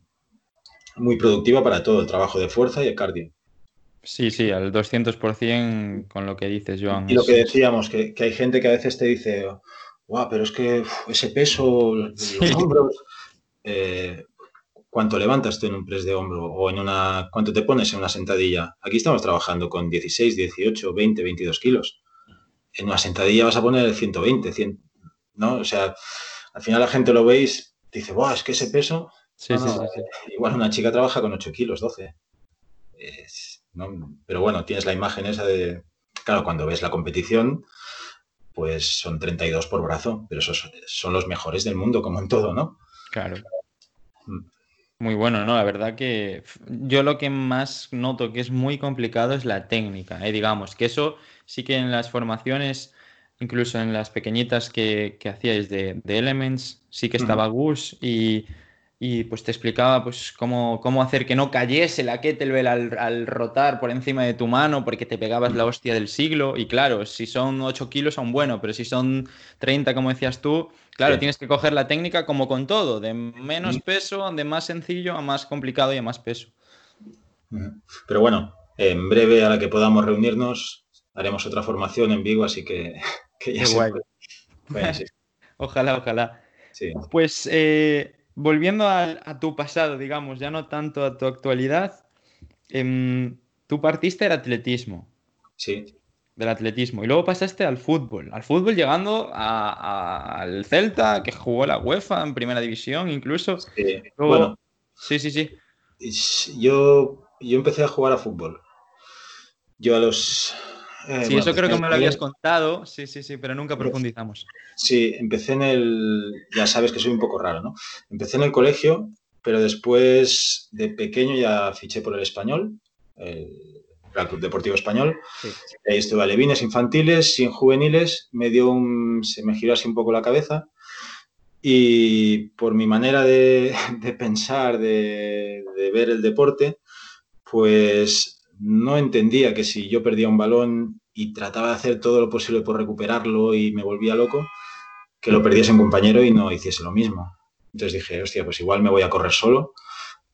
muy 0.97 1.17
productiva 1.17 1.63
para 1.63 1.83
todo, 1.83 2.01
el 2.01 2.07
trabajo 2.07 2.39
de 2.39 2.49
fuerza 2.49 2.85
y 2.85 2.89
el 2.89 2.95
cardio. 2.95 3.31
Sí, 4.03 4.31
sí, 4.31 4.51
al 4.51 4.73
200% 4.73 6.09
con 6.09 6.27
lo 6.27 6.37
que 6.37 6.47
dices, 6.47 6.81
Joan. 6.81 7.11
Y 7.11 7.15
lo 7.15 7.25
que 7.25 7.33
decíamos, 7.33 7.91
que, 7.91 8.15
hay 8.17 8.33
gente 8.33 8.61
que 8.61 8.69
a 8.69 8.73
veces 8.73 8.97
te 8.97 9.07
dice, 9.07 9.47
guau, 10.07 10.29
pero 10.31 10.45
es 10.45 10.53
que 10.53 10.85
ese 11.09 11.29
peso, 11.31 11.95
los 11.95 12.55
hombros, 12.55 13.05
eh, 13.65 14.23
¿cuánto 14.89 15.19
levantas 15.19 15.59
tú 15.59 15.67
en 15.67 15.75
un 15.75 15.85
press 15.85 16.05
de 16.05 16.15
hombro? 16.15 16.45
O 16.45 16.71
en 16.71 16.79
una, 16.79 17.29
¿cuánto 17.33 17.53
te 17.53 17.63
pones 17.63 17.93
en 17.93 17.99
una 17.99 18.09
sentadilla? 18.09 18.77
Aquí 18.81 18.99
estamos 18.99 19.23
trabajando 19.23 19.69
con 19.69 19.91
16, 19.91 20.37
18, 20.37 20.95
20, 20.95 21.23
22 21.25 21.59
kilos. 21.59 22.01
En 22.75 22.87
una 22.87 22.99
sentadilla 22.99 23.47
vas 23.47 23.57
a 23.57 23.63
poner 23.63 23.93
120, 23.93 24.53
100, 24.53 24.81
¿no? 25.35 25.57
O 25.57 25.65
sea, 25.65 25.97
al 26.55 26.63
final 26.63 26.81
la 26.81 26.87
gente 26.87 27.13
lo 27.13 27.25
veis, 27.25 27.77
dice, 27.91 28.13
guau, 28.13 28.33
es 28.33 28.45
que 28.45 28.53
ese 28.53 28.69
peso... 28.69 29.11
Sí, 29.37 29.57
sí, 29.59 29.69
sí, 29.69 30.33
Igual 30.35 30.55
una 30.55 30.71
chica 30.71 30.91
trabaja 30.91 31.21
con 31.21 31.33
8 31.33 31.53
kilos, 31.53 31.81
12. 31.81 32.15
Es, 32.99 33.63
pero 34.27 34.41
bueno, 34.41 34.65
tienes 34.65 34.87
la 34.87 34.93
imagen 34.93 35.27
esa 35.27 35.45
de, 35.45 35.83
claro, 36.25 36.43
cuando 36.43 36.67
ves 36.67 36.83
la 36.83 36.91
competición, 36.91 37.65
pues 38.55 38.99
son 38.99 39.19
32 39.19 39.67
por 39.67 39.83
brazo, 39.83 40.27
pero 40.29 40.41
esos 40.41 40.71
son 40.87 41.13
los 41.13 41.27
mejores 41.27 41.65
del 41.65 41.77
mundo, 41.77 42.01
como 42.01 42.19
en 42.19 42.29
todo, 42.29 42.55
¿no? 42.55 42.79
Claro. 43.11 43.37
Mm. 44.27 44.47
Muy 44.99 45.15
bueno, 45.15 45.45
¿no? 45.45 45.57
La 45.57 45.65
verdad 45.65 45.95
que 45.95 46.43
yo 46.67 47.03
lo 47.03 47.19
que 47.19 47.29
más 47.29 47.89
noto 47.93 48.33
que 48.33 48.41
es 48.41 48.51
muy 48.51 48.79
complicado 48.79 49.35
es 49.35 49.45
la 49.45 49.69
técnica, 49.69 50.27
¿eh? 50.27 50.33
digamos, 50.33 50.75
que 50.75 50.87
eso 50.87 51.19
sí 51.45 51.65
que 51.65 51.77
en 51.77 51.91
las 51.91 52.11
formaciones, 52.11 52.95
incluso 53.39 53.79
en 53.79 53.93
las 53.93 54.09
pequeñitas 54.09 54.71
que, 54.71 55.19
hacíais 55.23 55.69
de, 55.69 56.01
Elements, 56.07 56.83
sí 56.89 57.11
que 57.11 57.19
estaba 57.19 57.47
Gus 57.49 57.99
y 58.01 58.47
y 58.99 59.25
pues 59.25 59.43
te 59.43 59.51
explicaba 59.51 60.03
pues 60.03 60.33
cómo, 60.33 60.81
cómo 60.81 61.03
hacer 61.03 61.27
que 61.27 61.37
no 61.37 61.51
cayese 61.51 62.03
la 62.03 62.23
kettlebell 62.23 62.67
al, 62.67 62.99
al, 62.99 63.27
rotar 63.27 63.79
por 63.79 63.91
encima 63.91 64.25
de 64.25 64.33
tu 64.33 64.47
mano 64.47 64.87
porque 64.87 65.05
te 65.05 65.19
pegabas 65.19 65.55
la 65.55 65.67
hostia 65.67 65.93
del 65.93 66.09
siglo. 66.09 66.57
Y 66.57 66.67
claro, 66.67 67.05
si 67.05 67.27
son 67.27 67.61
8 67.61 67.91
kilos 67.91 68.17
aún 68.17 68.33
bueno, 68.33 68.61
pero 68.61 68.73
si 68.73 68.87
son 68.87 69.29
30 69.59 69.95
como 69.95 70.09
decías 70.09 70.41
tú, 70.41 70.71
claro, 70.93 71.19
tienes 71.19 71.37
que 71.37 71.47
coger 71.47 71.75
la 71.75 71.87
técnica 71.87 72.25
como 72.25 72.49
con 72.49 72.67
todo, 72.67 73.01
de 73.01 73.13
menos 73.13 73.81
peso, 73.81 74.31
de 74.33 74.45
más 74.45 74.65
sencillo 74.65 75.15
a 75.15 75.21
más 75.21 75.45
complicado 75.45 75.93
y 75.93 75.99
a 75.99 76.03
más 76.03 76.19
peso. 76.19 76.49
Pero 78.09 78.21
bueno, 78.21 78.55
en 78.79 79.11
breve 79.11 79.45
a 79.45 79.51
la 79.51 79.59
que 79.59 79.69
podamos 79.69 80.07
reunirnos 80.07 80.87
haremos 81.15 81.45
otra 81.47 81.63
formación 81.63 82.13
en 82.13 82.23
vivo, 82.23 82.45
así 82.45 82.65
que, 82.65 82.95
ya 83.47 83.65
ojalá, 85.59 85.99
ojalá. 85.99 86.43
Pues 87.11 87.49
eh, 87.51 88.17
volviendo 88.37 88.87
a, 88.87 89.41
tu 89.41 89.57
pasado, 89.57 89.99
digamos, 89.99 90.39
ya 90.39 90.53
no 90.53 90.69
tanto 90.69 91.05
a 91.05 91.19
tu 91.19 91.27
actualidad, 91.27 92.07
em, 92.69 93.39
tú 93.67 93.81
partiste 93.81 94.27
del 94.27 94.33
atletismo. 94.33 95.09
Sí. 95.57 95.97
Del 96.37 96.51
atletismo. 96.51 97.03
Y 97.03 97.07
luego 97.07 97.25
pasaste 97.25 97.65
al 97.65 97.79
fútbol. 97.79 98.29
Al 98.33 98.43
fútbol 98.43 98.77
llegando 98.77 99.31
al 99.33 100.65
Celta, 100.67 101.23
que 101.23 101.33
jugó 101.33 101.67
la 101.67 101.79
UEFA 101.79 102.23
en 102.23 102.35
primera 102.35 102.61
división, 102.61 103.11
incluso. 103.11 103.59
Sí. 103.59 104.03
bueno. 104.19 104.59
Sí, 104.95 105.19
sí, 105.19 105.31
sí. 105.31 105.51
Yo, 106.59 107.23
yo 107.41 107.59
empecé 107.59 107.85
a 107.85 107.89
jugar 107.89 108.13
a 108.13 108.19
fútbol. 108.19 108.61
Yo 109.79 109.97
a 109.97 109.99
los 109.99 110.55
eh, 111.09 111.25
sí, 111.27 111.37
eso 111.37 111.55
creo 111.55 111.69
que 111.69 111.79
me 111.79 111.89
lo 111.89 111.95
habías 111.95 112.17
contado, 112.17 112.87
sí, 112.87 113.07
sí, 113.07 113.23
sí, 113.23 113.37
pero 113.37 113.55
nunca 113.55 113.77
profundizamos. 113.77 114.47
Sí, 114.75 115.15
empecé 115.19 115.55
en 115.55 115.63
el, 115.63 116.47
ya 116.55 116.67
sabes 116.67 116.93
que 116.93 116.99
soy 116.99 117.13
un 117.13 117.19
poco 117.19 117.39
raro, 117.39 117.63
¿no? 117.63 117.75
Empecé 118.11 118.37
en 118.37 118.45
el 118.45 118.53
colegio, 118.53 119.11
pero 119.43 119.61
después 119.61 120.69
de 120.73 120.89
pequeño 120.89 121.37
ya 121.37 121.73
fiché 121.73 122.01
por 122.01 122.15
el 122.15 122.23
español, 122.23 122.81
el 123.17 123.85
Real 124.13 124.29
Club 124.29 124.41
Deportivo 124.41 124.75
Español. 124.75 125.19
Ahí 125.89 125.99
estuve 125.99 126.23
a 126.23 126.27
levines 126.27 126.63
infantiles, 126.63 127.35
sin 127.35 127.51
juveniles, 127.51 128.29
me 128.33 128.51
dio 128.51 128.71
un, 128.71 129.23
se 129.23 129.45
me 129.45 129.55
giró 129.55 129.75
así 129.75 129.87
un 129.87 129.95
poco 129.95 130.13
la 130.13 130.23
cabeza 130.23 130.69
y 131.63 132.49
por 132.51 132.75
mi 132.75 132.87
manera 132.87 133.25
de, 133.25 133.75
pensar, 134.19 134.79
de, 134.79 135.65
de 135.77 135.91
ver 135.91 136.11
el 136.11 136.23
deporte, 136.23 136.79
pues 137.51 138.36
no 138.61 138.97
entendía 138.99 139.55
que 139.55 139.65
si 139.65 139.89
yo 139.89 140.03
perdía 140.03 140.29
un 140.29 140.39
balón 140.39 141.01
y 141.15 141.33
trataba 141.33 141.69
de 141.69 141.75
hacer 141.75 142.01
todo 142.01 142.21
lo 142.21 142.31
posible 142.31 142.63
por 142.63 142.77
recuperarlo 142.77 143.55
y 143.55 143.73
me 143.73 143.83
volvía 143.83 144.15
loco, 144.15 144.47
que 145.21 145.33
lo 145.33 145.43
perdiese 145.43 145.73
un 145.73 145.79
compañero 145.79 146.23
y 146.23 146.31
no 146.31 146.53
hiciese 146.53 146.83
lo 146.83 146.93
mismo. 146.93 147.33
Entonces 147.73 148.01
dije, 148.01 148.23
hostia, 148.23 148.45
pues 148.45 148.61
igual 148.61 148.83
me 148.83 148.91
voy 148.91 149.03
a 149.03 149.11
correr 149.11 149.33
solo, 149.33 149.73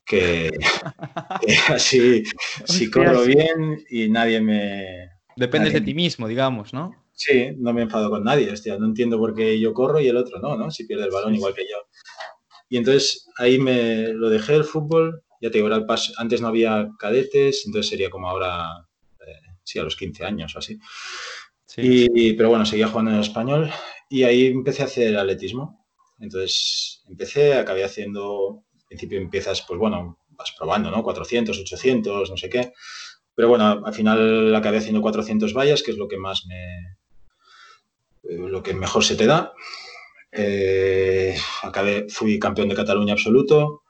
que, 0.05 0.51
así, 1.69 2.25
si 2.65 2.91
corro 2.91 3.23
bien 3.25 3.85
y 3.91 4.09
nadie 4.09 4.41
me... 4.41 5.11
Dependes 5.37 5.73
de 5.73 5.81
ti 5.81 5.95
mismo, 5.95 6.29
digamos, 6.29 6.73
¿no? 6.73 6.95
Sí, 7.13 7.53
no 7.59 7.73
me 7.73 7.83
enfado 7.83 8.11
con 8.11 8.25
nadie, 8.25 8.51
hostia, 8.51 8.77
no 8.79 8.87
entiendo 8.87 9.19
por 9.19 9.35
qué 9.35 9.59
yo 9.59 9.73
corro 9.73 10.01
y 10.01 10.09
el 10.09 10.17
otro 10.17 10.41
no, 10.41 10.57
¿no? 10.57 10.71
Si 10.71 10.85
pierde 10.85 11.05
el 11.05 11.11
balón 11.11 11.35
igual 11.35 11.55
que 11.55 11.63
yo. 11.63 11.77
Y 12.69 12.79
entonces 12.79 13.29
ahí 13.37 13.59
me 13.59 14.09
lo 14.09 14.31
dejé 14.31 14.55
el 14.55 14.65
fútbol 14.65 15.23
ya 15.43 15.51
te 15.51 15.59
digo, 15.59 15.67
el 15.67 15.85
paso, 15.85 16.13
antes 16.19 16.41
no 16.41 16.47
había 16.47 16.89
cadetes, 16.97 17.67
entonces 17.67 17.91
sería 17.91 18.09
como 18.09 18.29
ahora, 18.29 18.87
eh, 19.27 19.57
sí, 19.65 19.81
a 19.81 19.83
los 19.83 19.97
15 19.97 20.25
años 20.25 20.55
o 20.55 20.61
así. 20.61 20.79
Y, 21.77 22.35
pero 22.35 22.51
bueno, 22.51 22.65
seguía 22.65 22.87
jugando 22.87 23.11
en 23.11 23.17
el 23.17 23.23
español 23.23 23.71
y 24.09 24.23
ahí 24.23 24.47
empecé 24.47 24.83
a 24.83 24.87
hacer 24.87 25.17
atletismo. 25.19 25.85
Entonces 26.21 27.03
empecé, 27.09 27.55
acabé 27.55 27.83
haciendo, 27.83 28.63
al 28.73 28.87
principio 28.87 29.19
empiezas, 29.19 29.63
pues 29.63 29.81
bueno, 29.81 30.19
vas 30.31 30.53
probando, 30.57 30.93
¿no? 30.93 31.03
400, 31.03 31.59
800, 31.59 32.31
no 32.31 32.37
sé 32.37 32.49
qué. 32.49 32.73
Pero 33.35 33.49
bueno, 33.49 33.83
al 33.85 33.95
final 33.95 34.55
acabé 34.55 34.79
haciendo 34.79 35.01
400 35.01 35.53
vallas, 35.55 35.83
que 35.83 35.91
es 35.91 35.97
lo 35.97 36.07
que 36.07 36.19
más 36.19 36.47
me, 36.47 36.99
lo 38.23 38.63
que 38.63 38.75
mejor 38.75 39.03
se 39.03 39.17
te 39.17 39.27
da. 39.27 39.53
Eh, 40.31 41.37
acabé, 41.63 42.07
fui 42.09 42.39
campeón 42.39 42.69
de 42.69 42.77
Cataluña 42.77 43.15
absoluto, 43.15 43.82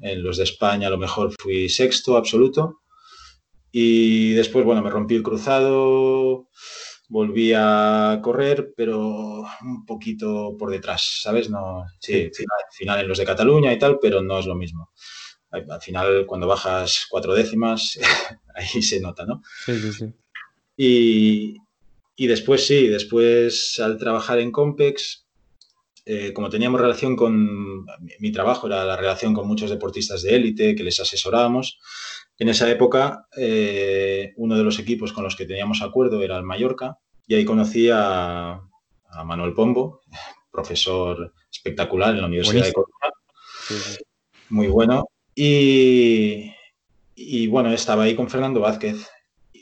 en 0.00 0.22
los 0.22 0.36
de 0.36 0.44
España 0.44 0.88
a 0.88 0.90
lo 0.90 0.98
mejor 0.98 1.32
fui 1.38 1.68
sexto 1.68 2.16
absoluto. 2.16 2.80
Y 3.72 4.32
después, 4.34 4.64
bueno, 4.64 4.82
me 4.82 4.90
rompí 4.90 5.16
el 5.16 5.22
cruzado, 5.22 6.48
volví 7.08 7.52
a 7.56 8.20
correr, 8.22 8.72
pero 8.76 9.44
un 9.62 9.84
poquito 9.84 10.56
por 10.56 10.70
detrás, 10.70 11.20
¿sabes? 11.22 11.50
No, 11.50 11.84
sí, 11.98 12.30
final, 12.72 13.00
en 13.00 13.08
los 13.08 13.18
de 13.18 13.24
Cataluña 13.24 13.72
y 13.72 13.78
tal, 13.78 13.98
pero 14.00 14.22
no 14.22 14.38
es 14.38 14.46
lo 14.46 14.54
mismo. 14.54 14.92
Al 15.50 15.80
final, 15.80 16.26
cuando 16.26 16.46
bajas 16.46 17.06
cuatro 17.08 17.34
décimas, 17.34 17.98
ahí 18.54 18.82
se 18.82 19.00
nota, 19.00 19.24
¿no? 19.26 19.42
Sí, 19.64 19.78
sí, 19.78 19.92
sí. 19.92 20.14
Y, 20.76 21.56
y 22.16 22.26
después 22.26 22.66
sí, 22.66 22.88
después 22.88 23.78
al 23.80 23.98
trabajar 23.98 24.38
en 24.38 24.50
Compex, 24.50 25.23
eh, 26.06 26.32
como 26.32 26.50
teníamos 26.50 26.80
relación 26.80 27.16
con, 27.16 27.86
mi 28.18 28.32
trabajo 28.32 28.66
era 28.66 28.84
la 28.84 28.96
relación 28.96 29.34
con 29.34 29.48
muchos 29.48 29.70
deportistas 29.70 30.22
de 30.22 30.36
élite 30.36 30.74
que 30.74 30.84
les 30.84 31.00
asesorábamos, 31.00 31.78
en 32.38 32.48
esa 32.48 32.70
época 32.70 33.26
eh, 33.36 34.32
uno 34.36 34.56
de 34.56 34.64
los 34.64 34.78
equipos 34.78 35.12
con 35.12 35.24
los 35.24 35.36
que 35.36 35.46
teníamos 35.46 35.82
acuerdo 35.82 36.22
era 36.22 36.36
el 36.36 36.42
Mallorca 36.42 36.98
y 37.26 37.34
ahí 37.34 37.44
conocí 37.44 37.88
a, 37.92 38.60
Manuel 39.24 39.54
Pombo, 39.54 40.00
profesor 40.50 41.32
espectacular 41.48 42.14
en 42.14 42.20
la 42.20 42.26
Universidad 42.26 42.64
de 42.64 42.72
Coruña, 42.72 43.12
muy 44.48 44.66
bueno. 44.66 45.08
Y, 45.36 46.50
y 47.14 47.46
bueno, 47.46 47.72
estaba 47.72 48.02
ahí 48.02 48.16
con 48.16 48.28
Fernando 48.28 48.58
Vázquez 48.58 49.08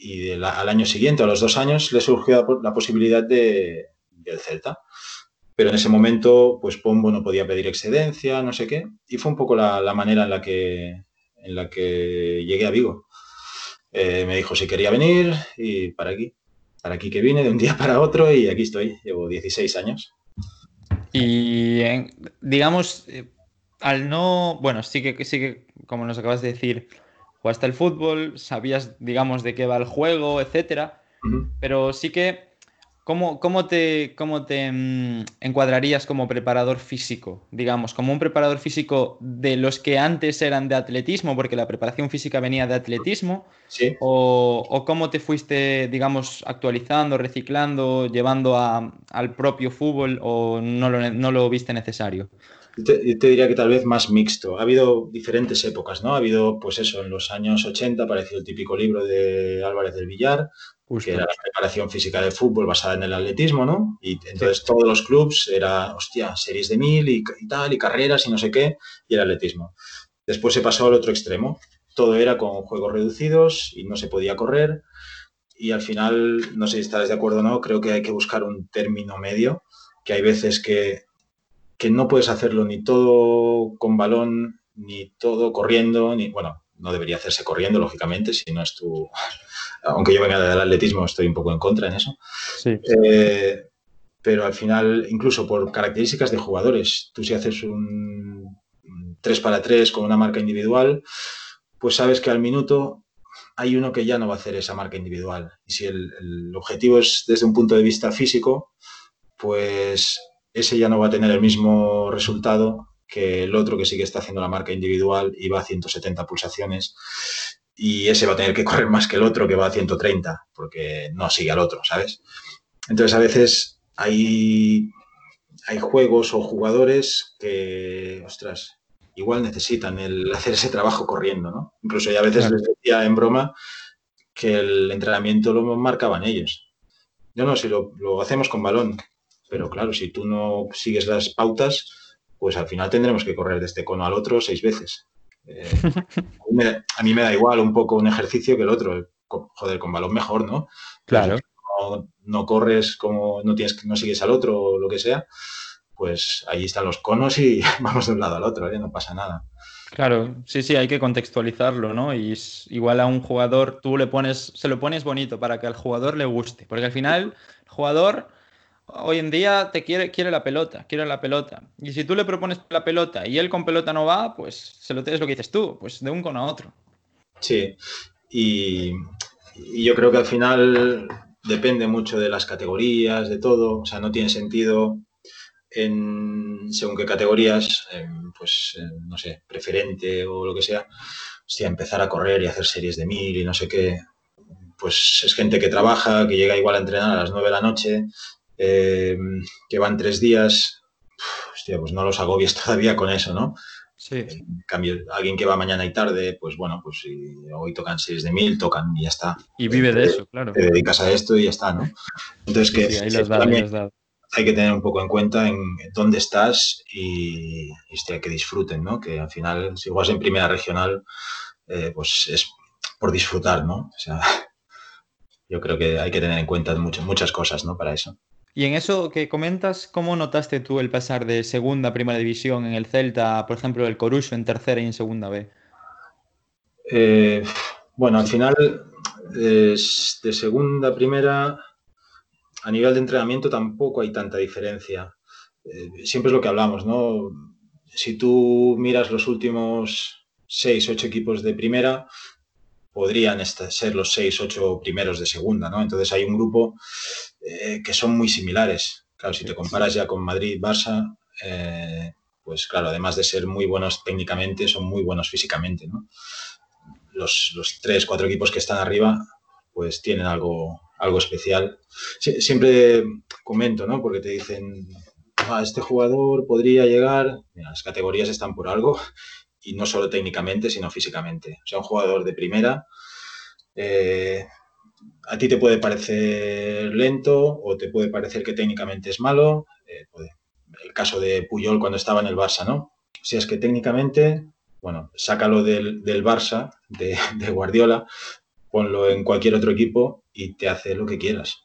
y 0.02 0.32
al 0.32 0.68
año 0.68 0.84
siguiente, 0.84 1.22
a 1.22 1.26
los 1.26 1.40
dos 1.40 1.56
años, 1.56 1.92
le 1.92 2.00
surgió 2.00 2.44
la, 2.60 2.74
posibilidad 2.74 3.22
de, 3.22 3.86
del 4.10 4.40
Celta. 4.40 4.78
Pero 5.62 5.70
en 5.70 5.76
ese 5.76 5.88
momento, 5.88 6.58
pues 6.60 6.76
Pombo 6.76 7.12
no 7.12 7.22
podía 7.22 7.46
pedir 7.46 7.68
excedencia, 7.68 8.42
no 8.42 8.52
sé 8.52 8.66
qué, 8.66 8.88
y 9.06 9.16
fue 9.16 9.30
un 9.30 9.36
poco 9.36 9.54
la, 9.54 9.94
manera 9.94 10.24
en 10.24 10.30
la, 10.30 10.42
que, 10.42 11.04
en 11.36 11.54
la 11.54 11.70
que 11.70 12.44
llegué 12.44 12.66
a 12.66 12.72
Vigo. 12.72 13.06
Eh, 13.92 14.24
me 14.26 14.34
dijo 14.34 14.56
si 14.56 14.66
quería 14.66 14.90
venir 14.90 15.32
y 15.56 15.92
para 15.92 16.10
aquí, 16.10 16.34
para 16.82 16.96
aquí 16.96 17.10
que 17.10 17.20
vine 17.20 17.44
de 17.44 17.50
un 17.50 17.58
día 17.58 17.76
para 17.78 18.00
otro 18.00 18.32
y 18.32 18.48
aquí 18.48 18.62
estoy, 18.62 18.98
llevo 19.04 19.28
16 19.28 19.76
años. 19.76 20.12
Y 21.12 21.80
digamos, 22.40 23.04
eh, 23.06 23.26
al 23.80 24.08
no, 24.08 24.58
bueno, 24.60 24.82
sí 24.82 25.00
que, 25.00 25.24
sí 25.24 25.38
que, 25.38 25.68
como 25.86 26.04
nos 26.06 26.18
acabas 26.18 26.42
de 26.42 26.54
decir, 26.54 26.88
jugaste 27.40 27.66
el 27.66 27.72
fútbol, 27.72 28.36
sabías, 28.36 28.96
digamos, 28.98 29.44
de 29.44 29.54
qué 29.54 29.66
va 29.66 29.76
el 29.76 29.84
juego, 29.84 30.40
etcétera, 30.40 31.04
pero 31.60 31.92
sí 31.92 32.10
que 32.10 32.51
¿Cómo, 33.04 33.40
cómo, 33.40 33.66
te, 33.66 34.14
cómo 34.16 34.46
te 34.46 34.70
mm, 34.70 35.24
encuadrarías 35.40 36.06
como 36.06 36.28
preparador 36.28 36.78
físico? 36.78 37.44
Digamos, 37.50 37.94
como 37.94 38.12
un 38.12 38.20
preparador 38.20 38.58
físico 38.58 39.18
de 39.20 39.56
los 39.56 39.80
que 39.80 39.98
antes 39.98 40.40
eran 40.40 40.68
de 40.68 40.76
atletismo, 40.76 41.34
porque 41.34 41.56
la 41.56 41.66
preparación 41.66 42.10
física 42.10 42.38
venía 42.38 42.68
de 42.68 42.74
atletismo, 42.74 43.44
¿Sí? 43.66 43.96
o, 43.98 44.84
cómo 44.86 45.10
te 45.10 45.18
fuiste, 45.18 45.88
digamos, 45.88 46.44
actualizando, 46.46 47.18
reciclando, 47.18 48.06
llevando 48.06 48.56
al 48.56 49.34
propio 49.34 49.72
fútbol, 49.72 50.20
o 50.22 50.60
no 50.62 50.88
lo, 50.88 51.10
no 51.10 51.32
lo 51.32 51.50
viste 51.50 51.72
necesario? 51.72 52.28
Yo 52.76 52.84
te, 52.84 53.16
te, 53.16 53.28
diría 53.28 53.48
que 53.48 53.54
tal 53.54 53.68
vez 53.68 53.84
más 53.84 54.10
mixto. 54.10 54.58
Ha 54.58 54.62
habido 54.62 55.08
diferentes 55.12 55.62
épocas, 55.64 56.02
¿no? 56.02 56.14
Ha 56.14 56.18
habido, 56.18 56.58
pues 56.58 56.78
eso, 56.78 57.02
en 57.02 57.10
los 57.10 57.30
años 57.30 57.64
80 57.64 58.02
apareció 58.02 58.38
el 58.38 58.44
típico 58.44 58.76
libro 58.76 59.04
de 59.04 59.62
Álvarez 59.64 59.94
del 59.94 60.06
Villar, 60.06 60.48
que 61.00 61.12
era 61.12 61.26
la 61.26 61.34
preparación 61.42 61.90
física 61.90 62.20
de 62.20 62.30
fútbol 62.30 62.66
basada 62.66 62.94
en 62.94 63.02
el 63.02 63.12
atletismo, 63.12 63.64
¿no? 63.64 63.98
Y 64.00 64.18
entonces 64.26 64.64
todos 64.64 64.84
los 64.84 65.02
clubs 65.02 65.48
era, 65.48 65.94
hostia, 65.94 66.34
series 66.36 66.68
de 66.68 66.78
mil 66.78 67.08
y, 67.08 67.22
tal, 67.48 67.72
y 67.72 67.78
carreras 67.78 68.26
y 68.26 68.30
no 68.30 68.38
sé 68.38 68.50
qué, 68.50 68.76
y 69.06 69.14
el 69.14 69.20
atletismo. 69.20 69.74
Después 70.26 70.54
se 70.54 70.60
pasó 70.60 70.86
al 70.86 70.94
otro 70.94 71.10
extremo. 71.10 71.60
Todo 71.94 72.16
era 72.16 72.38
con 72.38 72.62
juegos 72.62 72.92
reducidos 72.92 73.72
y 73.74 73.84
no 73.84 73.96
se 73.96 74.08
podía 74.08 74.36
correr. 74.36 74.82
Y 75.54 75.72
al 75.72 75.82
final, 75.82 76.56
no 76.56 76.66
sé 76.66 76.76
si 76.76 76.80
estáis 76.80 77.08
de 77.08 77.14
acuerdo 77.14 77.40
o 77.40 77.42
no, 77.42 77.60
creo 77.60 77.80
que 77.80 77.92
hay 77.92 78.02
que 78.02 78.12
buscar 78.12 78.42
un 78.42 78.68
término 78.68 79.18
medio, 79.18 79.62
que 80.04 80.14
hay 80.14 80.22
veces 80.22 80.60
que, 80.60 81.02
que 81.82 81.90
no 81.90 82.06
puedes 82.06 82.28
hacerlo 82.28 82.64
ni 82.64 82.84
todo 82.84 83.76
con 83.76 83.96
balón, 83.96 84.60
ni 84.76 85.10
todo 85.18 85.52
corriendo, 85.52 86.14
ni, 86.14 86.28
bueno, 86.28 86.62
no 86.78 86.92
debería 86.92 87.16
hacerse 87.16 87.42
corriendo, 87.42 87.80
lógicamente, 87.80 88.32
si 88.32 88.52
no 88.52 88.62
es 88.62 88.76
tu, 88.76 89.10
aunque 89.82 90.14
yo 90.14 90.22
venga 90.22 90.38
del 90.38 90.60
atletismo, 90.60 91.04
estoy 91.04 91.26
un 91.26 91.34
poco 91.34 91.50
en 91.50 91.58
contra 91.58 91.88
en 91.88 91.94
eso. 91.94 92.16
Eh, 92.64 93.64
pero 94.22 94.44
al 94.44 94.54
final, 94.54 95.08
incluso 95.10 95.44
por 95.44 95.72
características 95.72 96.30
de 96.30 96.36
jugadores, 96.36 97.10
tú 97.12 97.24
si 97.24 97.34
haces 97.34 97.64
un 97.64 98.56
3 99.20 99.40
para 99.40 99.60
3 99.60 99.90
con 99.90 100.04
una 100.04 100.16
marca 100.16 100.38
individual, 100.38 101.02
pues 101.80 101.96
sabes 101.96 102.20
que 102.20 102.30
al 102.30 102.38
minuto 102.38 103.02
hay 103.56 103.74
uno 103.74 103.90
que 103.90 104.04
ya 104.04 104.18
no 104.18 104.28
va 104.28 104.34
a 104.34 104.38
hacer 104.38 104.54
esa 104.54 104.74
marca 104.74 104.96
individual. 104.96 105.50
Y 105.66 105.72
si 105.72 105.86
el, 105.86 106.12
el 106.20 106.54
objetivo 106.54 107.00
es 107.00 107.24
desde 107.26 107.44
un 107.44 107.52
punto 107.52 107.74
de 107.74 107.82
vista 107.82 108.12
físico, 108.12 108.70
pues 109.36 110.20
ese 110.52 110.78
ya 110.78 110.88
no 110.88 110.98
va 110.98 111.06
a 111.06 111.10
tener 111.10 111.30
el 111.30 111.40
mismo 111.40 112.10
resultado 112.10 112.88
que 113.06 113.42
el 113.44 113.54
otro 113.54 113.76
que 113.76 113.84
sí 113.84 113.96
que 113.96 114.02
está 114.02 114.20
haciendo 114.20 114.40
la 114.40 114.48
marca 114.48 114.72
individual 114.72 115.32
y 115.36 115.48
va 115.48 115.60
a 115.60 115.64
170 115.64 116.26
pulsaciones 116.26 116.94
y 117.74 118.08
ese 118.08 118.26
va 118.26 118.34
a 118.34 118.36
tener 118.36 118.54
que 118.54 118.64
correr 118.64 118.88
más 118.88 119.06
que 119.06 119.16
el 119.16 119.22
otro 119.22 119.48
que 119.48 119.54
va 119.54 119.66
a 119.66 119.70
130, 119.70 120.46
porque 120.54 121.10
no 121.14 121.28
sigue 121.30 121.50
al 121.50 121.58
otro, 121.58 121.80
¿sabes? 121.84 122.22
Entonces 122.88 123.14
a 123.14 123.18
veces 123.18 123.80
hay, 123.96 124.90
hay 125.66 125.78
juegos 125.78 126.34
o 126.34 126.42
jugadores 126.42 127.34
que, 127.38 128.22
ostras, 128.26 128.78
igual 129.14 129.42
necesitan 129.42 129.98
el 129.98 130.32
hacer 130.34 130.54
ese 130.54 130.68
trabajo 130.68 131.06
corriendo, 131.06 131.50
¿no? 131.50 131.74
Incluso 131.82 132.10
ya 132.10 132.20
a 132.20 132.24
veces 132.24 132.50
les 132.50 132.62
decía 132.62 133.04
en 133.04 133.14
broma 133.14 133.54
que 134.34 134.58
el 134.58 134.90
entrenamiento 134.90 135.52
lo 135.52 135.62
marcaban 135.76 136.24
ellos. 136.24 136.72
Yo 137.34 137.44
no, 137.44 137.56
si 137.56 137.68
lo, 137.68 137.92
lo 137.98 138.20
hacemos 138.20 138.48
con 138.48 138.62
balón, 138.62 138.98
pero 139.52 139.68
claro, 139.68 139.92
si 139.92 140.08
tú 140.08 140.24
no 140.24 140.68
sigues 140.72 141.06
las 141.06 141.28
pautas, 141.28 142.16
pues 142.38 142.56
al 142.56 142.66
final 142.66 142.88
tendremos 142.88 143.22
que 143.22 143.34
correr 143.34 143.60
de 143.60 143.66
este 143.66 143.84
cono 143.84 144.06
al 144.06 144.14
otro 144.14 144.40
seis 144.40 144.62
veces. 144.62 145.08
Eh, 145.46 145.68
a, 146.96 147.02
mí 147.02 147.12
me, 147.12 147.20
da 147.20 147.34
igual 147.34 147.58
un 147.58 147.74
poco 147.74 147.96
un 147.96 148.06
ejercicio 148.06 148.56
que 148.56 148.62
el 148.62 148.70
otro. 148.70 149.10
Joder, 149.28 149.78
con 149.78 149.92
balón 149.92 150.14
mejor, 150.14 150.46
¿no? 150.46 150.68
Claro. 151.04 151.36
no, 152.24 152.46
corres 152.46 152.96
como 152.96 153.42
no 153.44 153.54
tienes 153.54 153.84
no 153.84 153.94
sigues 153.94 154.22
al 154.22 154.30
otro 154.30 154.58
o 154.58 154.78
lo 154.78 154.88
que 154.88 154.98
sea, 154.98 155.26
pues 155.94 156.46
ahí 156.48 156.64
están 156.64 156.86
los 156.86 156.96
conos 156.96 157.36
y 157.36 157.60
vamos 157.80 158.06
de 158.06 158.14
un 158.14 158.20
lado 158.20 158.36
al 158.36 158.44
otro, 158.44 158.72
¿eh? 158.72 158.78
no 158.78 158.90
pasa 158.90 159.12
nada. 159.12 159.44
Claro, 159.90 160.34
sí, 160.46 160.62
sí, 160.62 160.76
hay 160.76 160.88
que 160.88 160.98
contextualizarlo, 160.98 161.92
¿no? 161.92 162.14
Y 162.14 162.32
igual 162.70 163.00
a 163.00 163.06
un 163.06 163.20
jugador 163.20 163.80
tú 163.82 163.98
le 163.98 164.06
pones, 164.06 164.50
se 164.54 164.68
lo 164.68 164.80
pones 164.80 165.04
bonito 165.04 165.38
para 165.38 165.60
que 165.60 165.66
al 165.66 165.74
jugador 165.74 166.16
le 166.16 166.24
guste, 166.24 166.64
porque 166.66 166.86
al 166.86 166.92
final 166.92 167.34
el 167.64 167.68
jugador 167.68 168.28
hoy 168.94 169.18
en 169.18 169.30
día 169.30 169.70
te 169.72 169.84
quiere, 169.84 170.10
quiere 170.10 170.30
la 170.30 170.42
pelota, 170.42 170.86
quiere 170.88 171.06
la 171.06 171.20
pelota. 171.20 171.62
Y 171.78 171.92
si 171.92 172.04
tú 172.04 172.14
le 172.14 172.24
propones 172.24 172.60
la 172.70 172.84
pelota 172.84 173.26
y 173.26 173.38
él 173.38 173.48
con 173.48 173.64
pelota 173.64 173.92
no 173.92 174.04
va, 174.04 174.36
pues 174.36 174.76
se 174.80 174.94
lo 174.94 175.00
es 175.00 175.20
lo 175.20 175.26
que 175.26 175.32
dices 175.32 175.50
tú, 175.50 175.78
pues 175.80 176.00
de 176.00 176.10
un 176.10 176.22
con 176.22 176.36
a 176.36 176.44
otro. 176.44 176.72
Sí, 177.40 177.76
y, 178.30 178.92
yo 179.74 179.94
creo 179.94 180.10
que 180.10 180.16
al 180.16 180.26
final 180.26 181.08
depende 181.44 181.86
mucho 181.86 182.18
de 182.18 182.28
las 182.28 182.46
categorías, 182.46 183.28
de 183.28 183.38
todo. 183.38 183.80
O 183.80 183.86
sea, 183.86 184.00
no 184.00 184.10
tiene 184.10 184.30
sentido 184.30 184.98
en 185.70 186.72
según 186.72 186.96
qué 186.96 187.04
categorías, 187.04 187.86
pues 188.38 188.78
no 189.06 189.18
sé, 189.18 189.42
preferente 189.46 190.26
o 190.26 190.46
lo 190.46 190.54
que 190.54 190.62
sea, 190.62 190.86
hostia, 191.46 191.66
empezar 191.66 192.00
a 192.00 192.08
correr 192.08 192.42
y 192.42 192.46
hacer 192.46 192.64
series 192.64 192.96
de 192.96 193.06
mil 193.06 193.36
y 193.36 193.44
no 193.44 193.52
sé 193.52 193.68
qué. 193.68 194.00
Pues 194.78 195.22
es 195.24 195.34
gente 195.34 195.58
que 195.58 195.68
trabaja, 195.68 196.26
que 196.26 196.36
llega 196.36 196.56
igual 196.56 196.76
a 196.76 196.78
entrenar 196.78 197.10
a 197.10 197.20
las 197.22 197.30
nueve 197.30 197.48
de 197.48 197.52
la 197.52 197.60
noche, 197.60 198.06
eh, 198.58 199.16
que 199.68 199.78
van 199.78 199.96
tres 199.96 200.20
días, 200.20 200.82
hostia, 201.54 201.78
pues 201.78 201.92
no 201.92 202.04
los 202.04 202.20
agobies 202.20 202.54
todavía 202.64 202.96
con 202.96 203.10
eso, 203.10 203.34
¿no? 203.34 203.54
Sí. 203.96 204.16
En 204.16 204.64
cambio, 204.66 204.96
alguien 205.12 205.36
que 205.36 205.46
va 205.46 205.56
mañana 205.56 205.84
y 205.84 205.92
tarde, 205.92 206.36
pues 206.40 206.56
bueno, 206.56 206.80
pues 206.82 206.98
si 207.02 207.34
hoy 207.54 207.72
tocan 207.72 208.00
seis 208.00 208.24
de 208.24 208.32
mil, 208.32 208.58
tocan 208.58 208.96
y 208.96 209.04
ya 209.04 209.10
está. 209.10 209.36
Y 209.58 209.68
vive 209.68 209.92
de 209.92 210.04
eso, 210.04 210.26
claro. 210.26 210.52
Te 210.52 210.62
dedicas 210.62 211.00
a 211.00 211.10
esto 211.12 211.36
y 211.36 211.44
ya 211.44 211.50
está, 211.50 211.72
¿no? 211.72 211.88
Entonces, 212.44 212.72
que, 212.72 212.88
hay 214.32 214.44
que 214.46 214.52
tener 214.54 214.72
un 214.72 214.82
poco 214.82 215.00
en 215.02 215.08
cuenta 215.08 215.46
en 215.46 215.56
dónde 215.94 216.18
estás 216.18 216.82
y, 216.92 217.70
y 217.70 218.20
que 218.20 218.30
disfruten, 218.30 218.82
¿no? 218.82 218.98
Que 218.98 219.20
al 219.20 219.30
final, 219.30 219.76
si 219.76 219.90
juegas 219.90 220.08
en 220.08 220.18
primera 220.18 220.48
regional, 220.48 221.04
eh, 221.68 221.92
pues 221.94 222.28
es 222.28 222.50
por 222.98 223.12
disfrutar, 223.12 223.64
¿no? 223.64 223.74
O 223.74 223.98
sea, 223.98 224.20
yo 225.48 225.60
creo 225.60 225.76
que 225.76 226.00
hay 226.00 226.10
que 226.10 226.20
tener 226.20 226.38
en 226.38 226.46
cuenta 226.46 226.74
muchas, 226.74 227.04
muchas 227.04 227.30
cosas, 227.30 227.64
¿no? 227.64 227.76
Para 227.76 227.92
eso. 227.92 228.16
Y 228.54 228.64
en 228.66 228.74
eso 228.74 229.10
que 229.10 229.28
comentas, 229.28 229.86
¿cómo 229.86 230.14
notaste 230.14 230.60
tú 230.60 230.78
el 230.78 230.90
pasar 230.90 231.24
de 231.24 231.42
segunda 231.42 231.88
a 231.88 231.94
primera 231.94 232.18
división 232.18 232.66
en 232.66 232.74
el 232.74 232.86
Celta, 232.86 233.46
por 233.46 233.56
ejemplo, 233.56 233.86
el 233.86 233.96
Coruso 233.96 234.34
en 234.34 234.44
tercera 234.44 234.80
y 234.80 234.84
en 234.84 234.92
segunda 234.92 235.30
B? 235.30 235.50
Eh, 236.90 237.42
bueno, 237.96 238.18
al 238.18 238.26
final, 238.26 238.54
de 239.30 239.76
segunda 239.76 240.88
a 240.88 240.94
primera, 240.94 241.58
a 242.62 242.70
nivel 242.70 242.92
de 242.92 243.00
entrenamiento 243.00 243.48
tampoco 243.48 244.02
hay 244.02 244.12
tanta 244.12 244.36
diferencia. 244.36 245.14
Eh, 245.64 246.04
siempre 246.04 246.28
es 246.28 246.34
lo 246.34 246.40
que 246.40 246.48
hablamos, 246.48 246.84
¿no? 246.84 247.30
Si 247.86 248.18
tú 248.18 248.76
miras 248.78 249.10
los 249.10 249.28
últimos 249.28 250.26
seis, 250.46 250.88
ocho 250.90 251.06
equipos 251.06 251.42
de 251.42 251.54
primera, 251.54 252.06
podrían 252.92 253.44
ser 253.46 253.94
los 253.94 254.12
seis, 254.12 254.38
ocho 254.40 254.78
primeros 254.82 255.18
de 255.18 255.26
segunda, 255.26 255.70
¿no? 255.70 255.80
Entonces 255.80 256.12
hay 256.12 256.24
un 256.24 256.34
grupo 256.34 256.74
eh, 257.44 257.82
que 257.84 257.92
son 257.92 258.16
muy 258.16 258.28
similares. 258.28 259.06
Claro, 259.16 259.34
si 259.34 259.44
te 259.44 259.54
comparas 259.54 259.94
ya 259.94 260.06
con 260.06 260.22
Madrid, 260.22 260.60
Barça, 260.60 261.16
eh, 261.44 262.12
pues 262.42 262.66
claro, 262.66 262.88
además 262.88 263.16
de 263.16 263.24
ser 263.24 263.46
muy 263.46 263.66
buenos 263.66 264.02
técnicamente, 264.04 264.68
son 264.68 264.84
muy 264.84 265.02
buenos 265.02 265.30
físicamente, 265.30 265.86
¿no? 265.86 266.08
Los, 267.12 267.52
los 267.54 267.80
tres, 267.80 268.06
cuatro 268.06 268.26
equipos 268.26 268.50
que 268.50 268.58
están 268.58 268.78
arriba, 268.78 269.18
pues 269.72 270.02
tienen 270.02 270.26
algo, 270.26 270.80
algo 270.98 271.18
especial. 271.18 271.78
siempre 272.20 273.04
comento, 273.44 273.86
¿no? 273.86 274.00
Porque 274.00 274.20
te 274.20 274.30
dicen, 274.30 274.88
ah, 275.36 275.60
este 275.62 275.80
jugador 275.80 276.46
podría 276.46 276.86
llegar, 276.86 277.38
las 277.54 277.82
categorías 277.82 278.28
están 278.28 278.54
por 278.54 278.68
algo, 278.68 279.00
y 279.60 279.74
no 279.74 279.86
solo 279.86 280.10
técnicamente, 280.10 280.70
sino 280.70 280.90
físicamente. 280.90 281.58
O 281.64 281.66
sea, 281.66 281.78
un 281.78 281.84
jugador 281.84 282.24
de 282.24 282.34
primera, 282.34 282.86
eh, 283.74 284.46
a 285.28 285.38
ti 285.38 285.48
te 285.48 285.58
puede 285.58 285.78
parecer 285.78 286.94
lento 286.94 287.60
o 287.62 287.76
te 287.76 287.88
puede 287.88 288.08
parecer 288.08 288.42
que 288.42 288.52
técnicamente 288.52 289.10
es 289.10 289.20
malo. 289.20 289.66
Eh, 289.86 290.06
el 290.84 290.92
caso 290.92 291.20
de 291.20 291.46
Puyol 291.48 291.78
cuando 291.78 291.96
estaba 291.96 292.20
en 292.20 292.26
el 292.26 292.36
Barça, 292.36 292.66
¿no? 292.66 292.92
Si 293.22 293.36
es 293.36 293.46
que 293.46 293.56
técnicamente, 293.56 294.46
bueno, 294.80 295.10
sácalo 295.14 295.62
del, 295.62 296.02
del 296.02 296.24
Barça, 296.24 296.70
de, 296.88 297.16
Guardiola, 297.52 298.06
ponlo 298.70 299.08
en 299.08 299.24
cualquier 299.24 299.54
otro 299.54 299.70
equipo 299.70 300.24
y 300.32 300.54
te 300.54 300.68
hace 300.68 300.94
lo 300.94 301.06
que 301.06 301.18
quieras. 301.18 301.64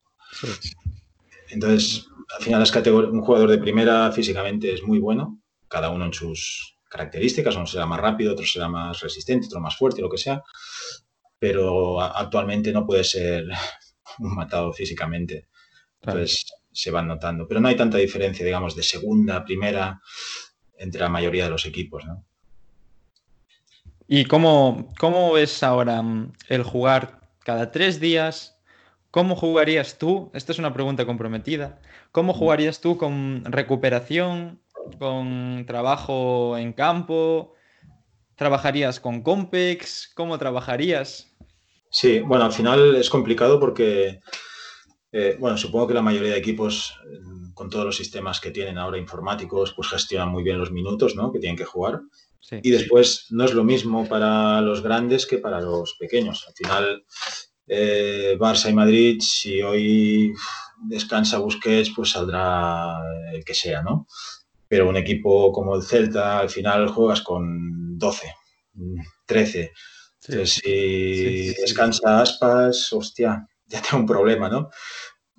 Entonces, 1.50 2.08
al 2.38 2.44
final 2.44 2.60
las 2.60 2.76
un 2.88 3.22
jugador 3.22 3.50
de 3.50 3.58
primera 3.58 4.12
físicamente 4.12 4.74
es 4.74 4.84
muy 4.84 5.00
bueno, 5.00 5.40
cada 5.68 5.90
uno 5.90 6.06
en 6.06 6.14
sus 6.14 6.76
características, 6.90 7.56
uno 7.56 7.66
será 7.66 7.86
más 7.86 8.00
rápido, 8.00 8.34
otro 8.34 8.46
será 8.46 8.68
más 8.68 9.00
resistente, 9.00 9.48
otro 9.48 9.62
más 9.62 9.78
fuerte, 9.78 10.02
lo 10.02 10.10
que 10.10 10.18
sea, 10.18 10.44
pero 11.40 12.02
actualmente 12.02 12.72
no 12.72 12.86
puede 12.86 13.04
ser 13.04 13.46
matado 14.20 14.74
físicamente. 14.74 15.48
Entonces 16.02 16.46
se 16.72 16.92
van 16.92 17.08
notando. 17.08 17.48
Pero 17.48 17.60
no 17.60 17.68
hay 17.68 17.76
tanta 17.76 17.98
diferencia, 17.98 18.46
digamos, 18.46 18.76
de 18.76 18.84
segunda, 18.84 19.44
primera, 19.44 20.00
entre 20.78 21.02
la 21.02 21.10
mayoría 21.10 21.46
de 21.46 21.50
los 21.50 21.66
equipos, 21.66 22.06
¿no? 22.06 22.24
¿Y 24.08 24.26
cómo, 24.26 24.94
cómo 25.00 25.34
ves 25.34 25.64
ahora 25.64 26.02
mm, 26.02 26.34
el 26.48 26.64
jugar 26.64 27.20
cada 27.44 27.72
tres 27.72 28.00
días? 28.00 28.58
¿Cómo 29.12 29.36
jugarías 29.36 29.98
tú? 29.98 30.32
Esta 30.34 30.52
es 30.54 30.60
una 30.60 30.74
pregunta 30.74 31.06
comprometida. 31.06 31.82
¿Cómo 32.12 32.34
mm. 32.34 32.38
jugarías 32.38 32.80
tú 32.80 32.98
con 32.98 33.44
recuperación, 33.46 34.62
con 35.00 35.66
trabajo 35.68 36.58
en 36.58 36.72
campo? 36.74 37.57
¿Trabajarías 38.38 39.00
con 39.00 39.24
Compex? 39.24 40.12
¿Cómo 40.14 40.38
trabajarías? 40.38 41.36
Sí, 41.90 42.20
bueno, 42.20 42.46
al 42.46 42.54
final 42.54 42.96
es 42.96 43.10
complicado 43.10 43.60
porque, 43.60 44.20
eh, 45.12 45.36
bueno, 45.40 45.58
supongo 45.58 45.88
que 45.88 45.96
la 45.96 46.04
mayoría 46.04 46.34
de 46.34 46.38
equipos, 46.38 46.94
mm, 47.24 47.54
con 47.54 47.72
todos 47.72 47.86
los 47.86 47.98
sistemas 47.98 48.40
que 48.40 48.52
tienen 48.52 48.78
ahora 48.78 49.00
informáticos, 49.00 49.74
pues 49.74 49.88
gestionan 49.88 50.30
muy 50.30 50.44
bien 50.44 50.60
los 50.60 50.72
minutos, 50.72 51.16
¿no? 51.16 51.32
Que 51.32 51.40
tienen 51.40 51.58
que 51.58 51.66
jugar. 51.66 52.02
Y 52.62 52.70
después 52.70 53.26
no 53.32 53.44
es 53.44 53.54
lo 53.56 53.64
mismo 53.64 54.08
para 54.08 54.62
los 54.62 54.84
grandes 54.84 55.26
que 55.26 55.40
para 55.40 55.60
los 55.60 55.96
pequeños. 55.96 56.46
Al 56.48 56.54
final, 56.54 57.06
eh, 57.66 58.38
Barça 58.40 58.70
y 58.70 58.74
Madrid, 58.74 59.20
si 59.20 59.64
hoy 59.64 60.34
descansa 60.84 61.40
Busquets, 61.40 61.92
pues 61.96 62.12
saldrá 62.12 63.02
el 63.34 63.44
que 63.44 63.56
sea, 63.56 63.82
¿no? 63.82 64.08
Pero 64.68 64.90
un 64.90 64.98
equipo 64.98 65.52
como 65.52 65.76
el 65.76 65.84
Celta, 65.84 66.40
al 66.40 66.50
final 66.50 66.88
juegas 66.90 67.22
con 67.22 67.98
12, 67.98 68.34
13. 69.26 69.72
Entonces, 70.22 70.56
si 70.56 71.54
descansa 71.54 72.22
Aspas, 72.22 72.92
hostia, 72.92 73.48
ya 73.68 73.82
tengo 73.82 74.00
un 74.00 74.06
problema, 74.06 74.50
¿no? 74.50 74.70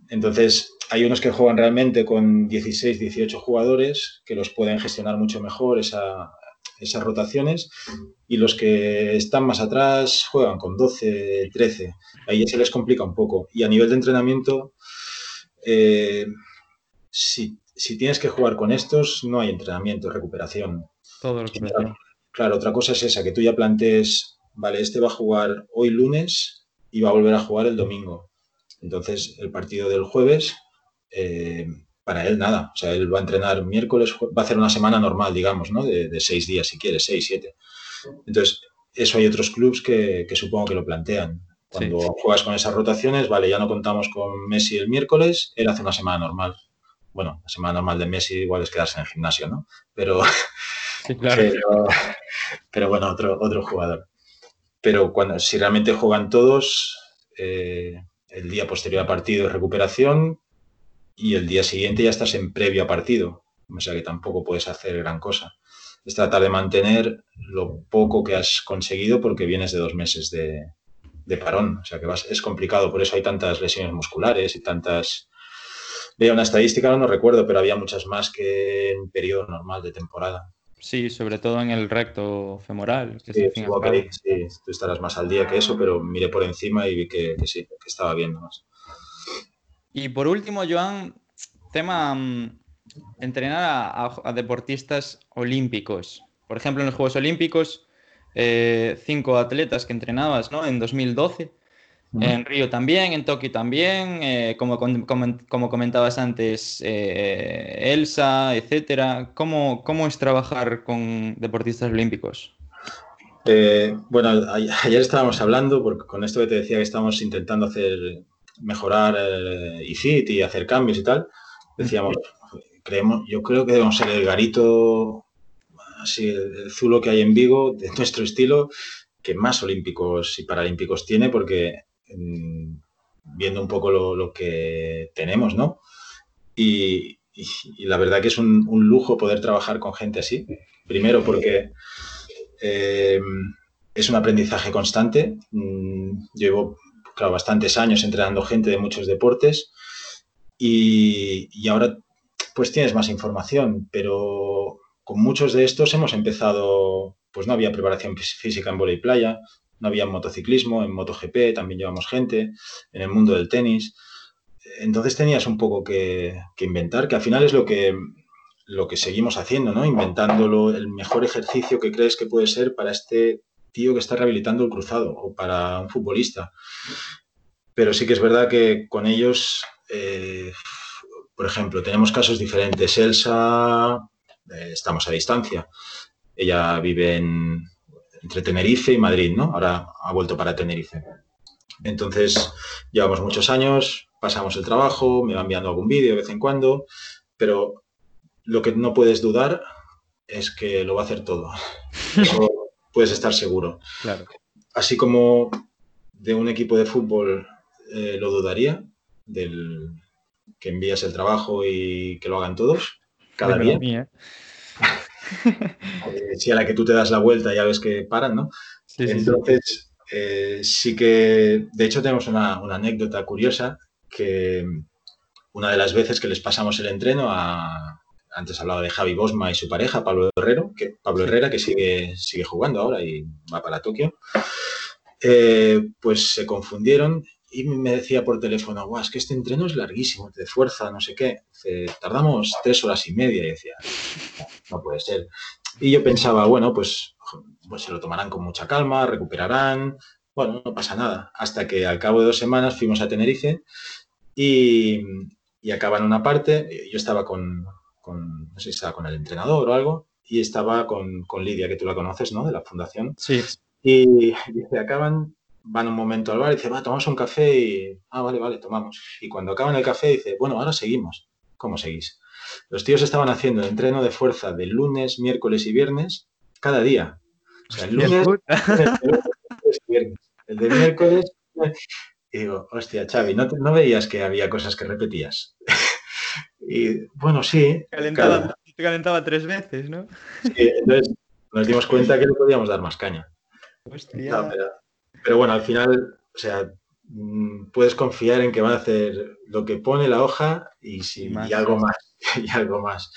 Entonces, 0.08 0.72
hay 0.90 1.04
unos 1.04 1.20
que 1.20 1.30
juegan 1.30 1.58
realmente 1.58 2.04
con 2.04 2.48
16, 2.48 2.98
18 2.98 3.40
jugadores 3.40 4.22
que 4.24 4.34
los 4.34 4.50
pueden 4.50 4.80
gestionar 4.80 5.18
mucho 5.18 5.40
mejor 5.40 5.78
esas 5.78 7.04
rotaciones 7.04 7.70
y 8.26 8.38
los 8.38 8.54
que 8.54 9.16
están 9.16 9.44
más 9.44 9.60
atrás 9.60 10.26
juegan 10.30 10.56
con 10.58 10.76
12, 10.76 11.50
13. 11.52 11.94
Ahí 12.26 12.40
ya 12.40 12.46
se 12.46 12.56
les 12.56 12.70
complica 12.70 13.04
un 13.04 13.14
poco. 13.14 13.48
Y 13.52 13.64
a 13.64 13.68
nivel 13.68 13.90
de 13.90 13.96
entrenamiento, 13.96 14.72
eh, 15.64 16.26
si 17.10 17.58
si 17.78 17.96
tienes 17.96 18.18
que 18.18 18.28
jugar 18.28 18.56
con 18.56 18.72
estos, 18.72 19.22
no 19.24 19.40
hay 19.40 19.50
entrenamiento, 19.50 20.10
recuperación. 20.10 20.86
Todo 21.22 21.44
lo 21.44 21.48
claro, 21.48 21.96
claro, 22.32 22.56
otra 22.56 22.72
cosa 22.72 22.92
es 22.92 23.02
esa, 23.04 23.22
que 23.22 23.32
tú 23.32 23.40
ya 23.40 23.54
plantees, 23.54 24.38
vale, 24.54 24.80
este 24.80 25.00
va 25.00 25.06
a 25.06 25.10
jugar 25.10 25.66
hoy 25.72 25.90
lunes 25.90 26.66
y 26.90 27.00
va 27.00 27.10
a 27.10 27.12
volver 27.12 27.34
a 27.34 27.40
jugar 27.40 27.66
el 27.66 27.76
domingo. 27.76 28.30
Entonces, 28.80 29.36
el 29.38 29.50
partido 29.52 29.88
del 29.88 30.02
jueves, 30.02 30.56
eh, 31.10 31.68
para 32.02 32.26
él 32.26 32.38
nada. 32.38 32.72
O 32.74 32.76
sea, 32.76 32.92
él 32.92 33.12
va 33.12 33.18
a 33.18 33.22
entrenar 33.22 33.64
miércoles, 33.64 34.14
va 34.20 34.42
a 34.42 34.44
hacer 34.44 34.58
una 34.58 34.70
semana 34.70 34.98
normal, 34.98 35.32
digamos, 35.32 35.70
¿no? 35.70 35.84
De, 35.84 36.20
seis 36.20 36.46
días, 36.46 36.66
si 36.66 36.78
quieres, 36.78 37.04
seis, 37.04 37.26
siete. 37.26 37.54
Entonces, 38.26 38.60
eso 38.94 39.18
hay 39.18 39.26
otros 39.26 39.50
clubes 39.50 39.82
que, 39.82 40.26
supongo 40.34 40.66
que 40.66 40.74
lo 40.74 40.84
plantean. 40.84 41.42
Cuando 41.68 41.98
juegas 41.98 42.42
con 42.42 42.54
esas 42.54 42.74
rotaciones, 42.74 43.28
vale, 43.28 43.48
ya 43.48 43.58
no 43.58 43.68
contamos 43.68 44.08
con 44.08 44.48
Messi 44.48 44.78
el 44.78 44.88
miércoles, 44.88 45.52
él 45.54 45.68
hace 45.68 45.82
una 45.82 45.92
semana 45.92 46.18
normal 46.18 46.56
bueno, 47.12 47.40
la 47.42 47.48
semana 47.48 47.74
normal 47.74 47.98
de 47.98 48.06
Messi 48.06 48.34
igual 48.42 48.62
es 48.62 48.70
quedarse 48.70 48.98
en 48.98 49.06
el 49.06 49.10
gimnasio, 49.10 49.48
¿no? 49.48 49.66
Pero, 49.94 50.22
pero, 52.70 52.88
bueno, 52.88 53.08
otro, 53.08 53.38
otro 53.40 53.64
jugador. 53.64 54.08
Pero 54.82 55.12
cuando, 55.12 55.38
si 55.38 55.56
realmente 55.56 55.94
juegan 55.94 56.28
todos, 56.28 56.98
eh, 57.38 58.04
el 58.28 58.50
día 58.50 58.66
posterior 58.66 59.02
a 59.02 59.06
partido 59.06 59.46
es 59.46 59.52
recuperación 59.52 60.38
y 61.16 61.34
el 61.34 61.46
día 61.46 61.64
siguiente 61.64 62.02
ya 62.02 62.10
estás 62.10 62.34
en 62.34 62.52
previo 62.52 62.82
a 62.82 62.86
partido. 62.86 63.44
O 63.74 63.80
sea 63.80 63.94
que 63.94 64.02
tampoco 64.02 64.44
puedes 64.44 64.68
hacer 64.68 64.98
gran 64.98 65.18
cosa. 65.18 65.54
Es 66.04 66.14
tratar 66.14 66.42
de 66.42 66.50
mantener 66.50 67.24
lo 67.36 67.82
poco 67.88 68.22
que 68.22 68.36
has 68.36 68.60
conseguido 68.60 69.20
porque 69.20 69.46
vienes 69.46 69.72
de 69.72 69.78
dos 69.78 69.94
meses 69.94 70.30
de, 70.30 70.72
de 71.24 71.36
parón. 71.36 71.78
O 71.78 71.84
sea 71.84 72.00
que 72.00 72.06
vas, 72.06 72.26
es 72.30 72.42
complicado, 72.42 72.90
por 72.90 73.02
eso 73.02 73.16
hay 73.16 73.22
tantas 73.22 73.60
lesiones 73.60 73.92
musculares 73.92 74.56
y 74.56 74.62
tantas 74.62 75.28
veía 76.18 76.32
una 76.32 76.42
estadística, 76.42 76.94
no, 76.94 77.06
recuerdo, 77.06 77.46
pero 77.46 77.60
había 77.60 77.76
muchas 77.76 78.06
más 78.06 78.30
que 78.30 78.90
en 78.90 79.08
periodo 79.10 79.46
normal 79.46 79.82
de 79.82 79.92
temporada. 79.92 80.52
Sí, 80.80 81.10
sobre 81.10 81.38
todo 81.38 81.60
en 81.60 81.70
el 81.70 81.88
recto 81.88 82.60
femoral. 82.66 83.20
Que 83.24 83.32
sí, 83.32 83.48
sí, 83.54 83.64
tú 84.64 84.70
estarás 84.70 85.00
más 85.00 85.16
al 85.18 85.28
día 85.28 85.46
que 85.46 85.56
eso, 85.56 85.76
pero 85.76 86.00
miré 86.00 86.28
por 86.28 86.42
encima 86.42 86.86
y 86.86 86.94
vi 86.94 87.08
que, 87.08 87.36
sí, 87.44 87.64
que 87.64 87.76
estaba 87.86 88.14
viendo 88.14 88.40
más. 88.40 88.64
Y 89.92 90.08
por 90.10 90.28
último, 90.28 90.62
Joan, 90.68 91.14
tema 91.72 92.14
mm, 92.14 92.60
entrenar 93.20 93.92
a, 94.24 94.32
deportistas 94.32 95.20
olímpicos. 95.30 96.22
Por 96.46 96.56
ejemplo, 96.56 96.82
en 96.82 96.86
los 96.86 96.94
Juegos 96.94 97.16
Olímpicos, 97.16 97.86
eh, 98.34 99.00
cinco 99.04 99.36
atletas 99.36 99.84
que 99.84 99.92
entrenabas 99.92 100.52
¿no? 100.52 100.64
en 100.64 100.78
2012 100.78 101.52
en 102.14 102.44
Río 102.44 102.70
también, 102.70 103.12
en 103.12 103.24
Tokio 103.24 103.52
también, 103.52 104.22
eh, 104.22 104.56
como, 104.58 104.78
como, 104.78 105.68
comentabas 105.68 106.18
antes, 106.18 106.82
eh, 106.84 107.92
Elsa, 107.92 108.56
etcétera. 108.56 109.32
¿Cómo, 109.34 109.82
¿Cómo, 109.84 110.06
es 110.06 110.16
trabajar 110.18 110.84
con 110.84 111.34
deportistas 111.38 111.90
olímpicos? 111.90 112.54
Eh, 113.44 113.94
bueno, 114.08 114.30
ayer 114.82 115.00
estábamos 115.00 115.40
hablando, 115.40 115.82
porque 115.82 116.06
con 116.06 116.24
esto 116.24 116.40
que 116.40 116.46
te 116.46 116.54
decía 116.56 116.78
que 116.78 116.82
estamos 116.82 117.20
intentando 117.20 117.66
hacer 117.66 118.22
mejorar 118.60 119.16
ICIT 119.82 120.30
y 120.30 120.42
hacer 120.42 120.66
cambios 120.66 120.98
y 120.98 121.04
tal, 121.04 121.28
decíamos, 121.76 122.16
creemos, 122.82 123.22
yo 123.28 123.42
creo 123.42 123.66
que 123.66 123.72
debemos 123.72 123.96
ser 123.96 124.08
el 124.08 124.24
garito, 124.24 125.26
así, 126.02 126.30
el 126.30 126.70
zulo 126.70 127.00
que 127.00 127.10
hay 127.10 127.20
en 127.20 127.34
Vigo, 127.34 127.74
de 127.74 127.90
nuestro 127.96 128.24
estilo, 128.24 128.70
que 129.22 129.34
más 129.34 129.62
olímpicos 129.62 130.38
y 130.38 130.44
paralímpicos 130.44 131.04
tiene, 131.06 131.28
porque 131.28 131.87
viendo 132.08 133.60
un 133.60 133.68
poco 133.68 133.90
lo, 133.90 134.32
que 134.32 135.10
tenemos, 135.14 135.54
¿no? 135.54 135.80
Y, 136.56 137.18
la 137.78 137.98
verdad 137.98 138.20
que 138.20 138.28
es 138.28 138.38
un, 138.38 138.66
lujo 138.68 139.16
poder 139.16 139.40
trabajar 139.40 139.78
con 139.78 139.94
gente 139.94 140.18
así. 140.18 140.46
Primero 140.86 141.22
porque 141.22 141.70
eh, 142.60 143.20
es 143.94 144.08
un 144.08 144.16
aprendizaje 144.16 144.72
constante. 144.72 145.36
Mm, 145.52 146.24
llevo, 146.34 146.76
claro, 147.14 147.32
bastantes 147.32 147.78
años 147.78 148.02
entrenando 148.02 148.42
gente 148.42 148.70
de 148.70 148.78
muchos 148.78 149.06
deportes 149.06 149.70
y, 150.58 151.68
ahora 151.68 151.96
pues 152.54 152.72
tienes 152.72 152.92
más 152.92 153.08
información, 153.08 153.88
pero 153.92 154.80
con 155.04 155.22
muchos 155.22 155.52
de 155.52 155.64
estos 155.64 155.94
hemos 155.94 156.12
empezado, 156.12 157.16
pues 157.32 157.46
no 157.46 157.52
había 157.52 157.70
preparación 157.70 158.16
física 158.16 158.70
en 158.70 158.90
y 158.90 158.96
playa, 158.96 159.38
no 159.80 159.88
había 159.88 160.06
motociclismo, 160.06 160.82
en 160.82 160.92
MotoGP 160.92 161.54
también 161.54 161.78
llevamos 161.78 162.06
gente, 162.06 162.52
en 162.92 163.02
el 163.02 163.08
mundo 163.08 163.34
del 163.34 163.48
tenis. 163.48 163.94
Entonces 164.80 165.16
tenías 165.16 165.46
un 165.46 165.56
poco 165.56 165.82
que, 165.84 166.40
inventar, 166.60 167.08
que 167.08 167.16
al 167.16 167.22
final 167.22 167.42
es 167.42 167.52
lo 167.52 167.64
que, 167.64 167.94
lo 168.66 168.86
que 168.88 168.96
seguimos 168.96 169.36
haciendo, 169.36 169.72
¿no? 169.72 169.84
Inventando 169.84 170.70
el 170.70 170.88
mejor 170.88 171.24
ejercicio 171.24 171.80
que 171.80 171.92
crees 171.92 172.16
que 172.16 172.26
puede 172.26 172.46
ser 172.46 172.74
para 172.74 172.90
este 172.90 173.42
tío 173.72 173.94
que 173.94 174.00
está 174.00 174.16
rehabilitando 174.16 174.64
el 174.64 174.70
cruzado 174.70 175.12
o 175.12 175.34
para 175.34 175.80
un 175.80 175.88
futbolista. 175.88 176.52
Pero 177.74 177.94
sí 177.94 178.06
que 178.06 178.14
es 178.14 178.20
verdad 178.20 178.48
que 178.48 178.86
con 178.88 179.06
ellos, 179.06 179.64
eh, 179.88 180.52
por 181.36 181.46
ejemplo, 181.46 181.82
tenemos 181.82 182.10
casos 182.10 182.38
diferentes. 182.38 182.98
Elsa, 182.98 183.98
eh, 184.50 184.70
estamos 184.72 185.06
a 185.06 185.12
distancia. 185.12 185.68
Ella 186.34 186.80
vive 186.80 187.16
en, 187.16 187.62
entre 188.22 188.42
Tenerife 188.42 188.92
y 188.92 188.98
Madrid, 188.98 189.34
¿no? 189.36 189.44
Ahora 189.44 189.88
ha 190.00 190.12
vuelto 190.12 190.36
para 190.36 190.56
Tenerife. 190.56 191.02
Entonces, 191.84 192.52
llevamos 192.90 193.20
muchos 193.20 193.50
años, 193.50 194.08
pasamos 194.20 194.56
el 194.56 194.64
trabajo, 194.64 195.24
me 195.24 195.34
va 195.34 195.42
enviando 195.42 195.68
algún 195.68 195.88
vídeo 195.88 196.10
de 196.10 196.22
vez 196.22 196.28
en 196.28 196.38
cuando, 196.38 196.86
pero 197.36 197.84
lo 198.44 198.62
que 198.62 198.72
no 198.72 198.94
puedes 198.94 199.22
dudar 199.22 199.62
es 200.26 200.50
que 200.54 200.84
lo 200.84 200.94
va 200.94 201.02
a 201.02 201.04
hacer 201.04 201.24
todo. 201.24 201.50
Eso 202.16 202.48
puedes 202.92 203.12
estar 203.12 203.32
seguro. 203.32 203.80
Claro. 204.02 204.24
Así 204.74 204.96
como 204.96 205.50
de 206.12 206.34
un 206.34 206.48
equipo 206.48 206.76
de 206.76 206.86
fútbol 206.86 207.46
eh, 207.94 208.16
lo 208.18 208.30
dudaría, 208.30 208.84
del 209.24 209.90
que 210.58 210.70
envías 210.70 211.02
el 211.02 211.12
trabajo 211.12 211.64
y 211.64 212.18
que 212.20 212.28
lo 212.28 212.38
hagan 212.38 212.56
todos 212.56 213.00
cada 213.36 213.56
día. 213.58 214.08
Eh, 216.14 216.36
si 216.38 216.50
a 216.50 216.54
la 216.54 216.66
que 216.66 216.74
tú 216.74 216.84
te 216.84 216.92
das 216.92 217.10
la 217.10 217.18
vuelta 217.18 217.54
ya 217.54 217.64
ves 217.64 217.80
que 217.80 218.06
paran, 218.08 218.34
¿no? 218.34 218.50
Entonces, 218.96 219.90
eh, 220.10 220.60
sí 220.62 220.96
que, 220.96 221.66
de 221.72 221.84
hecho, 221.84 222.02
tenemos 222.02 222.26
una, 222.28 222.54
anécdota 222.54 223.24
curiosa 223.24 223.78
que 224.08 224.64
una 225.52 225.70
de 225.70 225.76
las 225.76 225.92
veces 225.92 226.20
que 226.20 226.28
les 226.28 226.40
pasamos 226.40 226.78
el 226.80 226.86
entreno 226.86 227.28
a, 227.30 228.00
antes 228.30 228.60
hablaba 228.60 228.80
de 228.80 228.90
Javi 228.90 229.14
Bosma 229.14 229.50
y 229.50 229.54
su 229.54 229.68
pareja, 229.68 230.04
Pablo 230.04 230.30
Herrero, 230.36 230.72
que, 230.76 230.96
Pablo 231.02 231.24
Herrera, 231.24 231.50
que 231.50 231.58
sigue, 231.58 232.14
sigue 232.16 232.44
jugando 232.44 232.80
ahora 232.80 233.02
y 233.02 233.24
va 233.52 233.62
para 233.62 233.82
Tokio, 233.82 234.14
eh, 235.20 235.80
pues 236.00 236.28
se 236.28 236.46
confundieron 236.46 237.24
y 237.50 237.64
me 237.64 237.92
decía 237.92 238.24
por 238.24 238.40
teléfono, 238.40 238.86
Guau, 238.86 239.02
es 239.02 239.10
que 239.10 239.18
este 239.18 239.34
entreno 239.34 239.66
es 239.66 239.76
larguísimo, 239.76 240.30
de 240.30 240.46
fuerza, 240.46 240.90
no 240.90 241.00
sé 241.00 241.14
qué. 241.14 241.42
tardamos 242.00 242.54
tres 242.62 242.84
horas 242.84 243.06
y 243.08 243.14
media 243.14 243.44
y 243.44 243.50
decía, 243.50 243.74
no, 244.70 244.82
puede 244.82 245.00
ser. 245.00 245.28
Y 245.80 245.90
yo 245.90 246.02
pensaba, 246.02 246.46
bueno, 246.46 246.72
pues, 246.72 247.16
pues 247.68 247.82
se 247.82 247.92
lo 247.92 248.00
tomarán 248.00 248.30
con 248.30 248.44
mucha 248.44 248.66
calma, 248.66 249.06
recuperarán, 249.06 249.96
bueno, 250.34 250.62
no 250.64 250.74
pasa 250.74 250.94
nada. 250.94 251.30
Hasta 251.34 251.66
que 251.66 251.86
al 251.86 251.98
cabo 251.98 252.20
de 252.20 252.26
dos 252.26 252.38
semanas 252.38 252.78
fuimos 252.78 253.00
a 253.00 253.08
Tenerife 253.08 253.62
y, 254.34 255.02
y 255.60 255.70
acaban 255.70 256.04
una 256.04 256.22
parte, 256.22 256.68
yo 256.90 256.96
estaba 256.96 257.24
con, 257.24 257.64
con, 258.00 258.52
no 258.52 258.58
sé 258.58 258.64
si 258.64 258.70
estaba 258.70 258.92
con 258.92 259.06
el 259.06 259.14
entrenador 259.14 259.68
o 259.68 259.74
algo, 259.74 260.08
y 260.24 260.40
estaba 260.40 260.86
con, 260.86 261.22
con 261.22 261.44
Lidia, 261.44 261.68
que 261.68 261.76
tú 261.76 261.86
la 261.86 261.94
conoces, 261.94 262.32
¿no? 262.32 262.44
De 262.44 262.52
la 262.52 262.60
fundación. 262.60 263.14
Sí. 263.16 263.42
Y 263.82 264.34
dice, 264.52 264.78
acaban, 264.78 265.34
van 265.70 265.88
un 265.88 265.94
momento 265.94 266.32
al 266.32 266.38
bar 266.38 266.52
y 266.52 266.56
dice, 266.56 266.68
va, 266.68 266.82
tomamos 266.82 267.06
un 267.06 267.16
café 267.16 267.58
y, 267.58 267.98
ah, 268.10 268.22
vale, 268.22 268.38
vale, 268.38 268.58
tomamos. 268.58 269.18
Y 269.20 269.28
cuando 269.28 269.52
acaban 269.52 269.76
el 269.76 269.84
café 269.84 270.08
dice, 270.08 270.36
bueno, 270.38 270.58
ahora 270.58 270.72
seguimos. 270.72 271.28
¿Cómo 271.56 271.76
seguís? 271.76 272.20
Los 272.70 272.84
tíos 272.84 273.02
estaban 273.02 273.28
haciendo 273.28 273.62
el 273.62 273.68
entreno 273.68 274.02
de 274.02 274.10
fuerza 274.10 274.52
de 274.52 274.66
lunes, 274.66 275.18
miércoles 275.18 275.66
y 275.66 275.72
viernes 275.72 276.28
cada 276.60 276.82
día. 276.82 277.20
O 277.68 277.72
sea, 277.72 277.88
el 277.88 277.96
lunes, 277.96 278.26
el 280.46 280.56
de 280.56 280.68
miércoles. 280.70 281.32
Y 282.30 282.38
digo, 282.38 282.68
hostia, 282.70 283.06
Xavi, 283.10 283.34
¿no, 283.34 283.46
¿no 283.46 283.72
veías 283.72 284.06
que 284.06 284.22
había 284.22 284.48
cosas 284.48 284.76
que 284.76 284.84
repetías? 284.84 285.56
y 286.60 287.06
bueno, 287.14 287.42
sí. 287.42 287.84
Calentaba, 287.90 288.54
Te 288.76 288.82
calentaba 288.82 289.24
tres 289.24 289.46
veces, 289.46 289.90
¿no? 289.90 290.06
Sí, 290.42 290.52
entonces 290.78 291.14
nos 291.52 291.66
dimos 291.66 291.86
cuenta 291.86 292.18
que 292.18 292.26
le 292.26 292.34
podíamos 292.34 292.68
dar 292.68 292.80
más 292.80 292.96
caña. 292.96 293.28
pero, 293.84 294.70
bueno, 295.36 295.52
al 295.52 295.62
final, 295.62 296.18
o 296.34 296.38
sea, 296.38 296.70
mm, 297.04 297.70
puedes 297.70 297.94
confiar 297.94 298.40
en 298.40 298.52
que 298.52 298.60
van 298.60 298.72
a 298.72 298.76
hacer 298.76 299.38
lo 299.46 299.64
que 299.64 299.78
pone 299.78 300.08
la 300.08 300.22
hoja 300.22 300.70
y, 300.80 301.02
si, 301.02 301.32
y, 301.32 301.52
algo 301.52 301.76
más. 301.76 301.96
Y 302.44 302.50
algo 302.50 302.80
más. 302.80 303.12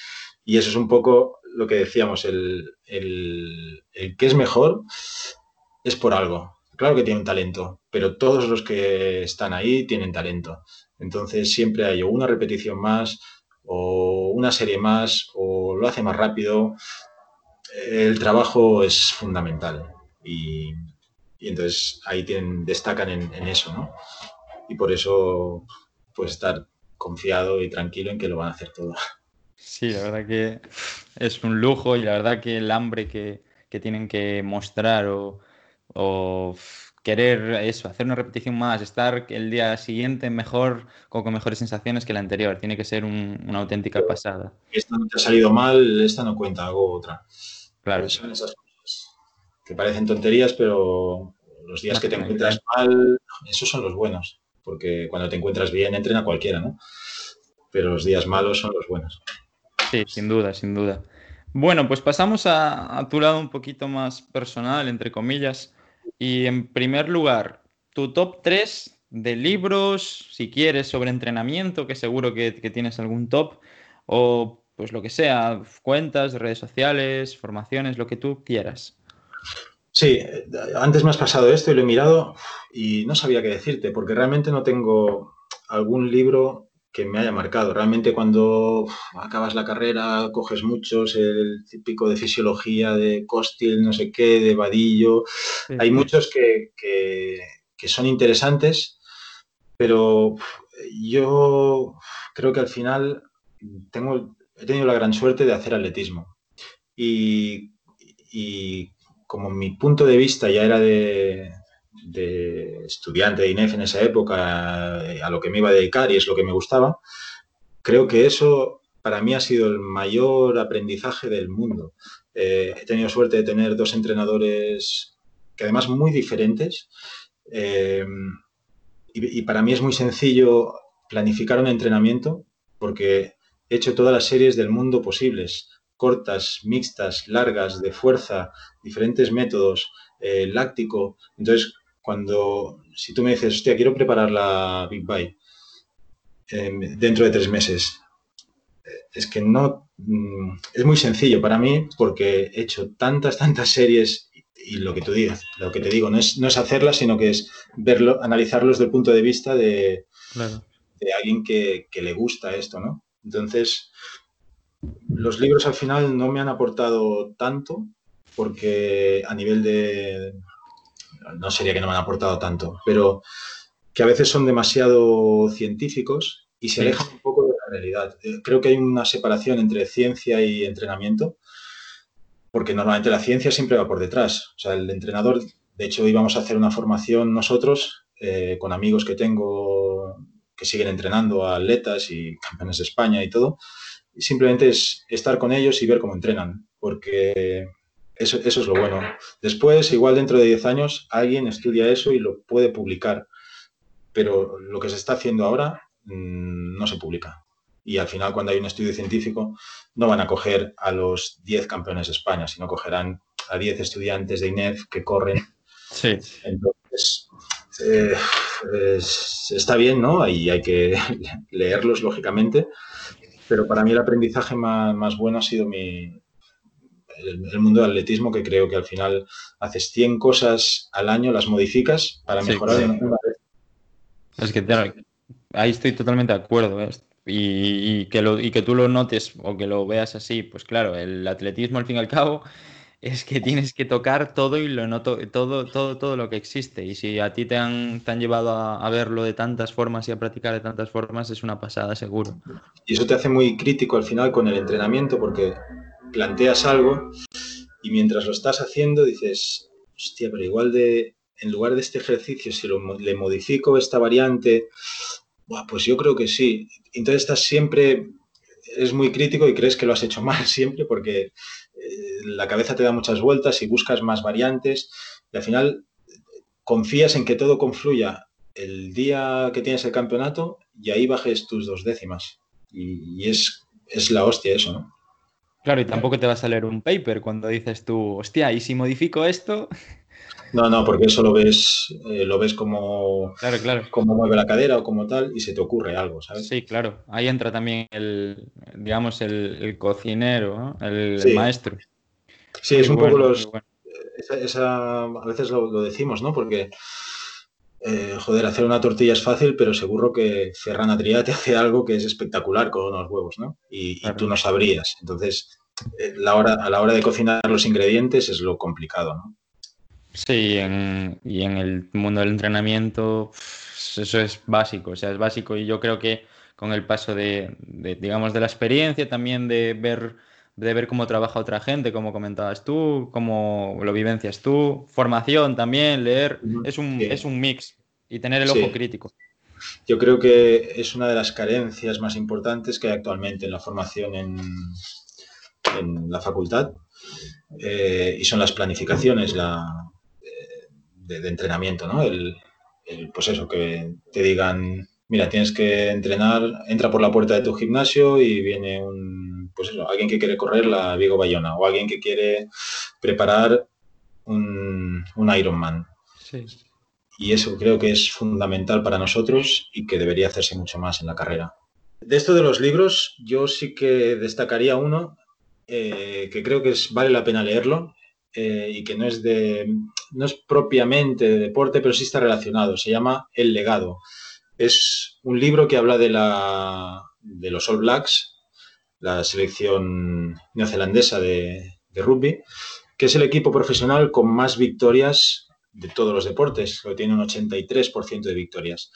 Y 0.46 0.58
eso 0.58 0.70
es 0.70 0.76
un 0.76 0.88
poco 0.88 1.40
lo 1.56 1.68
que 1.68 1.76
decíamos, 1.76 2.26
el, 2.26 2.76
el, 2.86 3.84
el 3.94 4.16
que 4.16 4.26
es 4.26 4.36
mejor 4.36 4.84
es 5.84 5.96
por 5.96 6.14
algo. 6.14 6.60
Claro 6.78 6.96
que 6.96 7.04
tienen 7.04 7.24
talento, 7.24 7.82
pero 7.90 8.18
todos 8.18 8.48
los 8.48 8.64
que 8.64 9.24
están 9.24 9.54
ahí 9.54 9.86
tienen 9.86 10.12
talento. 10.12 10.64
Entonces 10.98 11.52
siempre 11.52 11.86
hay 11.86 12.04
una 12.04 12.28
repetición 12.28 12.80
más 12.80 13.20
o 13.64 14.32
una 14.34 14.52
serie 14.52 14.78
más 14.78 15.28
o 15.36 15.76
lo 15.76 15.88
hace 15.88 16.02
más 16.02 16.16
rápido. 16.16 16.76
El 17.88 18.20
trabajo 18.20 18.84
es 18.84 19.12
fundamental 19.14 19.88
y, 20.24 20.72
entonces 21.50 22.02
ahí 22.06 22.24
tienen, 22.24 22.66
destacan 22.66 23.10
en, 23.10 23.48
eso, 23.48 23.74
¿no? 23.74 23.94
Y 24.70 24.76
por 24.76 24.92
eso 24.92 25.66
puedes 26.14 26.34
estar 26.34 26.68
confiado 26.98 27.62
y 27.62 27.70
tranquilo 27.70 28.12
en 28.12 28.18
que 28.18 28.28
lo 28.28 28.38
van 28.38 28.50
a 28.50 28.52
hacer 28.52 28.72
todo. 28.74 28.94
Sí, 29.56 29.90
la 29.90 30.04
verdad 30.04 30.28
que 30.28 30.62
es 31.18 31.44
un 31.44 31.60
lujo 31.60 31.96
y 31.96 32.04
la 32.04 32.12
verdad 32.12 32.40
que 32.40 32.58
el 32.58 32.70
hambre 32.72 33.08
que, 33.08 33.44
tienen 33.80 34.08
que 34.08 34.44
mostrar 34.44 35.08
o, 35.08 35.40
o 35.94 36.56
querer 37.04 37.64
eso, 37.64 37.88
hacer 37.88 38.06
una 38.06 38.16
repetición 38.16 38.58
más, 38.58 38.82
estar 38.82 39.26
el 39.30 39.50
día 39.50 39.76
siguiente 39.78 40.30
mejor, 40.30 40.88
con, 41.10 41.24
con 41.24 41.34
mejores 41.34 41.60
sensaciones 41.60 42.06
que 42.06 42.14
la 42.14 42.20
anterior. 42.20 42.58
Tiene 42.58 42.78
que 42.78 42.84
ser 42.84 43.04
una 43.06 43.60
auténtica 43.60 44.06
pasada. 44.06 44.54
Esta 44.72 44.98
no 44.98 45.08
te 45.08 45.18
ha 45.18 45.20
salido 45.20 45.52
mal, 45.52 46.02
esta 46.02 46.24
no 46.24 46.36
cuenta, 46.36 46.66
hago 46.66 46.92
otra. 46.92 47.26
Claro. 47.84 48.08
Son 48.10 48.32
esas 48.32 48.54
que 49.66 49.76
parecen 49.76 50.06
tonterías, 50.06 50.54
pero 50.54 51.36
los 51.66 51.82
días 51.82 52.00
que 52.00 52.10
te 52.10 52.16
encuentras 52.16 52.60
mal, 52.76 53.18
esos 53.50 53.70
son 53.70 53.84
los 53.84 53.94
buenos. 53.94 54.42
Porque 54.64 55.08
cuando 55.10 55.30
te 55.30 55.36
encuentras 55.36 55.72
bien, 55.72 55.96
entrena 55.96 56.24
cualquiera, 56.24 56.60
¿no? 56.60 56.78
Pero 57.72 57.92
los 57.92 58.06
días 58.06 58.28
malos 58.28 58.60
son 58.60 58.74
los 58.74 58.88
buenos. 58.88 59.22
Sí, 59.90 60.04
sin 60.08 60.28
duda, 60.28 60.54
sin 60.54 60.74
duda. 60.74 61.04
Bueno, 61.54 61.88
pues 61.88 62.02
pasamos 62.02 62.46
a, 62.46 62.98
a 62.98 63.10
tu 63.10 63.20
lado 63.20 63.40
un 63.40 63.50
poquito 63.50 63.88
más 63.88 64.22
personal, 64.22 64.88
entre 64.88 65.12
comillas. 65.12 65.74
Y 66.20 66.46
en 66.46 66.68
primer 66.68 67.10
lugar, 67.10 67.64
tu 67.94 68.14
top 68.14 68.42
3 68.44 69.02
de 69.12 69.36
libros, 69.36 70.30
si 70.32 70.50
quieres, 70.50 70.88
sobre 70.88 71.10
entrenamiento, 71.10 71.86
que 71.86 71.96
seguro 71.96 72.34
que, 72.34 72.52
tienes 72.52 73.00
algún 73.00 73.30
top, 73.30 73.60
o 74.06 74.64
pues 74.76 74.94
lo 74.94 75.02
que 75.02 75.10
sea, 75.10 75.62
cuentas, 75.84 76.34
redes 76.34 76.58
sociales, 76.58 77.38
formaciones, 77.38 77.98
lo 77.98 78.08
que 78.08 78.16
tú 78.16 78.44
quieras. 78.44 78.98
Sí, 79.92 80.20
antes 80.76 81.04
me 81.04 81.10
has 81.10 81.18
pasado 81.18 81.52
esto 81.52 81.72
y 81.72 81.74
lo 81.74 81.82
he 81.82 81.86
mirado 81.86 82.36
y 82.72 83.06
no 83.06 83.16
sabía 83.16 83.42
qué 83.42 83.50
decirte, 83.50 83.92
porque 83.92 84.16
realmente 84.16 84.52
no 84.52 84.64
tengo 84.64 85.36
algún 85.68 86.10
libro 86.10 86.70
que 86.92 87.06
me 87.06 87.20
haya 87.20 87.32
marcado. 87.32 87.74
Realmente 87.74 88.14
cuando 88.14 88.86
acabas 89.16 89.56
la 89.56 89.66
carrera 89.66 90.30
coges 90.32 90.64
muchos, 90.64 91.16
el 91.16 91.64
típico 91.70 92.10
de 92.10 92.18
fisiología, 92.18 92.94
de 92.94 93.26
Costil, 93.26 93.82
no 93.82 93.94
sé 93.94 94.12
qué, 94.12 94.40
de 94.40 94.56
Vadillo. 94.56 95.24
Hay 95.80 95.92
muchos 95.92 96.30
que, 96.30 96.72
son 97.88 98.06
interesantes, 98.06 99.00
pero 99.78 100.36
yo 101.02 101.96
creo 102.36 102.54
que 102.54 102.60
al 102.60 102.68
final 102.68 103.24
tengo, 103.92 104.36
he 104.56 104.66
tenido 104.66 104.86
la 104.86 104.94
gran 104.94 105.14
suerte 105.14 105.46
de 105.46 105.54
hacer 105.54 105.74
atletismo. 105.74 106.38
Y, 106.96 107.72
y 108.32 108.92
como 109.32 109.50
mi 109.50 109.70
punto 109.78 110.06
de 110.06 110.18
vista 110.18 110.52
ya 110.52 110.66
era 110.66 110.78
de, 110.78 111.54
estudiante 112.86 113.44
de 113.44 113.52
INEF 113.52 113.76
en 113.76 113.84
esa 113.84 114.02
época, 114.02 115.10
eh, 115.10 115.22
a 115.24 115.30
lo 115.30 115.40
que 115.40 115.50
me 115.50 115.60
iba 115.60 115.70
a 115.70 115.72
dedicar 115.72 116.12
y 116.12 116.18
es 116.18 116.28
lo 116.28 116.36
que 116.36 116.44
me 116.44 116.52
gustaba, 116.52 117.00
creo 117.82 118.10
que 118.10 118.26
eso 118.26 118.82
para 119.02 119.22
mí 119.22 119.34
ha 119.34 119.40
sido 119.40 119.68
el 119.68 119.80
mayor 119.80 120.60
aprendizaje 120.60 121.30
del 121.30 121.48
mundo. 121.48 121.94
Eh, 122.34 122.76
he 122.76 122.86
tenido 122.86 123.08
suerte 123.08 123.38
de 123.38 123.44
tener 123.44 123.78
dos 123.78 123.94
entrenadores 123.94 125.18
que 125.56 125.64
además 125.64 125.88
muy 125.88 126.12
diferentes 126.12 126.90
eh, 127.54 128.06
y, 129.14 129.44
para 129.44 129.62
mí 129.62 129.72
es 129.72 129.82
muy 129.82 129.94
sencillo 129.94 130.74
planificar 131.08 131.58
un 131.58 131.68
entrenamiento 131.68 132.44
porque 132.78 133.36
he 133.70 133.76
hecho 133.78 133.96
todas 133.96 134.12
las 134.12 134.26
series 134.26 134.58
del 134.58 134.72
mundo 134.72 135.02
posibles, 135.02 135.70
cortas, 136.04 136.62
mixtas, 136.64 137.28
largas, 137.28 137.80
de 137.80 137.92
fuerza, 137.92 138.52
diferentes 138.84 139.32
métodos, 139.32 139.92
láctico. 140.58 141.18
Entonces, 141.38 141.74
cuando, 142.02 142.82
si 142.96 143.14
tú 143.14 143.24
me 143.24 143.32
dices, 143.32 143.54
hostia, 143.54 143.76
quiero 143.76 143.94
preparar 143.94 144.32
la 144.32 144.88
Big 144.90 145.06
Bite 145.06 145.38
em, 146.50 146.98
dentro 146.98 147.26
de 147.26 147.32
tres 147.32 147.48
meses, 147.48 148.02
eh, 148.84 148.90
es 149.14 149.28
que 149.28 149.42
no, 149.42 149.90
mm, 149.98 150.58
es 150.74 150.86
muy 150.86 150.98
sencillo 150.98 151.40
para 151.42 151.60
mí 151.60 151.88
porque 151.98 152.52
he 152.54 152.62
hecho 152.62 152.92
tantas, 152.96 153.38
tantas 153.38 153.70
series 153.70 154.32
y 154.56 154.78
lo 154.78 154.94
que 154.94 155.02
tú 155.02 155.12
digas, 155.12 155.44
lo 155.60 155.72
que 155.72 155.80
te 155.80 155.90
digo, 155.90 156.10
no 156.10 156.18
es, 156.18 156.38
no 156.40 156.48
es 156.48 156.58
hacerlas, 156.58 156.98
sino 156.98 157.18
que 157.18 157.30
es 157.30 157.50
verlo, 157.78 158.22
analizarlos 158.24 158.78
desde 158.78 158.86
el 158.86 158.92
punto 158.92 159.12
de 159.12 159.22
vista 159.22 159.56
de, 159.56 160.06
de 161.00 161.14
alguien 161.14 161.44
que, 161.44 161.88
que, 161.92 162.02
le 162.02 162.14
gusta 162.14 162.56
esto, 162.56 162.80
¿no? 162.80 163.04
Entonces, 163.24 163.92
los 165.10 165.40
libros 165.40 165.66
al 165.66 165.74
final 165.74 166.18
no 166.18 166.32
me 166.32 166.40
han 166.40 166.50
aportado 166.50 167.34
tanto 167.38 167.86
porque 168.36 169.24
a 169.28 169.36
nivel 169.36 169.62
de, 169.62 170.34
no 171.38 171.52
sería 171.52 171.74
que 171.74 171.82
no 171.82 171.88
me 171.88 171.94
han 171.94 172.02
aportado 172.02 172.40
tanto, 172.40 172.80
pero 172.86 173.22
que 173.94 174.04
a 174.04 174.06
veces 174.06 174.30
son 174.30 174.46
demasiado 174.46 175.50
científicos 175.50 176.48
y 176.60 176.70
se 176.70 176.82
alejan 176.82 177.08
un 177.14 177.20
poco 177.20 177.44
de 177.44 177.50
la 177.50 177.72
realidad. 177.72 178.18
Eh, 178.24 178.42
creo 178.44 178.62
que 178.62 178.70
hay 178.70 178.78
una 178.78 179.06
separación 179.06 179.60
entre 179.60 179.86
ciencia 179.86 180.42
y 180.42 180.64
entrenamiento, 180.64 181.38
porque 182.52 182.74
normalmente 182.74 183.10
la 183.10 183.20
ciencia 183.20 183.52
siempre 183.52 183.78
va 183.78 183.88
por 183.88 184.00
detrás. 184.00 184.54
O 184.56 184.60
sea, 184.60 184.74
el 184.74 184.90
entrenador, 184.90 185.42
de 185.42 185.86
hecho, 185.86 186.08
íbamos 186.08 186.36
a 186.36 186.40
hacer 186.40 186.58
una 186.58 186.72
formación 186.72 187.34
nosotros 187.34 188.06
eh, 188.20 188.58
con 188.60 188.72
amigos 188.72 189.04
que 189.06 189.16
tengo 189.16 190.18
que 190.56 190.66
siguen 190.66 190.90
entrenando 190.90 191.44
a 191.44 191.56
atletas 191.56 192.12
y 192.12 192.38
campeones 192.38 192.78
de 192.78 192.84
España 192.84 193.24
y 193.24 193.32
todo. 193.32 193.58
Simplemente 194.18 194.70
es 194.70 195.06
estar 195.10 195.38
con 195.38 195.52
ellos 195.52 195.82
y 195.82 195.88
ver 195.88 196.00
cómo 196.00 196.14
entrenan, 196.14 196.68
porque 196.80 197.68
eso, 198.16 198.40
es 198.44 198.58
lo 198.68 198.74
bueno. 198.74 199.02
Después, 199.42 199.92
igual 199.94 200.16
dentro 200.16 200.38
de 200.38 200.46
10 200.46 200.66
años, 200.66 201.08
alguien 201.10 201.48
estudia 201.48 201.90
eso 201.90 202.12
y 202.12 202.20
lo 202.20 202.42
puede 202.42 202.70
publicar. 202.70 203.28
Pero 204.14 204.60
lo 204.60 204.80
que 204.80 204.90
se 204.90 204.96
está 204.96 205.14
haciendo 205.14 205.46
ahora 205.46 205.82
mm, 206.04 206.78
no 206.78 206.86
se 206.86 206.98
publica. 206.98 207.44
Y 207.84 207.98
al 207.98 208.08
final, 208.08 208.34
cuando 208.34 208.52
hay 208.52 208.60
un 208.60 208.66
estudio 208.66 208.94
científico, 208.94 209.58
no 209.96 210.08
van 210.08 210.22
a 210.22 210.28
coger 210.28 210.74
a 210.78 210.92
los 210.92 211.40
10 211.44 211.66
campeones 211.66 212.08
de 212.08 212.14
España, 212.14 212.48
sino 212.48 212.68
cogerán 212.68 213.22
a 213.50 213.58
10 213.58 213.80
estudiantes 213.80 214.42
de 214.42 214.48
INEF 214.48 214.86
que 214.90 215.04
corren. 215.04 215.44
Sí. 215.90 216.18
Entonces, 216.44 217.28
eh, 217.84 218.14
está 219.50 219.76
bien, 219.78 220.02
¿no? 220.02 220.28
Y 220.28 220.50
hay 220.50 220.62
que 220.62 220.96
leerlos, 221.52 222.04
lógicamente. 222.04 222.68
Pero 223.52 223.68
para 223.68 223.84
mí 223.84 223.92
el 223.92 223.98
aprendizaje 223.98 224.56
más, 224.56 225.18
bueno 225.18 225.40
ha 225.40 225.42
sido 225.42 225.68
mi, 225.68 226.10
el, 227.18 227.60
mundo 227.60 227.82
del 227.82 227.92
atletismo, 227.92 228.32
que 228.32 228.44
creo 228.44 228.70
que 228.70 228.78
al 228.78 228.86
final 228.86 229.28
haces 229.60 229.92
100 229.92 230.20
cosas 230.20 230.88
al 230.94 231.10
año, 231.10 231.34
las 231.34 231.48
modificas 231.48 232.24
para 232.26 232.44
mejorar 232.44 232.82
en 232.82 232.92
una 232.92 233.18
vez. 233.26 233.36
Es 234.38 234.54
que 234.54 234.66
ahí 235.52 235.70
estoy 235.70 235.92
totalmente 235.92 236.32
de 236.32 236.40
acuerdo. 236.40 236.82
¿eh? 236.82 236.92
Y, 237.26 238.06
que 238.06 238.22
lo, 238.22 238.40
y 238.40 238.52
que 238.52 238.62
tú 238.62 238.74
lo 238.74 238.88
notes 238.88 239.34
o 239.44 239.58
que 239.58 239.68
lo 239.68 239.86
veas 239.86 240.16
así, 240.16 240.44
pues 240.44 240.64
claro, 240.64 240.96
el 240.96 241.28
atletismo 241.28 241.78
al 241.78 241.86
fin 241.86 241.98
y 241.98 242.00
al 242.00 242.08
cabo 242.08 242.44
es 243.02 243.26
que 243.26 243.42
tienes 243.42 243.74
que 243.74 243.84
tocar 243.84 244.36
todo 244.36 244.58
y 244.58 244.68
lo 244.68 244.88
noto, 244.88 245.18
todo, 245.30 245.66
todo, 245.66 245.98
todo 245.98 246.16
lo 246.16 246.30
que 246.30 246.36
existe. 246.36 246.86
Y 246.86 246.94
si 246.94 247.18
a 247.18 247.34
ti 247.34 247.46
te 247.46 247.58
han, 247.58 248.02
te 248.02 248.12
han 248.12 248.20
llevado 248.20 248.52
a, 248.52 248.90
verlo 248.92 249.24
de 249.24 249.34
tantas 249.34 249.74
formas 249.74 250.08
y 250.08 250.12
a 250.12 250.20
practicar 250.20 250.54
de 250.54 250.60
tantas 250.60 250.92
formas, 250.92 251.32
es 251.32 251.42
una 251.42 251.60
pasada, 251.60 251.96
seguro. 251.96 252.40
Y 252.86 252.94
eso 252.94 253.08
te 253.08 253.16
hace 253.16 253.28
muy 253.28 253.58
crítico 253.58 253.98
al 253.98 254.04
final 254.04 254.32
con 254.32 254.48
el 254.48 254.56
entrenamiento, 254.56 255.18
porque 255.18 255.56
planteas 256.14 256.66
algo 256.66 257.12
y 257.82 257.90
mientras 257.90 258.26
lo 258.26 258.32
estás 258.34 258.62
haciendo 258.62 259.04
dices, 259.04 259.72
hostia, 259.96 260.30
pero 260.30 260.44
igual 260.44 260.72
de, 260.72 261.16
en 261.40 261.52
lugar 261.52 261.74
de 261.74 261.82
este 261.82 261.98
ejercicio, 261.98 262.52
si 262.52 262.68
lo, 262.68 263.00
le 263.00 263.16
modifico 263.16 263.78
esta 263.78 263.98
variante, 263.98 264.70
pues 265.68 265.86
yo 265.86 265.98
creo 265.98 266.16
que 266.16 266.28
sí. 266.28 266.68
Entonces 266.94 267.24
estás 267.24 267.40
siempre, 267.40 268.10
es 268.78 268.94
muy 268.94 269.12
crítico 269.12 269.48
y 269.48 269.56
crees 269.56 269.76
que 269.76 269.88
lo 269.88 269.94
has 269.94 270.04
hecho 270.04 270.22
mal 270.22 270.46
siempre 270.46 270.86
porque 270.86 271.32
la 272.26 272.48
cabeza 272.48 272.76
te 272.76 272.84
da 272.84 272.92
muchas 272.92 273.22
vueltas 273.22 273.62
y 273.62 273.68
buscas 273.68 274.02
más 274.02 274.22
variantes 274.24 274.92
y 275.32 275.38
al 275.38 275.44
final 275.44 275.86
confías 276.64 277.16
en 277.16 277.26
que 277.26 277.36
todo 277.36 277.58
confluya 277.58 278.28
el 278.54 278.94
día 278.94 279.52
que 279.54 279.62
tienes 279.62 279.86
el 279.86 279.92
campeonato 279.92 280.60
y 280.80 280.92
ahí 280.92 281.08
bajes 281.08 281.48
tus 281.48 281.66
dos 281.66 281.84
décimas. 281.84 282.40
Y, 282.72 283.30
es, 283.30 283.64
es, 283.88 284.12
la 284.12 284.24
hostia 284.24 284.56
eso, 284.56 284.74
¿no? 284.74 284.94
Claro, 285.64 285.82
y 285.82 285.86
tampoco 285.86 286.18
te 286.18 286.26
va 286.26 286.34
a 286.34 286.38
salir 286.38 286.66
un 286.66 286.82
paper 286.82 287.22
cuando 287.22 287.48
dices 287.48 287.86
tú, 287.86 288.18
hostia, 288.18 288.52
¿y 288.52 288.60
si 288.62 288.74
modifico 288.74 289.26
esto? 289.26 289.70
No, 290.54 290.70
no, 290.70 290.84
porque 290.84 291.06
eso 291.06 291.22
lo 291.22 291.34
ves, 291.34 291.94
eh, 292.10 292.26
lo 292.26 292.38
ves 292.38 292.54
como, 292.54 293.34
claro, 293.36 293.58
claro. 293.60 293.84
como 293.90 294.16
mueve 294.16 294.36
la 294.36 294.46
cadera 294.46 294.78
o 294.78 294.84
como 294.84 295.08
tal 295.08 295.32
y 295.36 295.40
se 295.40 295.54
te 295.54 295.62
ocurre 295.62 295.96
algo, 295.96 296.22
¿sabes? 296.22 296.48
Sí, 296.48 296.64
claro. 296.64 297.04
Ahí 297.08 297.28
entra 297.28 297.52
también 297.52 297.88
el, 297.92 298.52
digamos, 298.76 299.22
el, 299.22 299.78
cocinero, 299.78 300.76
el, 300.82 301.22
maestro. 301.34 301.78
Sí, 302.62 302.76
es 302.76 302.90
un 302.90 302.98
poco 302.98 303.18
los... 303.18 303.50
Esa, 304.30 305.04
a 305.04 305.26
veces 305.26 305.50
lo, 305.52 305.82
decimos, 305.82 306.22
¿no? 306.22 306.34
Porque, 306.34 306.70
eh, 307.80 308.16
joder, 308.20 308.46
hacer 308.46 308.66
una 308.66 308.82
tortilla 308.82 309.14
es 309.14 309.24
fácil, 309.24 309.56
pero 309.56 309.74
seguro 309.74 310.12
que 310.12 310.52
Ferran 310.54 310.90
Adrià 310.90 311.24
te 311.24 311.32
hace 311.32 311.56
algo 311.56 311.86
que 311.86 311.96
es 311.96 312.06
espectacular 312.06 312.70
con 312.70 312.94
unos 312.94 313.10
huevos, 313.10 313.40
¿no? 313.40 313.58
Y, 313.70 314.02
tú 314.18 314.28
no 314.28 314.38
sabrías. 314.38 314.96
Entonces, 315.00 315.58
eh, 315.98 316.14
la 316.16 316.36
hora, 316.36 316.54
a 316.56 316.70
la 316.70 316.82
hora 316.82 316.94
de 316.94 317.02
cocinar 317.02 317.42
los 317.48 317.66
ingredientes 317.66 318.30
es 318.30 318.42
lo 318.42 318.58
complicado, 318.58 319.16
¿no? 319.16 319.36
Sí, 320.14 320.60
y 321.24 321.42
en 321.44 321.58
el 321.58 321.90
mundo 321.94 322.20
del 322.20 322.30
entrenamiento 322.30 323.32
eso 323.98 324.20
es 324.20 324.42
básico, 324.46 324.92
o 324.92 324.96
sea, 324.96 325.12
es 325.12 325.18
básico 325.18 325.58
y 325.58 325.66
yo 325.66 325.80
creo 325.80 326.00
que 326.00 326.26
con 326.56 326.74
el 326.74 326.86
paso 326.86 327.16
de, 327.16 327.56
digamos, 327.60 328.34
de 328.34 328.40
la 328.40 328.46
experiencia 328.46 329.10
también 329.10 329.48
de 329.48 329.74
ver, 329.74 330.16
de 330.56 330.74
ver 330.74 330.88
cómo 330.88 331.08
trabaja 331.08 331.40
otra 331.40 331.60
gente, 331.60 331.92
como 331.92 332.14
comentabas 332.14 332.64
tú, 332.64 333.10
cómo 333.12 333.80
lo 333.82 333.94
vivencias 333.94 334.42
tú, 334.42 334.86
formación 334.90 335.56
también, 335.56 336.04
leer, 336.04 336.40
es 336.64 336.78
un, 336.78 337.02
es 337.02 337.26
un 337.26 337.40
mix 337.40 337.76
y 338.10 338.20
tener 338.20 338.42
el 338.44 338.50
ojo 338.52 338.72
crítico. 338.72 339.12
Yo 339.88 339.98
creo 339.98 340.20
que 340.20 340.74
es 340.76 340.96
una 340.96 341.08
de 341.08 341.16
las 341.16 341.32
carencias 341.32 342.00
más 342.00 342.16
importantes 342.16 342.80
que 342.80 342.88
hay 342.88 342.94
actualmente 342.94 343.46
en 343.46 343.52
la 343.52 343.60
formación 343.60 344.16
en, 344.16 344.40
en 345.80 346.10
la 346.10 346.20
facultad 346.22 346.74
eh, 347.60 348.18
y 348.20 348.26
son 348.26 348.40
las 348.40 348.52
planificaciones, 348.52 349.36
la, 349.36 349.91
de, 351.20 351.28
entrenamiento, 351.28 351.88
¿no? 351.88 352.02
El, 352.02 352.36
pues 353.14 353.28
eso, 353.28 353.48
que 353.48 353.94
te 354.12 354.22
digan, 354.22 354.88
mira, 355.08 355.30
tienes 355.30 355.52
que 355.52 355.90
entrenar, 355.90 356.44
entra 356.68 356.92
por 356.92 357.02
la 357.02 357.12
puerta 357.12 357.36
de 357.36 357.42
tu 357.42 357.54
gimnasio 357.54 358.22
y 358.22 358.42
viene 358.42 358.84
un, 358.84 359.52
pues 359.56 359.70
eso, 359.70 359.90
alguien 359.90 360.10
que 360.10 360.20
quiere 360.20 360.38
correr 360.38 360.66
la 360.66 360.96
Vigo 360.96 361.18
Bayona 361.18 361.56
o 361.56 361.66
alguien 361.66 361.88
que 361.88 362.00
quiere 362.00 362.48
preparar 363.00 363.68
un, 364.26 365.04
un 365.16 365.36
Ironman. 365.36 365.86
Sí. 366.20 366.46
Y 367.18 367.34
eso 367.34 367.58
creo 367.58 367.78
que 367.78 367.92
es 367.92 368.12
fundamental 368.12 368.82
para 368.82 368.98
nosotros 368.98 369.70
y 369.74 369.86
que 369.86 370.00
debería 370.00 370.28
hacerse 370.28 370.58
mucho 370.58 370.80
más 370.80 371.02
en 371.02 371.08
la 371.08 371.16
carrera. 371.16 371.54
De 372.00 372.18
esto 372.18 372.34
de 372.34 372.42
los 372.42 372.60
libros, 372.60 373.16
yo 373.24 373.48
sí 373.48 373.76
que 373.76 374.16
destacaría 374.16 374.76
uno 374.76 375.18
eh, 375.68 376.30
que 376.34 376.44
creo 376.44 376.62
que 376.62 376.72
es, 376.72 376.92
vale 376.92 377.12
la 377.12 377.24
pena 377.24 377.44
leerlo, 377.44 377.94
eh, 378.34 378.70
y 378.74 378.84
que 378.84 378.96
no 378.96 379.06
es, 379.06 379.22
de, 379.22 379.74
no 380.12 380.26
es 380.26 380.34
propiamente 380.34 381.28
de 381.28 381.40
deporte, 381.40 381.82
pero 381.82 381.94
sí 381.94 382.04
está 382.04 382.20
relacionado. 382.20 382.78
Se 382.78 382.92
llama 382.92 383.28
El 383.34 383.54
legado. 383.54 383.98
Es 384.58 385.20
un 385.24 385.40
libro 385.40 385.68
que 385.68 385.78
habla 385.78 385.98
de, 385.98 386.10
la, 386.10 387.04
de 387.22 387.52
los 387.52 387.68
All 387.70 387.78
Blacks, 387.78 388.38
la 389.00 389.24
selección 389.24 390.36
neozelandesa 390.54 391.20
de, 391.20 391.80
de 391.90 392.02
rugby, 392.02 392.40
que 392.98 393.08
es 393.08 393.16
el 393.16 393.24
equipo 393.24 393.52
profesional 393.52 394.12
con 394.12 394.34
más 394.34 394.58
victorias 394.58 395.48
de 395.74 395.90
todos 395.90 396.14
los 396.14 396.26
deportes, 396.26 396.82
que 396.82 396.96
tiene 396.96 397.14
un 397.14 397.28
83% 397.28 398.22
de 398.22 398.34
victorias. 398.34 398.92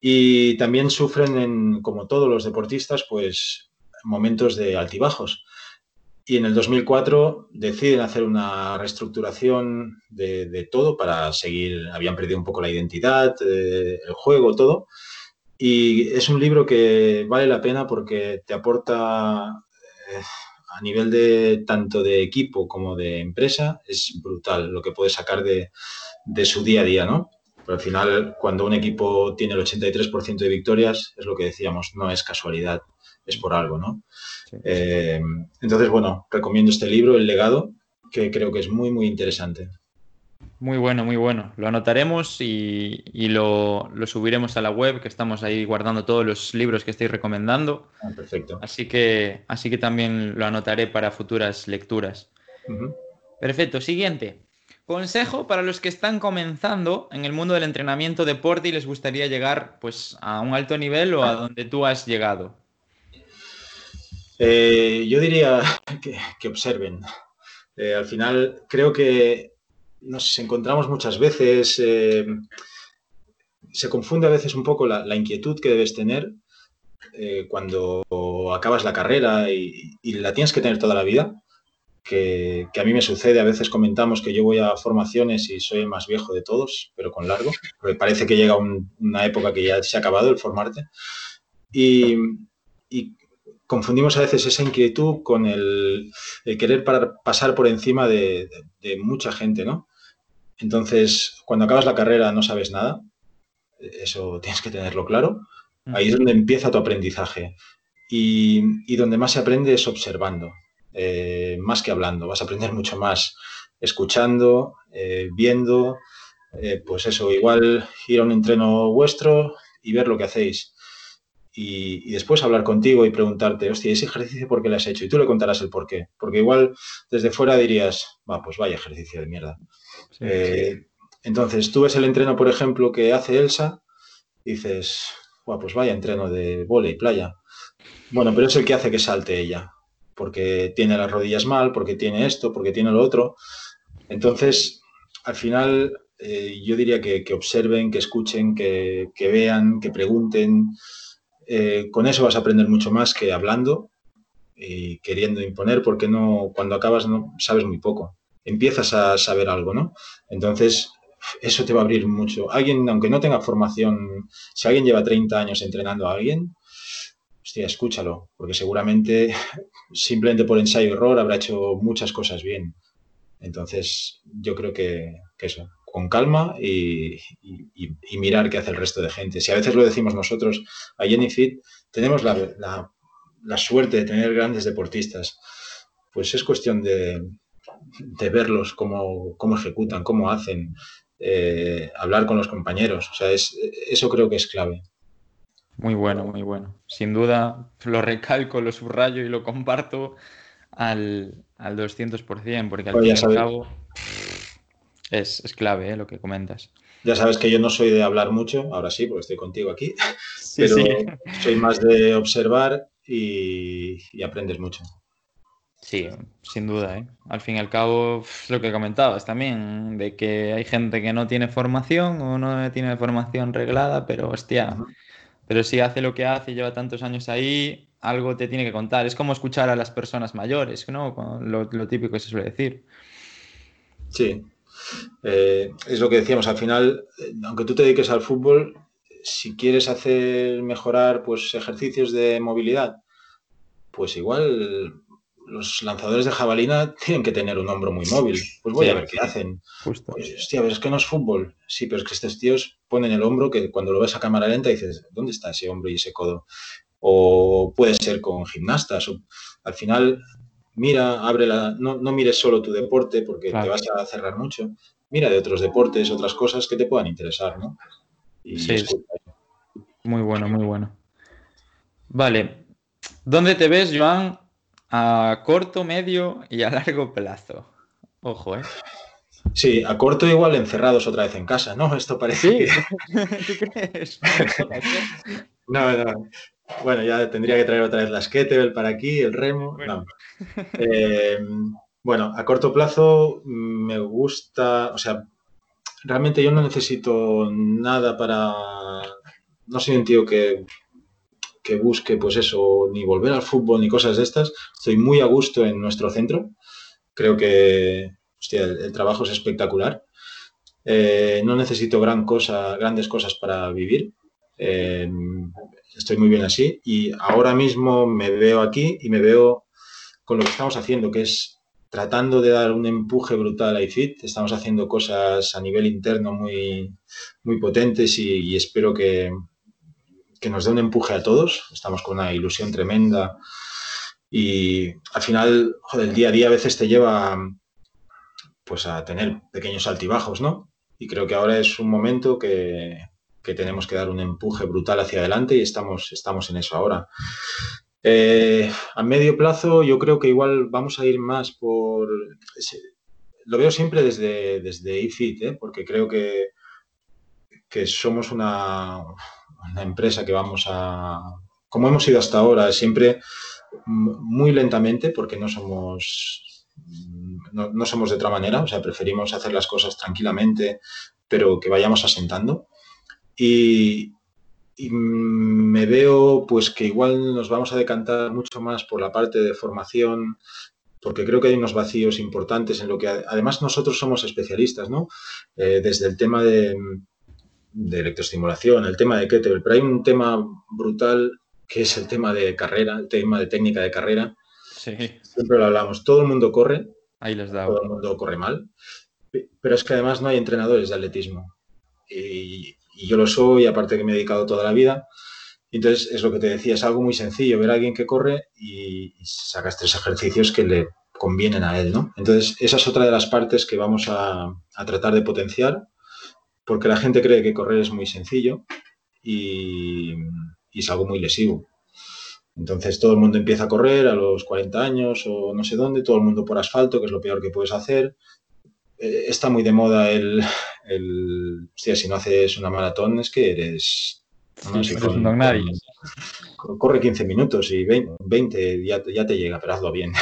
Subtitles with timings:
[0.00, 3.70] Y también sufren, en, como todos los deportistas, pues
[4.04, 5.44] momentos de altibajos
[6.28, 12.44] y en el 2004 deciden hacer una reestructuración de, todo para seguir, habían perdido un
[12.44, 14.88] poco la identidad, eh, el juego, todo.
[15.56, 19.54] Y es un libro que vale la pena porque te aporta
[20.12, 20.20] eh,
[20.68, 25.42] a nivel de tanto de equipo como de empresa, es brutal lo que puede sacar
[25.42, 25.70] de,
[26.26, 27.30] de su día a día, ¿no?
[27.64, 31.92] Pero al final, cuando un equipo tiene el 83% de victorias, es lo que decíamos,
[31.94, 32.82] no es casualidad,
[33.24, 34.02] es por algo, ¿no?
[34.64, 35.20] Eh,
[35.60, 37.72] entonces, bueno, recomiendo este libro, El legado,
[38.10, 39.68] que creo que es muy, muy interesante.
[40.60, 41.52] Muy bueno, muy bueno.
[41.56, 46.82] Lo anotaremos y, lo, subiremos a la web, que estamos ahí guardando todos los libros
[46.82, 47.88] que estáis recomendando.
[48.02, 48.58] Ah, perfecto.
[48.60, 52.30] Así que, así que también lo anotaré para futuras lecturas.
[53.40, 53.80] Perfecto.
[53.80, 54.40] Siguiente.
[54.84, 59.26] Consejo para los que están comenzando en el mundo del entrenamiento deporte y les gustaría
[59.26, 62.56] llegar pues, a un alto nivel o a donde tú has llegado.
[64.38, 65.60] Eh, yo diría
[66.40, 67.00] que, observen.
[67.76, 69.52] Eh, al final creo que
[70.00, 72.24] nos encontramos muchas veces, eh,
[73.72, 76.32] se confunde a veces un poco la, inquietud que debes tener
[77.48, 78.04] cuando
[78.54, 81.34] acabas la carrera y, la tienes que tener toda la vida.
[82.04, 85.80] Que, a mí me sucede, a veces comentamos que yo voy a formaciones y soy
[85.80, 89.64] el más viejo de todos, pero con largo, porque parece que llega una época que
[89.64, 90.86] ya se ha acabado el formarte.
[91.72, 92.16] Y,
[92.88, 93.17] y
[93.68, 96.10] confundimos a veces esa inquietud con el,
[96.58, 96.82] querer
[97.22, 98.48] pasar por encima de,
[99.00, 99.86] mucha gente, ¿no?
[100.56, 103.00] Entonces, cuando acabas la carrera no sabes nada,
[103.78, 105.42] eso tienes que tenerlo claro.
[105.84, 107.54] Ahí es donde empieza tu aprendizaje.
[108.10, 110.50] y, donde más se aprende es observando,
[110.94, 112.26] eh, más que hablando.
[112.26, 113.36] Vas a aprender mucho más
[113.80, 115.98] escuchando, eh, viendo,
[116.60, 120.74] eh, pues eso, igual ir a un entreno vuestro y ver lo que hacéis.
[121.60, 125.04] Y, después hablar contigo y preguntarte, hostia, ese ejercicio por qué lo has hecho?
[125.04, 126.06] Y tú le contarás el por qué.
[126.18, 126.74] Porque igual
[127.10, 129.58] desde fuera dirías, va, pues vaya ejercicio de mierda.
[131.24, 133.82] Entonces, tú ves el entreno, por ejemplo, que hace Elsa,
[134.44, 135.08] y dices,
[135.44, 137.34] pues vaya entreno de y playa.
[138.10, 139.72] Bueno, pero es el que hace que salte ella,
[140.14, 143.36] porque tiene las rodillas mal, porque tiene esto, porque tiene lo otro.
[144.08, 144.80] Entonces,
[145.24, 150.68] al final, eh, yo diría que, observen, que escuchen, que, vean, que pregunten.
[151.48, 153.90] Eh, con eso vas a aprender mucho más que hablando
[154.54, 158.16] y queriendo imponer, porque no, cuando acabas no sabes muy poco.
[158.44, 159.94] Empiezas a saber algo, ¿no?
[160.28, 160.90] Entonces,
[161.40, 162.50] eso te va a abrir mucho.
[162.50, 166.54] Alguien, aunque no tenga formación, si alguien lleva 30 años entrenando a alguien,
[167.42, 169.34] hostia, escúchalo, porque seguramente
[169.92, 172.74] simplemente por ensayo y error habrá hecho muchas cosas bien.
[173.40, 177.18] Entonces, yo creo que, eso, con calma y,
[178.18, 179.40] mirar qué hace el resto de gente.
[179.40, 180.62] Si a veces lo decimos nosotros,
[180.98, 181.60] a Fit
[181.90, 182.90] tenemos la,
[183.56, 185.38] suerte de tener grandes deportistas,
[186.12, 187.22] pues es cuestión de,
[188.30, 190.74] verlos cómo, cómo, ejecutan, cómo hacen,
[191.18, 193.08] eh, hablar con los compañeros.
[193.10, 193.56] O sea, es,
[193.90, 194.82] eso creo que es clave.
[195.76, 196.74] Muy bueno, muy bueno.
[196.86, 200.16] Sin duda, lo recalco, lo subrayo y lo comparto
[200.72, 203.66] al, al 200%, porque al pues fin y al cabo
[205.10, 205.96] es, clave ¿eh?
[205.96, 206.70] lo que comentas.
[207.04, 209.94] Ya sabes que yo no soy de hablar mucho, ahora sí, porque estoy contigo aquí,
[210.56, 210.76] pero
[211.42, 214.82] soy más de observar y aprendes mucho.
[215.80, 216.08] Sí,
[216.42, 217.06] sin duda, ¿eh?
[217.28, 221.26] Al fin y al cabo, lo que comentabas también, de que hay gente que no
[221.26, 224.76] tiene formación o no tiene formación reglada, pero hostia,
[225.46, 228.72] pero si hace lo que hace y lleva tantos años ahí, algo te tiene que
[228.72, 229.06] contar.
[229.06, 231.40] Es como escuchar a las personas mayores, ¿no?
[231.40, 232.84] Lo, típico que se suele decir.
[234.10, 234.42] Sí,
[235.22, 238.74] eh, es lo que decíamos, al final, eh, aunque tú te dediques al fútbol,
[239.22, 242.96] si quieres hacer mejorar pues ejercicios de movilidad,
[243.90, 245.02] pues igual
[245.48, 248.40] los lanzadores de jabalina tienen que tener un hombro muy móvil.
[248.62, 249.62] Pues voy a ver qué hacen.
[249.82, 250.12] Justo.
[250.12, 251.56] Pues, hostia, es que no es fútbol.
[251.66, 254.48] Sí, pero es que estos tíos ponen el hombro que cuando lo ves a cámara
[254.48, 256.46] lenta dices, ¿dónde está ese hombro y ese codo?
[257.00, 259.10] O puede ser con gimnastas.
[259.64, 260.22] al final,
[260.78, 261.72] mira, abre la.
[261.78, 264.70] No, mires solo tu deporte porque te vas a cerrar mucho.
[265.10, 267.76] Mira de otros deportes, otras cosas que te puedan interesar, ¿no?
[268.44, 268.84] sí.
[270.04, 270.90] Muy bueno, muy bueno.
[272.08, 272.66] Vale.
[273.24, 274.38] ¿Dónde te ves, Joan,
[274.90, 277.66] a corto, medio y a largo plazo.
[278.20, 278.62] Ojo, ¿eh?
[279.54, 281.94] Sí, a corto igual encerrados otra vez en casa, ¿no?
[281.94, 282.68] Esto parece.
[283.46, 284.20] ¿Tú crees?
[285.68, 286.28] no, no.
[286.84, 289.74] Bueno, ya tendría que traer otra vez la kettlebell para aquí, el remo.
[289.76, 290.04] Bueno.
[290.78, 291.38] Eh,
[292.02, 295.24] bueno, a corto plazo me gusta, o sea,
[296.04, 298.52] realmente yo no necesito nada para.
[299.66, 300.64] No soy un tío que
[301.68, 304.50] que busque, pues eso, ni volver al fútbol ni cosas de estas.
[304.72, 306.50] Estoy muy a gusto en nuestro centro.
[307.12, 308.12] Creo que
[308.52, 310.02] el, trabajo es espectacular.
[310.86, 314.14] Eh, no necesito gran cosa, grandes cosas para vivir.
[314.56, 315.10] Eh,
[315.98, 316.80] estoy muy bien así.
[316.84, 319.64] Y ahora mismo me veo aquí y me veo
[320.24, 321.58] con lo que estamos haciendo, que es
[321.90, 324.24] tratando de dar un empuje brutal a IFIT.
[324.24, 326.94] Estamos haciendo cosas a nivel interno muy,
[327.42, 329.30] muy potentes y espero que,
[330.40, 331.64] que nos dé un empuje a todos.
[331.72, 333.38] Estamos con una ilusión tremenda
[334.30, 337.36] y al final, el día a día a veces te lleva
[338.64, 340.70] pues a tener pequeños altibajos, ¿no?
[340.98, 342.98] Y creo que ahora es un momento que,
[343.42, 347.06] tenemos que dar un empuje brutal hacia adelante y estamos, estamos en eso ahora.
[348.02, 352.08] Eh, a medio plazo yo creo que igual vamos a ir más por...
[353.46, 355.52] Lo veo siempre desde, desde IFIT, ¿eh?
[355.58, 356.48] porque creo que,
[357.68, 359.02] que somos una,
[359.72, 361.20] una empresa que vamos a,
[361.68, 363.20] como hemos ido hasta ahora, siempre
[363.86, 366.66] muy lentamente, porque no somos,
[367.52, 370.80] no, somos de otra manera, o sea, preferimos hacer las cosas tranquilamente,
[371.26, 372.68] pero que vayamos asentando.
[373.38, 374.12] Y,
[374.90, 379.52] me veo pues que igual nos vamos a decantar mucho más por la parte de
[379.52, 380.38] formación,
[381.02, 385.08] porque creo que hay unos vacíos importantes en lo que además nosotros somos especialistas, ¿no?
[385.56, 386.76] Eh, desde el tema de,
[387.72, 392.32] de electroestimulación, el tema de kettlebell, pero hay un tema brutal que es el tema
[392.32, 394.36] de carrera, el tema de técnica de carrera.
[394.76, 394.96] Sí.
[395.22, 396.88] Siempre lo hablamos, todo el mundo corre,
[397.20, 397.66] Ahí les da.
[397.66, 398.68] todo el mundo corre mal,
[399.60, 401.54] pero es que además no hay entrenadores de atletismo.
[402.08, 405.06] Y, yo lo soy, aparte que me he dedicado toda la vida,
[405.70, 408.44] Entonces, es lo que te decía, es algo muy sencillo, ver a alguien que corre
[408.56, 412.12] y, sacas tres ejercicios que le convienen a él, ¿no?
[412.16, 414.54] Entonces, esa es otra de las partes que vamos a,
[414.86, 415.88] tratar de potenciar,
[416.64, 418.64] porque la gente cree que correr es muy sencillo
[419.22, 420.14] y,
[420.72, 421.68] y es algo muy lesivo.
[422.58, 426.02] Entonces todo el mundo empieza a correr a los 40 años o no sé dónde,
[426.02, 428.16] todo el mundo por asfalto, que es lo peor que puedes hacer.
[428.98, 430.42] Eh, está muy de moda el,
[430.84, 434.24] el, hostia, si no haces una maratón es que eres...
[434.72, 435.62] No, si nadie.
[436.56, 440.12] corre 15 minutos y 20, ya, ya, te llega, pero hazlo bien.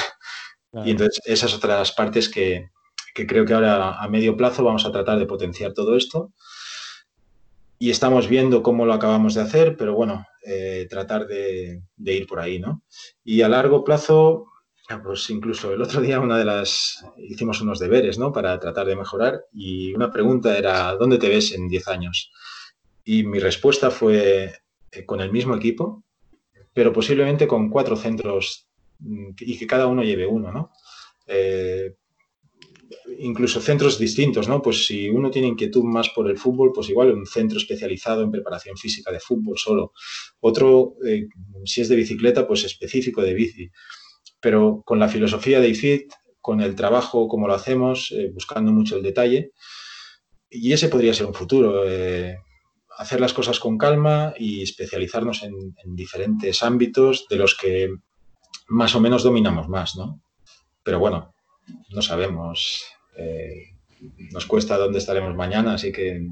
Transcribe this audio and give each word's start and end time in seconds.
Y 0.84 0.90
entonces 0.90 1.22
esas 1.24 1.54
otras 1.54 1.92
partes 1.92 2.28
que, 2.28 2.68
que 3.14 3.26
creo 3.26 3.46
que 3.46 3.54
ahora 3.54 3.94
a 3.94 4.08
medio 4.08 4.36
plazo 4.36 4.62
vamos 4.62 4.84
a 4.84 4.92
tratar 4.92 5.18
de 5.18 5.24
potenciar 5.24 5.72
todo 5.72 5.96
esto 5.96 6.32
y 7.78 7.90
estamos 7.90 8.28
viendo 8.28 8.62
cómo 8.62 8.86
lo 8.86 8.94
acabamos 8.94 9.34
de 9.34 9.42
hacer, 9.42 9.76
pero 9.76 9.94
bueno, 9.94 10.26
eh, 10.44 10.86
tratar 10.88 11.26
de, 11.26 11.82
ir 11.98 12.26
por 12.26 12.40
ahí, 12.40 12.58
¿no? 12.58 12.82
Y 13.24 13.42
a 13.42 13.48
largo 13.48 13.84
plazo, 13.84 14.46
pues 15.02 15.28
incluso 15.30 15.72
el 15.72 15.82
otro 15.82 16.00
día 16.00 16.20
una 16.20 16.38
de 16.38 16.44
las, 16.44 17.04
hicimos 17.18 17.60
unos 17.60 17.78
deberes, 17.78 18.18
¿no? 18.18 18.32
Para 18.32 18.58
tratar 18.60 18.86
de 18.86 18.96
mejorar 18.96 19.44
y 19.52 19.92
una 19.94 20.12
pregunta 20.12 20.56
era, 20.56 20.92
¿dónde 20.94 21.18
te 21.18 21.28
ves 21.28 21.52
en 21.52 21.68
10 21.68 21.88
años? 21.88 22.30
Y 23.04 23.24
mi 23.24 23.38
respuesta 23.38 23.90
fue 23.90 24.52
eh, 24.92 25.04
con 25.04 25.20
el 25.20 25.32
mismo 25.32 25.54
equipo, 25.54 26.04
pero 26.72 26.92
posiblemente 26.92 27.46
con 27.48 27.68
cuatro 27.68 27.96
centros 27.96 28.68
mm, 29.00 29.30
y 29.40 29.58
que 29.58 29.66
cada 29.66 29.86
uno 29.86 30.02
lleve 30.04 30.26
uno, 30.26 30.52
¿no? 30.52 30.70
Eh, 31.26 31.96
incluso 33.18 33.60
centros 33.60 33.98
distintos, 33.98 34.48
¿no? 34.48 34.62
Pues 34.62 34.86
si 34.86 35.08
uno 35.08 35.30
tiene 35.30 35.48
inquietud 35.48 35.84
más 35.84 36.10
por 36.10 36.30
el 36.30 36.38
fútbol, 36.38 36.72
pues 36.72 36.88
igual 36.88 37.12
un 37.12 37.26
centro 37.26 37.58
especializado 37.58 38.22
en 38.22 38.30
preparación 38.30 38.76
física 38.76 39.10
de 39.10 39.20
fútbol 39.20 39.58
solo. 39.58 39.92
Otro, 40.40 40.94
eh, 41.04 41.26
si 41.64 41.80
es 41.80 41.88
de 41.88 41.96
bicicleta, 41.96 42.46
pues 42.46 42.64
específico 42.64 43.22
de 43.22 43.34
bici. 43.34 43.70
Pero 44.46 44.84
con 44.84 45.00
la 45.00 45.08
filosofía 45.08 45.58
de 45.58 45.70
IFIT, 45.70 46.12
con 46.40 46.60
el 46.60 46.76
trabajo 46.76 47.26
como 47.26 47.48
lo 47.48 47.54
hacemos, 47.54 48.12
eh, 48.12 48.30
buscando 48.32 48.70
mucho 48.70 48.94
el 48.94 49.02
detalle, 49.02 49.50
y 50.48 50.72
ese 50.72 50.88
podría 50.88 51.12
ser 51.14 51.26
un 51.26 51.34
futuro. 51.34 51.82
Eh, 51.84 52.38
hacer 52.96 53.20
las 53.20 53.32
cosas 53.32 53.58
con 53.58 53.76
calma 53.76 54.34
y 54.38 54.62
especializarnos 54.62 55.42
en, 55.42 55.52
en 55.84 55.96
diferentes 55.96 56.62
ámbitos 56.62 57.26
de 57.28 57.36
los 57.38 57.56
que 57.56 57.88
más 58.68 58.94
o 58.94 59.00
menos 59.00 59.24
dominamos 59.24 59.68
más, 59.68 59.96
¿no? 59.96 60.22
Pero 60.84 61.00
bueno, 61.00 61.34
no 61.90 62.00
sabemos. 62.00 62.84
Eh, 63.18 63.72
nos 64.30 64.46
cuesta 64.46 64.78
dónde 64.78 65.00
estaremos 65.00 65.34
mañana, 65.34 65.74
así 65.74 65.90
que 65.90 66.24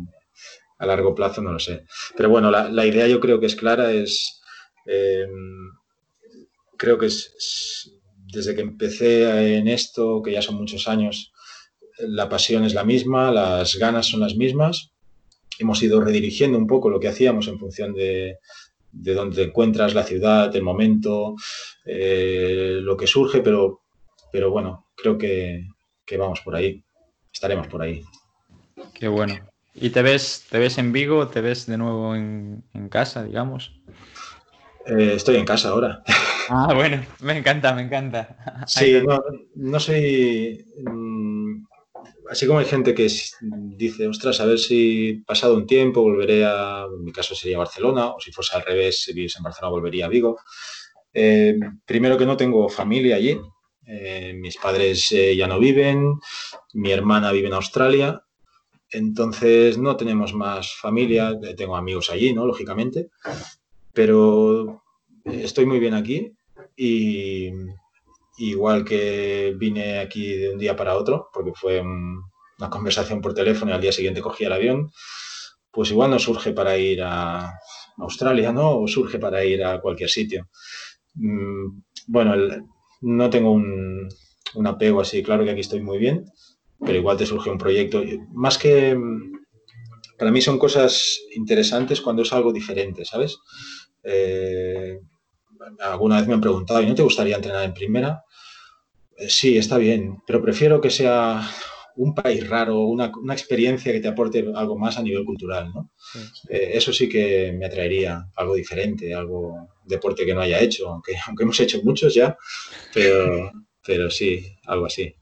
a 0.78 0.86
largo 0.86 1.16
plazo 1.16 1.42
no 1.42 1.50
lo 1.50 1.58
sé. 1.58 1.84
Pero 2.16 2.28
bueno, 2.28 2.52
la, 2.52 2.86
idea 2.86 3.08
yo 3.08 3.18
creo 3.18 3.40
que 3.40 3.46
es 3.46 3.56
clara, 3.56 3.90
es 3.90 4.40
creo 6.76 6.98
que 6.98 7.06
es, 7.06 7.90
desde 8.34 8.54
que 8.54 8.62
empecé 8.62 9.56
en 9.56 9.68
esto, 9.68 10.22
que 10.22 10.32
ya 10.32 10.42
son 10.42 10.56
muchos 10.56 10.88
años, 10.88 11.32
la 11.98 12.28
pasión 12.28 12.64
es 12.64 12.74
la 12.74 12.84
misma, 12.84 13.30
las 13.30 13.76
ganas 13.76 14.06
son 14.06 14.20
las 14.20 14.34
mismas. 14.36 14.90
Hemos 15.58 15.82
ido 15.82 16.00
redirigiendo 16.00 16.58
un 16.58 16.66
poco 16.66 16.90
lo 16.90 16.98
que 16.98 17.08
hacíamos 17.08 17.46
en 17.46 17.58
función 17.58 17.94
de, 17.94 18.38
de 18.94 19.14
dónde 19.14 19.42
encuentras 19.42 19.94
la 19.94 20.04
ciudad, 20.04 20.54
el 20.54 20.62
momento, 20.62 21.34
eh, 21.84 22.78
lo 22.80 22.96
que 22.96 23.06
surge, 23.06 23.40
pero, 23.40 23.80
pero 24.32 24.50
bueno, 24.50 24.86
creo 24.94 25.18
que, 25.18 25.66
vamos 26.16 26.40
por 26.40 26.54
ahí, 26.54 26.82
estaremos 27.32 27.66
por 27.66 27.82
ahí. 27.82 28.02
Qué 28.94 29.08
bueno. 29.08 29.34
¿Y 29.74 29.90
te 29.90 30.02
ves, 30.02 30.46
te 30.48 30.58
ves 30.58 30.78
en 30.78 30.92
Vigo? 30.92 31.26
¿Te 31.28 31.40
ves 31.40 31.66
de 31.66 31.76
nuevo 31.76 32.14
en, 32.14 32.62
casa, 32.90 33.24
digamos? 33.24 33.72
Eh, 34.86 35.14
estoy 35.16 35.36
en 35.36 35.44
casa 35.44 35.70
ahora. 35.70 36.02
Ah, 36.48 36.72
bueno, 36.74 37.04
me 37.20 37.38
encanta, 37.38 37.74
me 37.74 37.82
encanta. 37.82 38.64
Sí, 38.66 39.02
no, 39.54 39.80
soy... 39.80 40.64
Mm, 40.84 41.64
así 42.30 42.46
como 42.46 42.58
hay 42.58 42.66
gente 42.66 42.94
que 42.94 43.08
dice, 43.76 44.08
ostras, 44.08 44.40
a 44.40 44.46
ver 44.46 44.58
si 44.58 45.22
pasado 45.26 45.54
un 45.54 45.66
tiempo 45.66 46.02
volveré 46.02 46.44
a, 46.44 46.84
en 46.84 47.04
mi 47.04 47.12
caso 47.12 47.34
sería 47.34 47.58
Barcelona, 47.58 48.08
o 48.08 48.20
si 48.20 48.32
fuese 48.32 48.56
al 48.56 48.62
revés, 48.62 49.02
si 49.02 49.12
vives 49.12 49.36
en 49.36 49.42
Barcelona 49.42 49.70
volvería 49.70 50.06
a 50.06 50.08
Vigo. 50.08 50.38
Eh, 51.12 51.56
primero 51.84 52.18
que 52.18 52.26
no 52.26 52.36
tengo 52.36 52.68
familia 52.68 53.16
allí, 53.16 53.38
eh, 53.86 54.34
mis 54.34 54.56
padres 54.56 55.12
eh, 55.12 55.36
ya 55.36 55.46
no 55.46 55.58
viven, 55.58 56.18
mi 56.72 56.90
hermana 56.90 57.32
vive 57.32 57.48
en 57.48 57.54
Australia, 57.54 58.22
entonces 58.90 59.78
no 59.78 59.96
tenemos 59.96 60.34
más 60.34 60.74
familia, 60.74 61.32
tengo 61.56 61.76
amigos 61.76 62.10
allí, 62.10 62.32
¿no? 62.32 62.46
Lógicamente, 62.46 63.10
pero 63.92 64.83
estoy 65.24 65.66
muy 65.66 65.78
bien 65.78 65.94
aquí 65.94 66.32
y 66.76 67.50
igual 68.38 68.84
que 68.84 69.54
vine 69.56 69.98
aquí 69.98 70.34
de 70.36 70.50
un 70.50 70.58
día 70.58 70.76
para 70.76 70.96
otro, 70.96 71.28
porque 71.32 71.52
fue 71.54 71.80
una 71.80 72.70
conversación 72.70 73.20
por 73.20 73.34
teléfono 73.34 73.70
y 73.70 73.74
al 73.74 73.80
día 73.80 73.92
siguiente 73.92 74.20
cogí 74.20 74.44
el 74.44 74.52
avión, 74.52 74.90
pues 75.70 75.90
igual 75.90 76.10
no 76.10 76.18
surge 76.18 76.52
para 76.52 76.76
ir 76.76 77.02
a 77.02 77.52
Australia, 77.98 78.52
¿no? 78.52 78.78
O 78.80 78.88
surge 78.88 79.18
para 79.18 79.44
ir 79.44 79.64
a 79.64 79.80
cualquier 79.80 80.10
sitio. 80.10 80.48
Mm, 81.14 81.82
bueno, 82.06 82.34
no 83.02 83.30
tengo 83.30 83.52
un, 83.52 84.08
apego 84.66 85.00
así, 85.00 85.22
claro 85.22 85.44
que 85.44 85.50
aquí 85.50 85.60
estoy 85.60 85.80
muy 85.80 85.98
bien, 85.98 86.24
pero 86.80 86.98
igual 86.98 87.16
te 87.16 87.26
surge 87.26 87.50
un 87.50 87.58
proyecto. 87.58 88.02
Más 88.32 88.56
que, 88.58 88.96
para 90.18 90.30
mí 90.30 90.40
son 90.40 90.58
cosas 90.58 91.20
interesantes 91.34 92.00
cuando 92.00 92.22
es 92.22 92.32
algo 92.32 92.52
diferente, 92.52 93.04
¿sabes? 93.04 93.38
Eh, 94.02 95.00
alguna 95.80 96.18
vez 96.18 96.26
me 96.26 96.34
han 96.34 96.40
preguntado, 96.40 96.82
¿y 96.82 96.86
no 96.86 96.94
te 96.94 97.02
gustaría 97.02 97.36
entrenar 97.36 97.64
en 97.64 97.74
primera? 97.74 98.24
Eh, 99.16 99.28
sí, 99.28 99.56
está 99.56 99.78
bien, 99.78 100.18
pero 100.26 100.42
prefiero 100.42 100.80
que 100.80 100.90
sea 100.90 101.48
un 101.96 102.14
país 102.14 102.48
raro, 102.48 102.80
una, 102.80 103.12
experiencia 103.32 103.92
que 103.92 104.00
te 104.00 104.08
aporte 104.08 104.44
algo 104.54 104.76
más 104.76 104.98
a 104.98 105.02
nivel 105.02 105.24
cultural, 105.24 105.72
¿no? 105.72 105.90
Eh, 106.48 106.72
eso 106.74 106.92
sí 106.92 107.08
que 107.08 107.52
me 107.56 107.66
atraería, 107.66 108.26
algo 108.36 108.54
diferente, 108.54 109.14
algo 109.14 109.68
deporte 109.84 110.26
que 110.26 110.34
no 110.34 110.40
haya 110.40 110.60
hecho, 110.60 110.88
aunque, 110.88 111.12
aunque 111.26 111.44
hemos 111.44 111.60
hecho 111.60 111.80
muchos 111.84 112.14
ya, 112.14 112.36
pero, 112.92 113.52
pero 113.86 114.10
sí, 114.10 114.44
algo 114.66 114.86
así. 114.86 115.14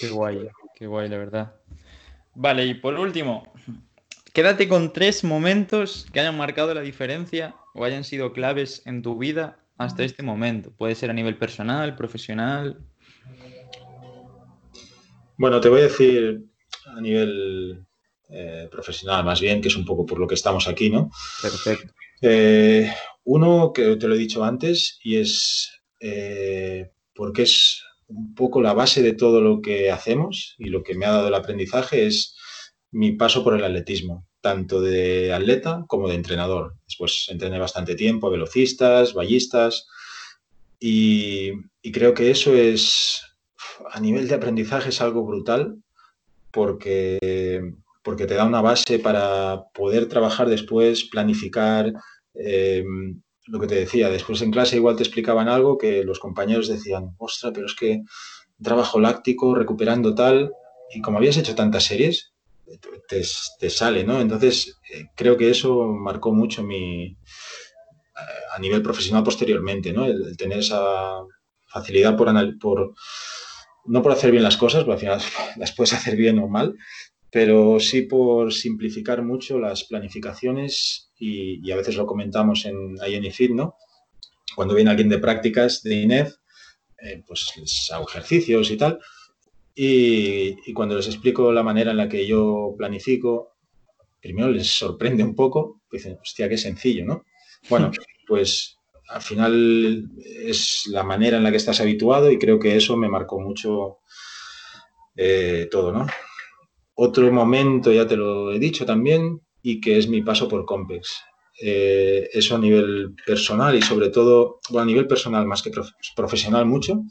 Qué 0.00 0.08
guay, 0.08 0.48
qué 0.74 0.86
guay, 0.86 1.08
la 1.08 1.18
verdad. 1.18 1.54
Vale, 2.34 2.64
y 2.64 2.74
por 2.74 2.94
último, 2.94 3.52
quédate 4.32 4.68
con 4.68 4.92
tres 4.92 5.24
momentos 5.24 6.06
que 6.12 6.20
hayan 6.20 6.36
marcado 6.36 6.72
la 6.72 6.80
diferencia 6.80 7.54
o 7.74 7.84
hayan 7.84 8.04
sido 8.04 8.32
claves 8.32 8.82
en 8.86 9.02
tu 9.02 9.18
vida 9.18 9.58
hasta 9.78 10.04
este 10.04 10.22
momento. 10.22 10.72
Puede 10.76 10.94
ser 10.94 11.10
a 11.10 11.14
nivel 11.14 11.38
personal, 11.38 11.96
profesional, 11.96 12.78
bueno, 15.38 15.60
te 15.60 15.68
voy 15.68 15.80
a 15.80 15.84
decir 15.84 16.44
a 16.86 17.00
nivel 17.00 17.86
eh, 18.28 18.68
profesional, 18.70 19.24
más 19.24 19.40
bien, 19.40 19.62
que 19.62 19.68
es 19.68 19.76
un 19.76 19.84
poco 19.84 20.04
por 20.04 20.18
lo 20.18 20.26
que 20.26 20.34
estamos 20.34 20.66
aquí, 20.66 20.90
¿no? 20.90 21.10
Perfecto. 21.40 21.94
Eh, 22.20 22.92
uno 23.22 23.72
que 23.72 23.94
te 23.96 24.08
lo 24.08 24.16
he 24.16 24.18
dicho 24.18 24.42
antes 24.42 24.98
y 25.04 25.16
es 25.16 25.70
eh, 26.00 26.90
porque 27.14 27.42
es 27.42 27.84
un 28.08 28.34
poco 28.34 28.60
la 28.60 28.72
base 28.72 29.00
de 29.00 29.12
todo 29.12 29.40
lo 29.40 29.60
que 29.62 29.92
hacemos 29.92 30.56
y 30.58 30.70
lo 30.70 30.82
que 30.82 30.96
me 30.96 31.06
ha 31.06 31.12
dado 31.12 31.28
el 31.28 31.34
aprendizaje 31.34 32.06
es 32.06 32.36
mi 32.90 33.12
paso 33.12 33.44
por 33.44 33.54
el 33.54 33.62
atletismo, 33.62 34.26
tanto 34.48 34.80
de 34.80 35.32
atleta 35.32 35.84
como 35.86 36.08
de 36.08 36.14
entrenador. 36.14 36.74
Después 36.86 37.26
entrené 37.28 37.58
bastante 37.58 37.94
tiempo 37.94 38.26
a 38.26 38.30
velocistas, 38.30 39.12
ballistas 39.12 39.86
y 40.80 41.52
creo 41.92 42.14
que 42.14 42.30
eso 42.30 42.54
es 42.54 43.22
a 43.90 44.00
nivel 44.00 44.28
de 44.28 44.34
aprendizaje 44.34 44.88
es 44.88 45.00
algo 45.00 45.24
brutal 45.24 45.76
porque, 46.50 47.74
porque 48.02 48.26
te 48.26 48.34
da 48.34 48.44
una 48.44 48.62
base 48.62 48.98
para 48.98 49.64
poder 49.74 50.08
trabajar 50.08 50.48
después, 50.48 51.04
planificar. 51.04 51.92
Eh, 52.34 52.84
lo 53.46 53.60
que 53.60 53.66
te 53.66 53.76
decía, 53.76 54.10
después 54.10 54.42
en 54.42 54.50
clase 54.50 54.76
igual 54.76 54.96
te 54.96 55.02
explicaban 55.02 55.48
algo 55.48 55.78
que 55.78 56.04
los 56.04 56.18
compañeros 56.18 56.68
decían, 56.68 57.14
ostra, 57.18 57.52
pero 57.52 57.66
es 57.66 57.74
que 57.74 58.02
trabajo 58.62 59.00
láctico, 59.00 59.54
recuperando 59.54 60.14
tal, 60.14 60.52
y 60.94 61.00
como 61.00 61.18
habías 61.18 61.36
hecho 61.36 61.54
tantas 61.54 61.84
series, 61.84 62.32
te, 63.08 63.70
sale, 63.70 64.04
¿no? 64.04 64.20
Entonces, 64.20 64.78
eh, 64.92 65.06
creo 65.14 65.36
que 65.36 65.50
eso 65.50 65.86
marcó 65.86 66.32
mucho 66.32 66.62
mi, 66.62 67.04
eh, 67.06 67.16
a 68.54 68.58
nivel 68.58 68.82
profesional 68.82 69.22
posteriormente, 69.22 69.92
¿no? 69.92 70.04
El, 70.04 70.36
tener 70.36 70.58
esa 70.58 71.20
facilidad 71.66 72.16
por, 72.16 72.58
por, 72.58 72.94
no 73.86 74.02
por 74.02 74.12
hacer 74.12 74.30
bien 74.30 74.42
las 74.42 74.56
cosas, 74.56 74.84
porque 74.84 75.06
al 75.06 75.20
final 75.20 75.20
las 75.56 75.74
puedes 75.74 75.92
hacer 75.92 76.16
bien 76.16 76.38
o 76.38 76.48
mal, 76.48 76.74
pero 77.30 77.78
sí 77.80 78.02
por 78.02 78.52
simplificar 78.52 79.22
mucho 79.22 79.58
las 79.58 79.84
planificaciones 79.84 81.12
y, 81.18 81.70
a 81.70 81.76
veces 81.76 81.96
lo 81.96 82.06
comentamos 82.06 82.64
en, 82.64 82.96
ahí 83.02 83.14
en 83.14 83.24
IFIT, 83.24 83.50
¿no? 83.52 83.76
Cuando 84.54 84.74
viene 84.74 84.90
alguien 84.90 85.08
de 85.08 85.18
prácticas 85.18 85.82
de 85.82 85.94
INEF, 85.96 86.34
eh, 87.00 87.22
pues 87.26 87.52
les 87.56 87.90
hago 87.92 88.08
ejercicios 88.08 88.70
y 88.70 88.76
tal, 88.76 88.98
y, 89.80 90.72
cuando 90.72 90.96
les 90.96 91.06
explico 91.06 91.52
la 91.52 91.62
manera 91.62 91.92
en 91.92 91.98
la 91.98 92.08
que 92.08 92.26
yo 92.26 92.74
planifico, 92.76 93.54
primero 94.20 94.50
les 94.50 94.66
sorprende 94.66 95.22
un 95.22 95.36
poco, 95.36 95.82
dicen, 95.92 96.18
hostia, 96.20 96.48
qué 96.48 96.58
sencillo, 96.58 97.04
¿no? 97.04 97.24
Bueno, 97.70 97.92
pues 98.26 98.76
al 99.08 99.22
final 99.22 100.10
es 100.24 100.88
la 100.90 101.04
manera 101.04 101.36
en 101.36 101.44
la 101.44 101.52
que 101.52 101.58
estás 101.58 101.80
habituado 101.80 102.28
y 102.32 102.40
creo 102.40 102.58
que 102.58 102.74
eso 102.74 102.96
me 102.96 103.08
marcó 103.08 103.38
mucho 103.40 103.98
eh, 105.14 105.68
todo, 105.70 105.92
¿no? 105.92 106.08
Otro 106.94 107.30
momento, 107.30 107.92
ya 107.92 108.08
te 108.08 108.16
lo 108.16 108.52
he 108.52 108.58
dicho 108.58 108.84
también, 108.84 109.40
y 109.62 109.80
que 109.80 109.96
es 109.96 110.08
mi 110.08 110.22
paso 110.22 110.48
por 110.48 110.64
Compex. 110.64 111.20
Eh, 111.62 112.28
eso 112.32 112.56
a 112.56 112.58
nivel 112.58 113.14
personal 113.24 113.76
y 113.76 113.82
sobre 113.82 114.10
todo, 114.10 114.58
bueno, 114.70 114.82
a 114.82 114.86
nivel 114.86 115.06
personal 115.06 115.46
más 115.46 115.62
que 115.62 115.70
profesional 116.16 116.66
mucho, 116.66 117.02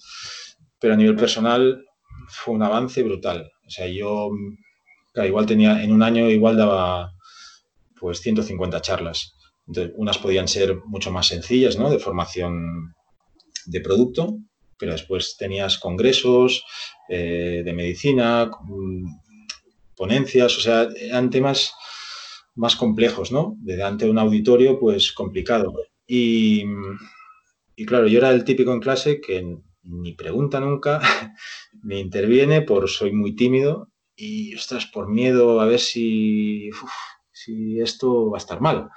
pero 0.80 0.96
a 0.96 0.98
nivel 0.98 1.16
personal 1.16 1.87
fue 2.28 2.56
un 2.56 2.64
avance 2.64 3.04
brutal. 3.04 3.52
O 3.66 3.70
sea, 3.70 3.88
yo 3.88 4.32
igual 5.16 5.46
tenía, 5.46 5.84
en 5.84 5.92
un 5.92 6.04
año 6.04 6.30
igual 6.30 6.58
daba 6.58 7.14
pues 8.00 8.20
150 8.22 8.82
charlas. 8.82 9.34
Entonces, 9.68 9.94
unas 9.98 10.18
podían 10.18 10.48
ser 10.48 10.78
mucho 10.86 11.12
más 11.12 11.28
sencillas, 11.28 11.78
¿no? 11.78 11.90
De 11.90 12.00
formación 12.00 12.94
de 13.66 13.82
producto, 13.82 14.38
pero 14.78 14.94
después 14.94 15.36
tenías 15.38 15.78
congresos 15.78 16.64
eh, 17.10 17.64
de 17.66 17.74
medicina, 17.74 18.50
ponencias, 19.96 20.58
o 20.58 20.62
sea, 20.62 20.88
eran 20.96 21.30
temas 21.30 21.74
más 22.56 22.76
complejos, 22.76 23.32
¿no? 23.32 23.56
De 23.60 24.10
un 24.10 24.20
auditorio, 24.20 24.80
pues 24.80 25.12
complicado. 25.12 25.74
Y, 26.08 26.64
y 27.76 27.86
claro, 27.86 28.08
yo 28.08 28.20
era 28.20 28.32
el 28.32 28.44
típico 28.46 28.72
en 28.72 28.80
clase 28.80 29.20
que 29.20 29.58
ni 29.88 30.14
pregunta 30.14 30.60
nunca, 30.60 31.00
ni 31.84 32.00
interviene, 32.00 32.62
por 32.62 32.90
soy 32.90 33.12
muy 33.12 33.36
tímido 33.36 33.90
y, 34.16 34.56
ostras, 34.56 34.86
por 34.88 35.08
miedo 35.08 35.62
a 35.62 35.66
ver 35.66 35.80
si, 35.80 36.70
si 37.32 37.80
esto 37.80 38.30
va 38.30 38.38
a 38.38 38.40
estar 38.40 38.62
mal. 38.62 38.90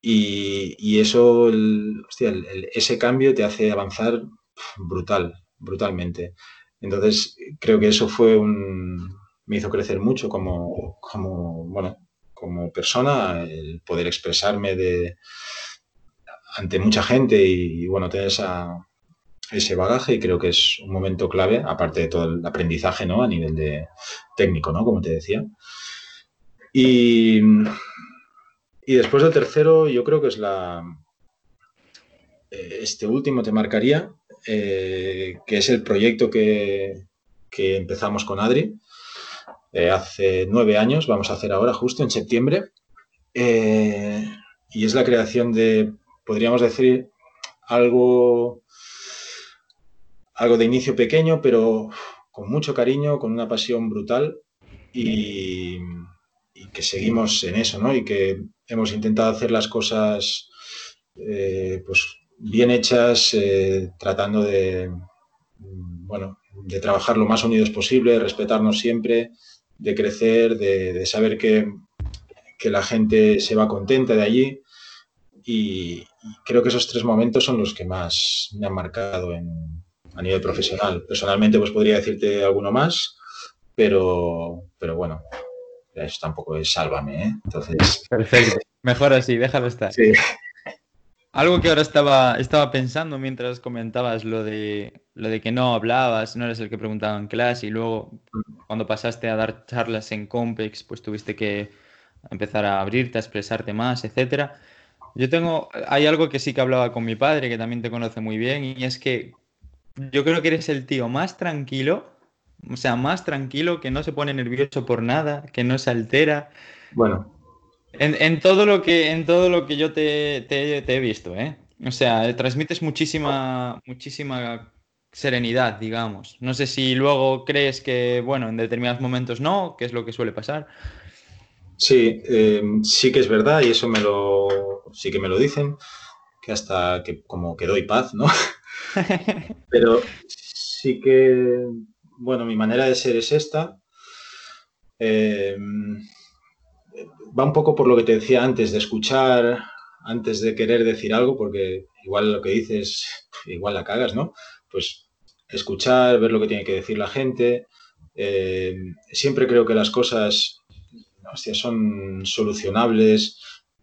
Y, 0.00 1.00
eso, 1.00 1.50
ese 2.74 2.98
cambio 2.98 3.34
te 3.34 3.44
hace 3.44 3.72
avanzar 3.72 4.22
brutal, 4.76 5.34
brutalmente. 5.58 6.34
Entonces, 6.80 7.36
creo 7.58 7.80
que 7.80 7.88
eso 7.88 8.08
fue 8.08 8.36
un, 8.36 9.16
me 9.46 9.56
hizo 9.56 9.70
crecer 9.70 10.00
mucho 10.00 10.28
como, 10.28 10.98
como, 11.00 11.64
bueno, 11.64 11.96
como 12.34 12.70
persona, 12.70 13.42
el 13.44 13.80
poder 13.80 14.06
expresarme 14.06 14.76
de, 14.76 15.16
ante 16.56 16.78
mucha 16.78 17.02
gente 17.02 17.42
y, 17.42 17.86
bueno, 17.86 18.08
tener 18.10 18.26
esa, 18.26 18.68
ese 19.50 19.74
bagaje 19.74 20.14
y 20.14 20.20
creo 20.20 20.38
que 20.38 20.48
es 20.48 20.78
un 20.80 20.92
momento 20.92 21.28
clave, 21.28 21.62
aparte 21.64 22.00
de 22.00 22.08
todo 22.08 22.24
el 22.24 22.46
aprendizaje, 22.46 23.06
¿no? 23.06 23.22
A 23.22 23.28
nivel 23.28 23.54
de 23.54 23.86
técnico, 24.36 24.72
¿no? 24.72 24.84
Como 24.84 25.00
te 25.00 25.10
decía. 25.10 25.44
Y, 26.72 27.40
y 28.86 28.94
después 28.94 29.22
del 29.22 29.32
tercero, 29.32 29.88
yo 29.88 30.02
creo 30.04 30.20
que 30.20 30.28
es 30.28 30.38
la... 30.38 30.82
Eh, 32.50 32.78
este 32.82 33.06
último 33.06 33.42
te 33.42 33.52
marcaría, 33.52 34.10
eh, 34.46 35.38
que 35.46 35.58
es 35.58 35.68
el 35.68 35.82
proyecto 35.82 36.30
que, 36.30 37.04
que 37.50 37.76
empezamos 37.76 38.24
con 38.24 38.40
Adri 38.40 38.74
eh, 39.72 39.90
hace 39.90 40.46
nueve 40.48 40.78
años, 40.78 41.06
vamos 41.06 41.30
a 41.30 41.34
hacer 41.34 41.52
ahora 41.52 41.72
justo 41.72 42.02
en 42.02 42.10
septiembre, 42.10 42.70
y 43.32 44.84
es 44.84 44.94
la 44.94 45.04
creación 45.04 45.52
de, 45.52 45.92
podríamos 46.24 46.60
decir, 46.60 47.10
algo 47.66 48.63
algo 50.34 50.56
de 50.58 50.64
inicio 50.64 50.96
pequeño, 50.96 51.40
pero 51.40 51.90
con 52.30 52.50
mucho 52.50 52.74
cariño, 52.74 53.18
con 53.18 53.32
una 53.32 53.48
pasión 53.48 53.88
brutal 53.88 54.36
y, 54.92 55.78
que 56.72 56.82
seguimos 56.82 57.44
en 57.44 57.54
eso, 57.56 57.78
¿no? 57.78 57.94
Y 57.94 58.04
que 58.04 58.42
hemos 58.66 58.92
intentado 58.92 59.30
hacer 59.30 59.52
las 59.52 59.68
cosas 59.68 60.48
eh, 61.14 61.82
pues 61.86 62.16
bien 62.38 62.72
hechas, 62.72 63.32
eh, 63.34 63.92
tratando 63.98 64.42
de, 64.42 64.90
bueno, 65.58 66.38
de 66.64 66.80
trabajar 66.80 67.16
lo 67.16 67.26
más 67.26 67.44
unidos 67.44 67.70
posible, 67.70 68.18
respetarnos 68.18 68.80
siempre, 68.80 69.30
de 69.78 69.94
crecer, 69.94 70.58
de, 70.58 71.06
saber 71.06 71.38
que, 71.38 71.72
que, 72.58 72.70
la 72.70 72.82
gente 72.82 73.38
se 73.38 73.54
va 73.54 73.68
contenta 73.68 74.14
de 74.16 74.22
allí. 74.22 74.60
y 75.44 76.04
creo 76.44 76.62
que 76.62 76.70
esos 76.70 76.88
tres 76.88 77.04
momentos 77.04 77.44
son 77.44 77.58
los 77.58 77.74
que 77.74 77.84
más 77.84 78.48
me 78.58 78.66
han 78.66 78.74
marcado 78.74 79.32
en, 79.32 79.83
a 80.14 80.22
nivel 80.22 80.40
profesional. 80.40 81.02
Personalmente, 81.06 81.58
pues 81.58 81.70
podría 81.70 81.96
decirte 81.96 82.44
alguno 82.44 82.70
más, 82.70 83.16
pero, 83.74 84.64
pero 84.78 84.96
bueno, 84.96 85.22
eso 85.94 86.18
tampoco 86.20 86.56
es 86.56 86.72
sálvame, 86.72 87.24
¿eh? 87.24 87.32
Entonces. 87.44 88.04
Perfecto. 88.08 88.58
Mejor 88.82 89.12
así, 89.12 89.36
déjalo 89.36 89.66
estar. 89.66 89.92
Sí. 89.92 90.12
Algo 91.32 91.60
que 91.60 91.68
ahora 91.68 91.82
estaba, 91.82 92.36
estaba 92.38 92.70
pensando 92.70 93.18
mientras 93.18 93.58
comentabas 93.58 94.24
lo 94.24 94.44
de, 94.44 95.02
lo 95.14 95.28
de 95.28 95.40
que 95.40 95.50
no 95.50 95.74
hablabas, 95.74 96.36
no 96.36 96.44
eres 96.44 96.60
el 96.60 96.70
que 96.70 96.78
preguntaba 96.78 97.18
en 97.18 97.26
clase 97.26 97.66
y 97.66 97.70
luego 97.70 98.20
cuando 98.68 98.86
pasaste 98.86 99.28
a 99.28 99.34
dar 99.34 99.66
charlas 99.66 100.12
en 100.12 100.28
Compex, 100.28 100.84
pues 100.84 101.02
tuviste 101.02 101.34
que 101.34 101.72
empezar 102.30 102.64
a 102.64 102.80
abrirte, 102.80 103.18
a 103.18 103.20
expresarte 103.20 103.72
más, 103.72 104.04
etcétera. 104.04 104.60
Yo 105.16 105.28
tengo, 105.28 105.70
hay 105.88 106.06
algo 106.06 106.28
que 106.28 106.38
sí 106.38 106.54
que 106.54 106.60
hablaba 106.60 106.92
con 106.92 107.04
mi 107.04 107.16
padre, 107.16 107.48
que 107.48 107.58
también 107.58 107.82
te 107.82 107.90
conoce 107.90 108.20
muy 108.20 108.38
bien, 108.38 108.64
y 108.64 108.84
es 108.84 108.98
que 108.98 109.32
yo 109.96 110.24
creo 110.24 110.42
que 110.42 110.48
eres 110.48 110.68
el 110.68 110.86
tío 110.86 111.08
más 111.08 111.36
tranquilo, 111.36 112.06
o 112.70 112.76
sea, 112.76 112.96
más 112.96 113.24
tranquilo, 113.24 113.80
que 113.80 113.90
no 113.90 114.02
se 114.02 114.12
pone 114.12 114.34
nervioso 114.34 114.86
por 114.86 115.02
nada, 115.02 115.46
que 115.52 115.64
no 115.64 115.78
se 115.78 115.90
altera. 115.90 116.50
Bueno. 116.92 117.30
En, 117.92 118.40
todo, 118.40 118.66
lo 118.66 118.82
que, 118.82 119.12
en 119.12 119.24
todo 119.24 119.48
lo 119.48 119.66
que 119.66 119.76
yo 119.76 119.92
te, 119.92 120.46
he 120.48 121.00
visto, 121.00 121.36
¿eh? 121.36 121.56
O 121.84 121.92
sea, 121.92 122.34
transmites 122.34 122.82
muchísima, 122.82 123.80
muchísima 123.86 124.72
serenidad, 125.12 125.78
digamos. 125.78 126.36
No 126.40 126.54
sé 126.54 126.66
si 126.66 126.96
luego 126.96 127.44
crees 127.44 127.80
que, 127.80 128.20
bueno, 128.24 128.48
en 128.48 128.56
determinados 128.56 129.00
momentos 129.00 129.40
no, 129.40 129.76
que 129.78 129.84
es 129.84 129.92
lo 129.92 130.04
que 130.04 130.12
suele 130.12 130.32
pasar. 130.32 130.66
Sí, 131.76 132.20
eh, 132.28 132.62
sí 132.82 133.12
que 133.12 133.20
es 133.20 133.28
verdad 133.28 133.62
y 133.62 133.70
eso 133.70 133.88
me 133.88 134.00
lo, 134.00 134.84
sí 134.92 135.12
que 135.12 135.20
me 135.20 135.28
lo 135.28 135.38
dicen, 135.38 135.76
que 136.42 136.50
hasta 136.50 137.02
que 137.04 137.22
como 137.22 137.56
que 137.56 137.66
doy 137.66 137.82
paz, 137.82 138.12
¿no? 138.14 138.26
Pero 139.70 140.00
sí 140.26 141.00
que, 141.00 141.66
bueno, 142.18 142.44
mi 142.44 142.56
manera 142.56 142.86
de 142.86 142.94
ser 142.94 143.16
es 143.16 143.32
esta. 143.32 143.76
Eh, 144.98 145.56
va 147.38 147.44
un 147.44 147.52
poco 147.52 147.74
por 147.74 147.86
lo 147.86 147.96
que 147.96 148.04
te 148.04 148.16
decía 148.16 148.44
antes, 148.44 148.72
de 148.72 148.78
escuchar 148.78 149.64
antes 150.04 150.40
de 150.40 150.54
querer 150.54 150.84
decir 150.84 151.14
algo, 151.14 151.36
porque 151.36 151.86
igual 152.04 152.32
lo 152.32 152.42
que 152.42 152.50
dices, 152.50 153.28
igual 153.46 153.74
la 153.74 153.84
cagas, 153.84 154.14
¿no? 154.14 154.34
Pues 154.70 155.08
escuchar, 155.48 156.20
ver 156.20 156.30
lo 156.30 156.40
que 156.40 156.48
tiene 156.48 156.64
que 156.64 156.74
decir 156.74 156.98
la 156.98 157.08
gente. 157.08 157.66
Eh, 158.14 158.76
siempre 159.10 159.46
creo 159.46 159.64
que 159.64 159.74
las 159.74 159.90
cosas 159.90 160.60
son 161.52 162.24
solucionables. 162.24 163.40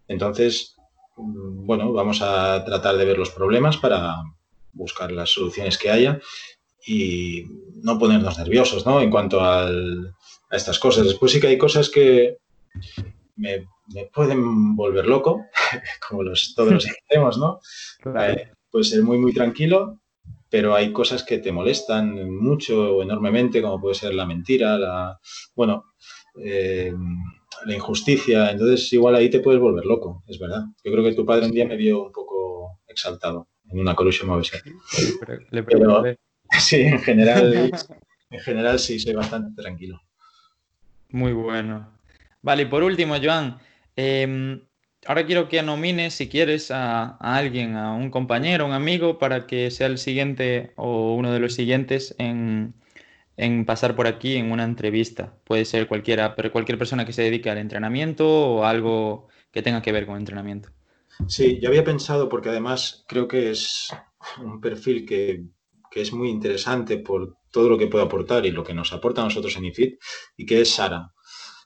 Entonces, 0.07 0.75
mm, 1.17 1.65
bueno, 1.65 1.91
vamos 1.93 2.21
a 2.21 2.63
tratar 2.63 2.97
de 2.97 3.05
ver 3.05 3.17
los 3.17 3.31
problemas 3.31 3.77
para, 3.77 4.15
buscar 4.73 5.11
las 5.11 5.29
soluciones 5.29 5.77
que 5.77 5.89
haya 5.89 6.19
y 6.85 7.45
no 7.83 7.99
ponernos 7.99 8.37
nerviosos 8.37 8.85
¿no? 8.85 9.01
en 9.01 9.09
cuanto 9.09 9.41
a 9.41 9.69
estas 10.51 10.79
cosas. 10.79 11.05
Después 11.05 11.31
sí 11.31 11.39
que 11.39 11.47
hay 11.47 11.57
cosas 11.57 11.89
que 11.89 12.37
me, 13.35 13.67
pueden 14.13 14.75
volver 14.75 15.05
loco, 15.05 15.45
como 16.07 16.23
los, 16.23 16.53
todos 16.55 16.73
los 16.73 16.85
hacemos, 17.09 17.37
¿no? 17.37 17.59
Eh, 18.19 18.51
puede 18.69 18.85
ser 18.85 19.03
muy, 19.03 19.17
muy 19.17 19.33
tranquilo, 19.33 19.99
pero 20.49 20.75
hay 20.75 20.91
cosas 20.91 21.23
que 21.23 21.39
te 21.39 21.51
molestan 21.51 22.29
mucho 22.29 22.97
o 22.97 23.03
enormemente, 23.03 23.61
como 23.61 23.79
puede 23.81 23.95
ser 23.95 24.13
la 24.13 24.25
mentira, 24.25 24.77
la, 24.77 25.19
bueno, 25.55 25.85
eh, 26.43 26.93
la 27.65 27.75
injusticia. 27.75 28.51
Entonces, 28.51 28.91
igual 28.93 29.15
ahí 29.15 29.29
te 29.29 29.39
puedes 29.39 29.61
volver 29.61 29.85
loco, 29.85 30.23
es 30.27 30.39
verdad. 30.39 30.63
Yo 30.83 30.91
creo 30.91 31.03
que 31.03 31.13
tu 31.13 31.25
padre 31.25 31.45
un 31.45 31.51
día 31.51 31.65
me 31.65 31.75
vio 31.75 32.05
un 32.05 32.11
poco 32.11 32.79
exaltado 32.87 33.47
en 33.71 33.79
una 33.79 33.95
Coruscant 33.95 34.29
Movistar. 34.29 34.61
Le 35.51 35.63
Pero, 35.63 36.03
sí, 36.59 36.81
en 36.81 36.99
general, 36.99 37.71
en 38.29 38.39
general 38.39 38.79
sí, 38.79 38.99
soy 38.99 39.13
bastante 39.13 39.61
tranquilo. 39.61 40.01
Muy 41.09 41.33
bueno. 41.33 41.91
Vale, 42.41 42.63
y 42.63 42.65
por 42.65 42.83
último, 42.83 43.15
Joan, 43.21 43.59
em, 43.95 44.61
ahora 45.05 45.25
quiero 45.25 45.47
que 45.47 45.61
nomines, 45.61 46.13
si 46.13 46.27
quieres, 46.27 46.71
a, 46.71 47.17
alguien, 47.17 47.75
a 47.75 47.93
un 47.93 48.09
compañero, 48.09 48.65
un 48.65 48.73
amigo, 48.73 49.19
para 49.19 49.45
que 49.47 49.69
sea 49.71 49.87
el 49.87 49.97
siguiente 49.97 50.73
o 50.75 51.15
uno 51.15 51.31
de 51.31 51.39
los 51.39 51.53
siguientes 51.53 52.15
en, 52.17 52.73
en 53.37 53.65
pasar 53.65 53.95
por 53.95 54.07
aquí 54.07 54.37
en 54.37 54.51
una 54.51 54.63
entrevista. 54.63 55.33
Puede 55.43 55.65
ser 55.65 55.87
cualquiera, 55.87 56.35
pero 56.35 56.51
cualquier 56.51 56.77
persona 56.77 57.05
que 57.05 57.13
se 57.13 57.23
dedique 57.23 57.49
al 57.49 57.57
entrenamiento 57.57 58.27
o 58.27 58.65
algo 58.65 59.27
que 59.51 59.61
tenga 59.61 59.81
que 59.81 59.91
ver 59.91 60.05
con 60.05 60.17
entrenamiento. 60.17 60.69
Sí, 61.27 61.59
yo 61.61 61.69
había 61.69 61.83
pensado, 61.83 62.29
porque 62.29 62.49
además 62.49 63.05
creo 63.07 63.27
que 63.27 63.51
es 63.51 63.89
un 64.39 64.61
perfil 64.61 65.05
que, 65.05 65.43
es 65.93 66.13
muy 66.13 66.29
interesante 66.29 66.97
por 66.97 67.35
todo 67.51 67.67
lo 67.67 67.77
que 67.77 67.87
puede 67.87 68.05
aportar 68.05 68.45
y 68.45 68.51
lo 68.51 68.63
que 68.63 68.73
nos 68.73 68.93
aporta 68.93 69.21
a 69.21 69.25
nosotros 69.25 69.55
en 69.57 69.65
IFIT, 69.65 69.99
y 70.37 70.45
que 70.45 70.61
es 70.61 70.71
Sara. 70.71 71.11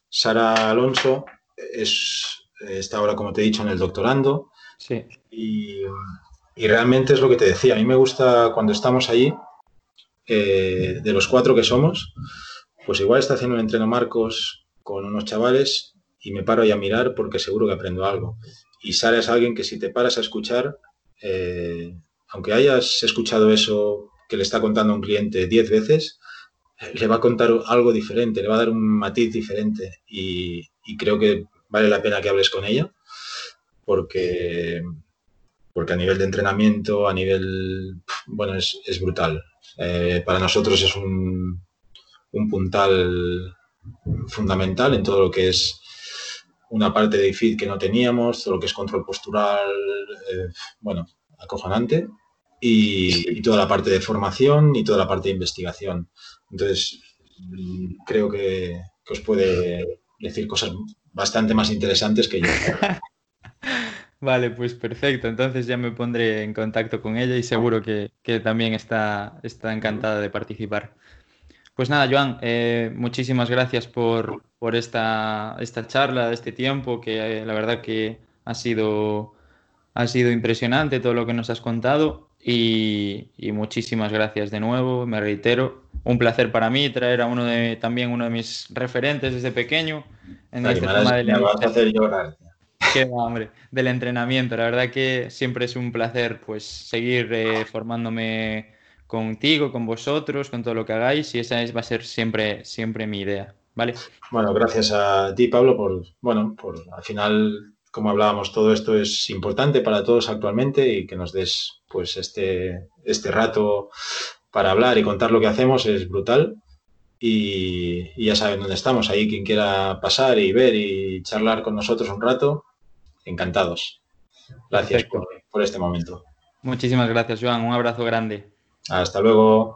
Sara 0.10 0.72
Alonso 0.72 1.26
es, 1.56 2.48
está 2.60 2.98
ahora, 2.98 3.16
como 3.16 3.34
te 3.34 3.42
he 3.42 3.44
dicho, 3.46 3.62
en 3.62 3.70
el 3.70 3.78
doctorando. 3.78 4.52
Sí. 4.78 5.06
Y, 5.30 5.82
realmente 6.56 7.14
es 7.14 7.20
lo 7.20 7.30
que 7.30 7.36
te 7.36 7.46
decía. 7.46 7.76
A 7.76 7.78
mí 7.78 7.86
me 7.86 7.96
gusta 7.96 8.52
cuando 8.54 8.72
estamos 8.72 9.10
allí, 9.10 9.34
eh, 10.26 11.00
de 11.04 11.14
los 11.14 11.28
cuatro 11.28 11.54
que 11.54 11.64
somos, 11.64 12.16
pues 12.86 13.00
igual 13.00 13.20
está 13.20 13.36
haciendo 13.36 13.56
un 13.56 13.62
entreno 13.62 13.86
Marcos 13.86 14.66
con 14.82 15.06
unos 15.06 15.26
chavales 15.26 15.96
y 16.20 16.32
me 16.32 16.44
paro 16.44 16.64
ahí 16.64 16.72
a 16.72 16.76
mirar 16.76 17.14
porque 17.14 17.40
seguro 17.40 17.68
que 17.68 17.74
aprendo 17.74 18.06
algo. 18.06 18.38
Y 18.82 18.94
Sara 18.94 19.20
es 19.20 19.30
alguien 19.30 19.56
que 19.56 19.64
si 19.64 19.80
te 19.80 19.90
paras 19.90 20.18
a 20.18 20.22
escuchar, 20.22 20.78
eh, 21.22 21.96
aunque 22.30 22.54
hayas 22.54 23.04
escuchado 23.04 23.52
eso 23.52 24.10
que 24.30 24.38
le 24.38 24.44
está 24.44 24.62
contando 24.62 24.94
a 24.94 24.96
un 24.96 25.02
cliente 25.02 25.48
diez 25.48 25.70
veces, 25.70 26.20
le 26.94 27.08
va 27.08 27.16
a 27.16 27.22
contar 27.22 27.52
algo 27.68 27.94
diferente, 27.94 28.42
le 28.42 28.48
va 28.48 28.56
a 28.56 28.60
dar 28.60 28.70
un 28.70 28.82
matiz 28.82 29.32
diferente 29.32 30.02
y, 30.08 30.68
creo 30.98 31.18
que 31.18 31.46
vale 31.70 31.90
la 31.90 32.02
pena 32.02 32.22
que 32.22 32.30
hables 32.30 32.50
con 32.50 32.64
ella 32.64 32.92
porque, 33.86 34.84
porque 35.74 35.94
a 35.94 35.96
nivel 35.96 36.18
de 36.18 36.26
entrenamiento, 36.26 37.08
a 37.08 37.14
nivel, 37.14 38.02
bueno, 38.28 38.56
es, 38.56 39.00
brutal. 39.02 39.44
Eh, 39.78 40.24
para 40.26 40.40
nosotros 40.40 40.82
es 40.82 40.96
un 40.96 41.60
puntal 42.50 43.56
fundamental 44.28 44.94
en 44.94 45.04
todo 45.04 45.22
lo 45.22 45.32
que 45.32 45.50
es 45.50 45.80
una 46.76 46.94
parte 46.94 47.18
de 47.18 47.30
IFID 47.30 47.58
que 47.58 47.68
no 47.68 47.78
teníamos, 47.78 48.44
todo 48.44 48.56
lo 48.56 48.60
que 48.60 48.66
es 48.66 48.74
control 48.74 49.06
postural, 49.06 49.70
eh, 50.30 50.50
bueno, 50.82 51.06
acojonante, 51.40 52.10
y, 52.60 53.42
toda 53.42 53.56
la 53.56 53.68
parte 53.68 53.90
de 53.90 54.02
formación 54.02 54.76
y 54.76 54.84
toda 54.84 54.98
la 54.98 55.08
parte 55.08 55.30
de 55.30 55.36
investigación. 55.36 56.10
Entonces, 56.52 57.00
creo 58.06 58.30
que, 58.30 58.82
os 59.10 59.22
puede 59.22 60.02
decir 60.20 60.48
cosas 60.48 60.72
bastante 61.14 61.54
más 61.54 61.72
interesantes 61.72 62.28
que 62.28 62.42
yo. 62.42 62.48
Vale, 64.20 64.50
pues 64.50 64.74
perfecto. 64.74 65.28
Entonces 65.30 65.68
ya 65.68 65.78
me 65.78 65.92
pondré 65.92 66.44
en 66.44 66.54
contacto 66.54 67.02
con 67.02 67.16
ella 67.16 67.38
y 67.38 67.44
seguro 67.44 67.82
que, 67.82 68.12
también 68.44 68.74
está, 68.74 69.40
está 69.44 69.72
encantada 69.72 70.20
de 70.20 70.30
participar. 70.30 70.94
Pues 71.74 71.90
nada, 71.90 72.08
Joan, 72.10 72.38
eh, 72.42 72.92
muchísimas 72.96 73.50
gracias 73.50 73.88
por, 73.88 74.44
esta, 74.74 75.58
esta, 75.60 75.86
charla, 75.86 76.32
este 76.32 76.54
tiempo, 76.54 77.02
que 77.02 77.42
eh, 77.42 77.46
la 77.46 77.54
verdad 77.54 77.82
que 77.82 78.20
ha 78.46 78.56
sido, 78.56 79.34
ha 79.94 80.08
sido 80.08 80.32
impresionante 80.32 81.02
todo 81.02 81.14
lo 81.14 81.26
que 81.26 81.34
nos 81.34 81.50
has 81.50 81.62
contado 81.62 82.30
y, 82.48 83.32
muchísimas 83.54 84.12
gracias 84.12 84.52
de 84.52 84.60
nuevo, 84.60 85.06
me 85.08 85.20
reitero. 85.20 85.84
Un 86.04 86.20
placer 86.20 86.52
para 86.52 86.70
mí 86.70 86.90
traer 86.90 87.22
a 87.22 87.26
uno 87.26 87.44
de, 87.44 87.76
también 87.76 88.12
uno 88.12 88.26
de 88.26 88.30
mis 88.30 88.68
referentes 88.70 89.34
desde 89.34 89.52
pequeño 89.52 90.04
en 90.52 90.66
este 90.68 90.86
tema 90.86 91.14
del, 91.14 91.28
llorar. 91.92 92.38
hombre, 93.10 93.50
del 93.72 93.88
entrenamiento. 93.88 94.56
La 94.56 94.66
verdad 94.66 94.92
que 94.92 95.32
siempre 95.32 95.66
es 95.66 95.76
un 95.76 95.92
placer 95.92 96.40
pues 96.42 96.64
seguir 96.64 97.34
eh, 97.34 97.66
formándome 97.66 98.76
contigo, 99.08 99.72
con 99.72 99.88
vosotros, 99.88 100.52
con 100.52 100.62
todo 100.62 100.76
lo 100.76 100.86
que 100.86 100.94
hagáis 100.94 101.34
y 101.34 101.40
esa 101.40 101.64
es, 101.64 101.76
va 101.76 101.80
a 101.80 101.84
ser 101.84 102.04
siempre, 102.04 102.64
siempre 102.64 103.08
mi 103.08 103.22
idea. 103.22 103.56
¿Vale? 103.76 103.94
Bueno, 104.32 104.54
gracias 104.54 104.92
a 104.92 105.36
ti, 105.36 105.48
Pablo, 105.48 105.76
por, 105.76 106.06
bueno, 106.22 106.56
por 106.60 106.82
al 106.92 107.04
final, 107.04 107.74
como 107.92 108.10
hablábamos, 108.10 108.54
todo 108.54 108.72
esto 108.72 108.98
es 108.98 109.30
importante 109.30 109.82
para 109.82 110.04
todos 110.04 110.30
actualmente 110.30 110.88
y 110.88 111.06
que 111.06 111.18
nos 111.18 111.34
des 111.34 111.82
pues 111.88 112.18
este, 112.18 112.88
este 113.04 113.32
rato 113.32 113.90
para 114.52 114.72
hablar 114.72 114.98
y 114.98 115.04
contar 115.04 115.32
lo 115.32 115.42
que 115.42 115.48
hacemos 115.48 115.86
es 115.86 116.08
brutal. 116.08 116.56
Y, 117.20 118.24
ya 118.24 118.36
saben 118.36 118.60
dónde 118.60 118.76
estamos. 118.76 119.10
Ahí 119.10 119.28
quien 119.28 119.44
quiera 119.44 120.00
pasar 120.02 120.38
y 120.40 120.52
ver 120.54 120.76
y 120.76 121.24
charlar 121.24 121.64
con 121.64 121.76
nosotros 121.76 122.10
un 122.10 122.22
rato, 122.22 122.64
encantados. 123.26 124.02
Gracias 124.70 125.06
por, 125.06 125.28
por 125.50 125.62
este 125.62 125.80
momento. 125.80 126.24
Muchísimas 126.62 127.10
gracias, 127.10 127.42
Joan. 127.42 127.64
Un 127.64 127.74
abrazo 127.74 128.04
grande. 128.04 128.50
Hasta 128.90 129.20
luego. 129.22 129.76